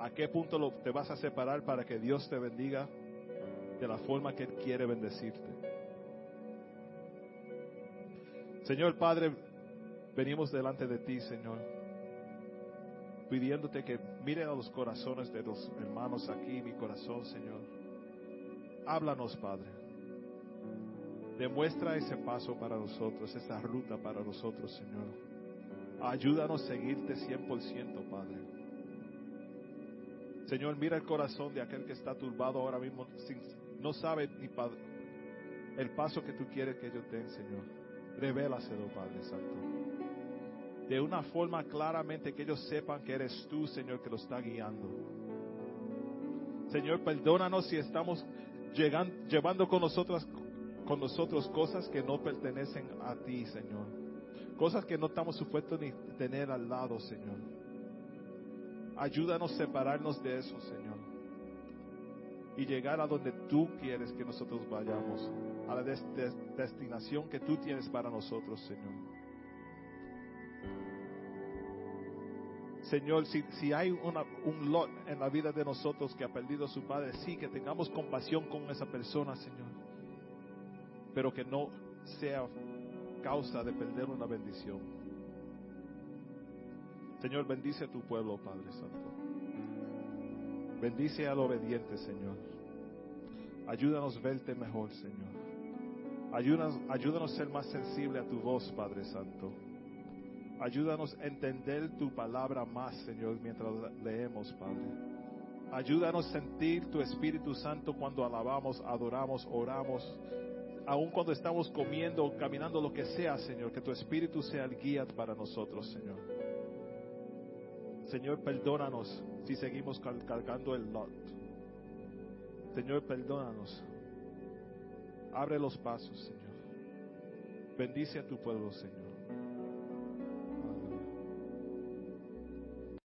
¿A 0.04 0.10
qué 0.10 0.28
punto 0.28 0.70
te 0.84 0.90
vas 0.90 1.10
a 1.10 1.16
separar 1.16 1.62
para 1.62 1.82
que 1.82 1.98
Dios 1.98 2.28
te 2.28 2.38
bendiga 2.38 2.86
de 3.80 3.88
la 3.88 3.96
forma 3.96 4.34
que 4.34 4.42
Él 4.42 4.54
quiere 4.62 4.84
bendecirte? 4.84 5.48
Señor 8.64 8.96
Padre, 8.96 9.32
venimos 10.14 10.52
delante 10.52 10.86
de 10.86 10.98
ti, 10.98 11.20
Señor, 11.20 11.56
pidiéndote 13.30 13.82
que 13.82 13.98
mire 14.26 14.44
a 14.44 14.48
los 14.48 14.68
corazones 14.68 15.32
de 15.32 15.42
los 15.42 15.72
hermanos 15.80 16.28
aquí, 16.28 16.60
mi 16.60 16.72
corazón, 16.72 17.24
Señor. 17.24 17.62
Háblanos, 18.86 19.34
Padre. 19.38 19.70
Demuestra 21.38 21.96
ese 21.96 22.18
paso 22.18 22.54
para 22.56 22.76
nosotros, 22.76 23.34
esa 23.34 23.58
ruta 23.62 23.96
para 23.96 24.20
nosotros, 24.20 24.70
Señor. 24.70 25.06
Ayúdanos 26.02 26.62
a 26.62 26.66
seguirte 26.66 27.14
100%, 27.14 28.10
Padre. 28.10 28.63
Señor, 30.54 30.76
mira 30.76 30.96
el 30.96 31.02
corazón 31.02 31.52
de 31.52 31.60
aquel 31.60 31.84
que 31.84 31.94
está 31.94 32.14
turbado 32.14 32.60
ahora 32.60 32.78
mismo, 32.78 33.08
sin, 33.26 33.40
no 33.80 33.92
sabe 33.92 34.28
ni 34.38 34.48
el 35.76 35.90
paso 35.96 36.22
que 36.22 36.32
tú 36.32 36.46
quieres 36.46 36.76
que 36.76 36.86
ellos 36.86 37.10
den, 37.10 37.28
Señor. 37.28 37.64
Revélaselo, 38.18 38.86
Padre 38.94 39.20
Santo. 39.24 39.52
De 40.88 41.00
una 41.00 41.24
forma 41.24 41.64
claramente 41.64 42.32
que 42.32 42.42
ellos 42.42 42.60
sepan 42.68 43.02
que 43.02 43.14
eres 43.14 43.48
tú, 43.50 43.66
Señor, 43.66 44.00
que 44.00 44.08
lo 44.08 44.14
está 44.14 44.40
guiando. 44.40 44.88
Señor, 46.70 47.00
perdónanos 47.00 47.66
si 47.66 47.76
estamos 47.76 48.24
llegando, 48.76 49.12
llevando 49.26 49.66
con 49.66 49.80
nosotros, 49.80 50.24
con 50.86 51.00
nosotros 51.00 51.48
cosas 51.48 51.88
que 51.88 52.00
no 52.00 52.22
pertenecen 52.22 52.88
a 53.02 53.16
ti, 53.16 53.44
Señor. 53.46 53.86
Cosas 54.56 54.84
que 54.84 54.96
no 54.96 55.06
estamos 55.06 55.34
supuestos 55.34 55.80
ni 55.80 55.90
tener 56.16 56.48
al 56.52 56.68
lado, 56.68 57.00
Señor. 57.00 57.53
Ayúdanos 58.96 59.52
a 59.52 59.56
separarnos 59.56 60.22
de 60.22 60.38
eso, 60.38 60.60
Señor. 60.60 60.96
Y 62.56 62.66
llegar 62.66 63.00
a 63.00 63.06
donde 63.06 63.32
tú 63.48 63.68
quieres 63.80 64.12
que 64.12 64.24
nosotros 64.24 64.60
vayamos. 64.70 65.30
A 65.68 65.74
la 65.74 65.82
destinación 65.82 67.28
que 67.28 67.40
tú 67.40 67.56
tienes 67.56 67.88
para 67.88 68.10
nosotros, 68.10 68.60
Señor. 68.60 68.92
Señor, 72.82 73.24
si, 73.26 73.42
si 73.58 73.72
hay 73.72 73.90
una, 73.90 74.24
un 74.44 74.70
lot 74.70 74.90
en 75.06 75.18
la 75.18 75.28
vida 75.30 75.52
de 75.52 75.64
nosotros 75.64 76.14
que 76.14 76.24
ha 76.24 76.28
perdido 76.28 76.66
a 76.66 76.68
su 76.68 76.82
padre, 76.82 77.12
sí, 77.24 77.36
que 77.36 77.48
tengamos 77.48 77.88
compasión 77.90 78.44
con 78.48 78.70
esa 78.70 78.86
persona, 78.86 79.34
Señor. 79.36 79.68
Pero 81.14 81.32
que 81.32 81.44
no 81.44 81.70
sea 82.20 82.46
causa 83.22 83.64
de 83.64 83.72
perder 83.72 84.04
una 84.04 84.26
bendición. 84.26 84.93
Señor, 87.24 87.46
bendice 87.46 87.84
a 87.84 87.88
tu 87.88 88.02
pueblo, 88.02 88.36
Padre 88.36 88.70
Santo. 88.70 89.10
Bendice 90.78 91.26
al 91.26 91.38
obediente, 91.38 91.96
Señor. 91.96 92.36
Ayúdanos 93.66 94.18
a 94.18 94.20
verte 94.20 94.54
mejor, 94.54 94.90
Señor. 94.90 95.32
Ayúdanos, 96.34 96.78
ayúdanos 96.90 97.32
a 97.32 97.36
ser 97.36 97.48
más 97.48 97.64
sensible 97.64 98.18
a 98.18 98.28
tu 98.28 98.40
voz, 98.40 98.70
Padre 98.72 99.06
Santo. 99.06 99.50
Ayúdanos 100.60 101.16
a 101.18 101.24
entender 101.24 101.96
tu 101.96 102.14
palabra 102.14 102.66
más, 102.66 102.94
Señor, 103.06 103.40
mientras 103.40 103.72
leemos, 104.02 104.52
Padre. 104.60 104.84
Ayúdanos 105.72 106.26
a 106.26 106.32
sentir 106.32 106.90
tu 106.90 107.00
Espíritu 107.00 107.54
Santo 107.54 107.94
cuando 107.94 108.22
alabamos, 108.22 108.82
adoramos, 108.84 109.48
oramos. 109.50 110.14
Aun 110.86 111.10
cuando 111.10 111.32
estamos 111.32 111.70
comiendo, 111.70 112.36
caminando, 112.36 112.82
lo 112.82 112.92
que 112.92 113.06
sea, 113.16 113.38
Señor, 113.38 113.72
que 113.72 113.80
tu 113.80 113.92
Espíritu 113.92 114.42
sea 114.42 114.64
el 114.64 114.76
guía 114.76 115.06
para 115.06 115.34
nosotros, 115.34 115.90
Señor. 115.90 116.33
Señor, 118.06 118.40
perdónanos 118.40 119.22
si 119.44 119.56
seguimos 119.56 120.00
cargando 120.00 120.74
el 120.74 120.92
lot. 120.92 121.10
Señor, 122.74 123.02
perdónanos. 123.04 123.82
Abre 125.32 125.58
los 125.58 125.76
pasos, 125.78 126.18
Señor. 126.20 126.44
Bendice 127.76 128.18
a 128.18 128.26
tu 128.26 128.36
pueblo, 128.38 128.72
Señor. 128.72 129.03